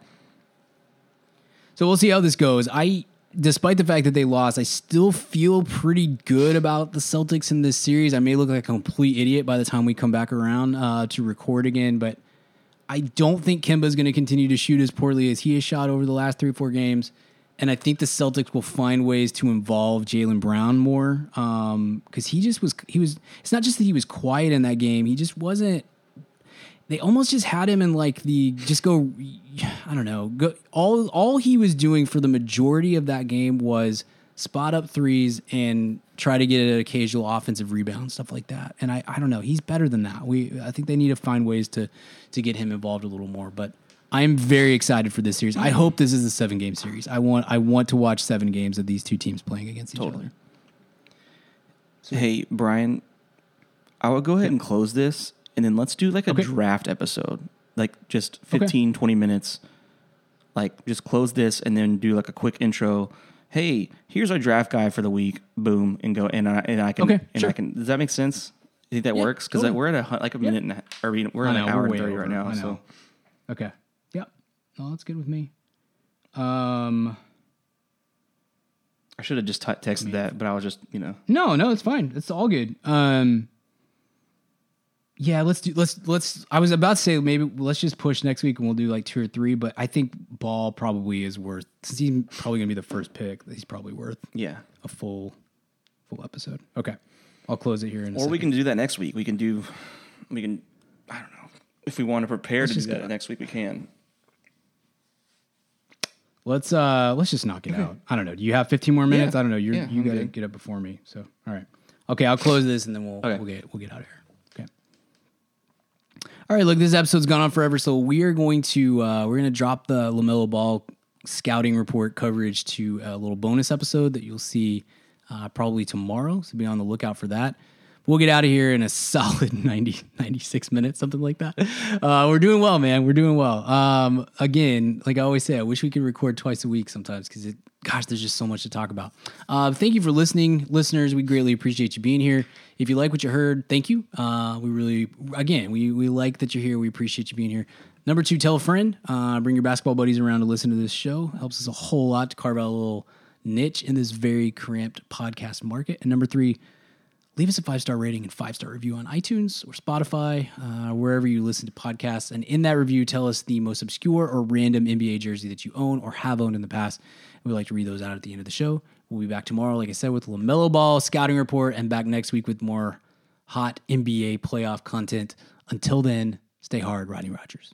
[1.76, 2.70] So we'll see how this goes.
[2.72, 3.04] I,
[3.38, 7.62] despite the fact that they lost, I still feel pretty good about the Celtics in
[7.62, 8.14] this series.
[8.14, 11.06] I may look like a complete idiot by the time we come back around uh,
[11.08, 12.18] to record again, but
[12.88, 15.64] I don't think Kemba is going to continue to shoot as poorly as he has
[15.64, 17.12] shot over the last three or four games.
[17.58, 22.42] And I think the Celtics will find ways to involve Jaylen Brown more because he
[22.42, 22.76] just was.
[22.88, 23.18] He was.
[23.40, 25.06] It's not just that he was quiet in that game.
[25.06, 25.86] He just wasn't
[26.88, 29.12] they almost just had him in like the just go
[29.86, 33.58] I don't know go all all he was doing for the majority of that game
[33.58, 34.04] was
[34.36, 38.76] spot up threes and try to get an occasional offensive rebound stuff like that.
[38.82, 40.26] And I, I don't know he's better than that.
[40.26, 41.90] We I think they need to find ways to
[42.32, 43.72] to get him involved a little more but
[44.12, 45.58] I'm very excited for this series.
[45.58, 47.08] I hope this is a seven game series.
[47.08, 50.00] I want I want to watch seven games of these two teams playing against each
[50.00, 50.30] Totally.
[52.12, 52.20] other.
[52.20, 53.02] Hey, Brian,
[54.00, 56.44] I will go ahead and close this and then let's do like a Okay.
[56.44, 57.48] draft episode.
[57.76, 59.60] Like just 15, 20 minutes.
[60.56, 63.10] Like just close this and then do like a quick intro.
[63.50, 65.42] Hey, here's our draft guy for the week.
[65.58, 67.50] Boom, and go and I and I can Okay, and sure.
[67.50, 67.74] I can.
[67.74, 68.52] Does that make sense?
[68.92, 69.48] You think that Yeah, works?
[69.48, 69.78] Because totally.
[69.78, 71.84] we're at a like a minute and a, or we- we're I in an hour
[71.84, 72.22] and way thirty over.
[72.22, 72.46] right now.
[72.48, 72.62] I know.
[72.62, 72.80] So
[73.50, 73.72] Okay.
[74.14, 74.32] Yep.
[74.80, 75.52] No, that's good with me.
[76.36, 77.18] Um.
[79.18, 81.72] I should have just t- texted that, but I was just you know No, no,
[81.72, 82.12] it's fine.
[82.16, 82.76] It's all good.
[82.84, 83.48] Um.
[85.18, 85.72] Yeah, let's do.
[85.76, 86.46] Let's let's.
[86.52, 89.06] I was about to say maybe let's just push next week and we'll do like
[89.06, 89.56] two or three.
[89.56, 93.46] But I think Ball probably is worth since he's probably gonna be the first pick.
[93.46, 94.58] That he's probably worth yeah.
[94.84, 95.34] a full
[96.10, 96.60] full episode.
[96.76, 96.96] Okay,
[97.48, 99.16] I'll close it here in a Or we can do that next week.
[99.16, 99.64] We can do,
[100.30, 100.62] we can,
[101.10, 101.50] I don't know.
[101.86, 103.88] If we want to prepare Let's to do that next week, we can.
[106.48, 107.98] Let's uh let's just knock it out.
[108.08, 108.36] I don't know.
[108.36, 109.34] Do you have 15 more minutes?
[109.34, 109.40] Yeah.
[109.40, 109.58] I don't know.
[109.58, 111.00] You're Yeah, you got to get up before me.
[111.04, 111.66] So all right.
[112.08, 113.38] Okay, I'll close this and then we'll Okay.
[113.38, 114.25] we'll get we'll get out of here.
[116.48, 119.38] All right, look, this episode's gone on forever, so we are going to uh we're
[119.38, 120.86] going to drop the LaMelo Ball
[121.26, 124.86] scouting report coverage to a little bonus episode that you'll see
[125.32, 126.42] uh, probably tomorrow.
[126.42, 127.56] So be on the lookout for that.
[128.06, 131.56] We'll get out of here in a solid 90, 96 minutes, something like that.
[132.04, 133.08] Uh, we're doing well, man.
[133.08, 133.68] We're doing well.
[133.68, 137.28] Um, again, like I always say, I wish we could record twice a week sometimes
[137.28, 139.14] because it, gosh, there's just so much to talk about.
[139.50, 141.16] Uh, thank you for listening, listeners.
[141.16, 142.46] We greatly appreciate you being here.
[142.78, 144.04] If you like what you heard, thank you.
[144.18, 146.78] Uh, we really, again, we, we like that you're here.
[146.78, 147.66] We appreciate you being here.
[148.06, 148.98] Number two, tell a friend.
[149.08, 151.28] Uh, bring your basketball buddies around to listen to this show.
[151.40, 153.08] Helps us a whole lot to carve out a little
[153.44, 156.00] niche in this very cramped podcast market.
[156.02, 156.60] And number three,
[157.38, 160.94] leave us a five star rating and five star review on iTunes or Spotify, uh,
[160.94, 162.32] wherever you listen to podcasts.
[162.32, 165.72] And in that review, tell us the most obscure or random NBA jersey that you
[165.76, 167.00] own or have owned in the past.
[167.44, 168.82] We like to read those out at the end of the show.
[169.10, 172.32] We'll be back tomorrow, like I said, with LaMelo Ball scouting report, and back next
[172.32, 173.02] week with more
[173.46, 175.36] hot NBA playoff content.
[175.70, 177.74] Until then, stay hard, Rodney Rogers.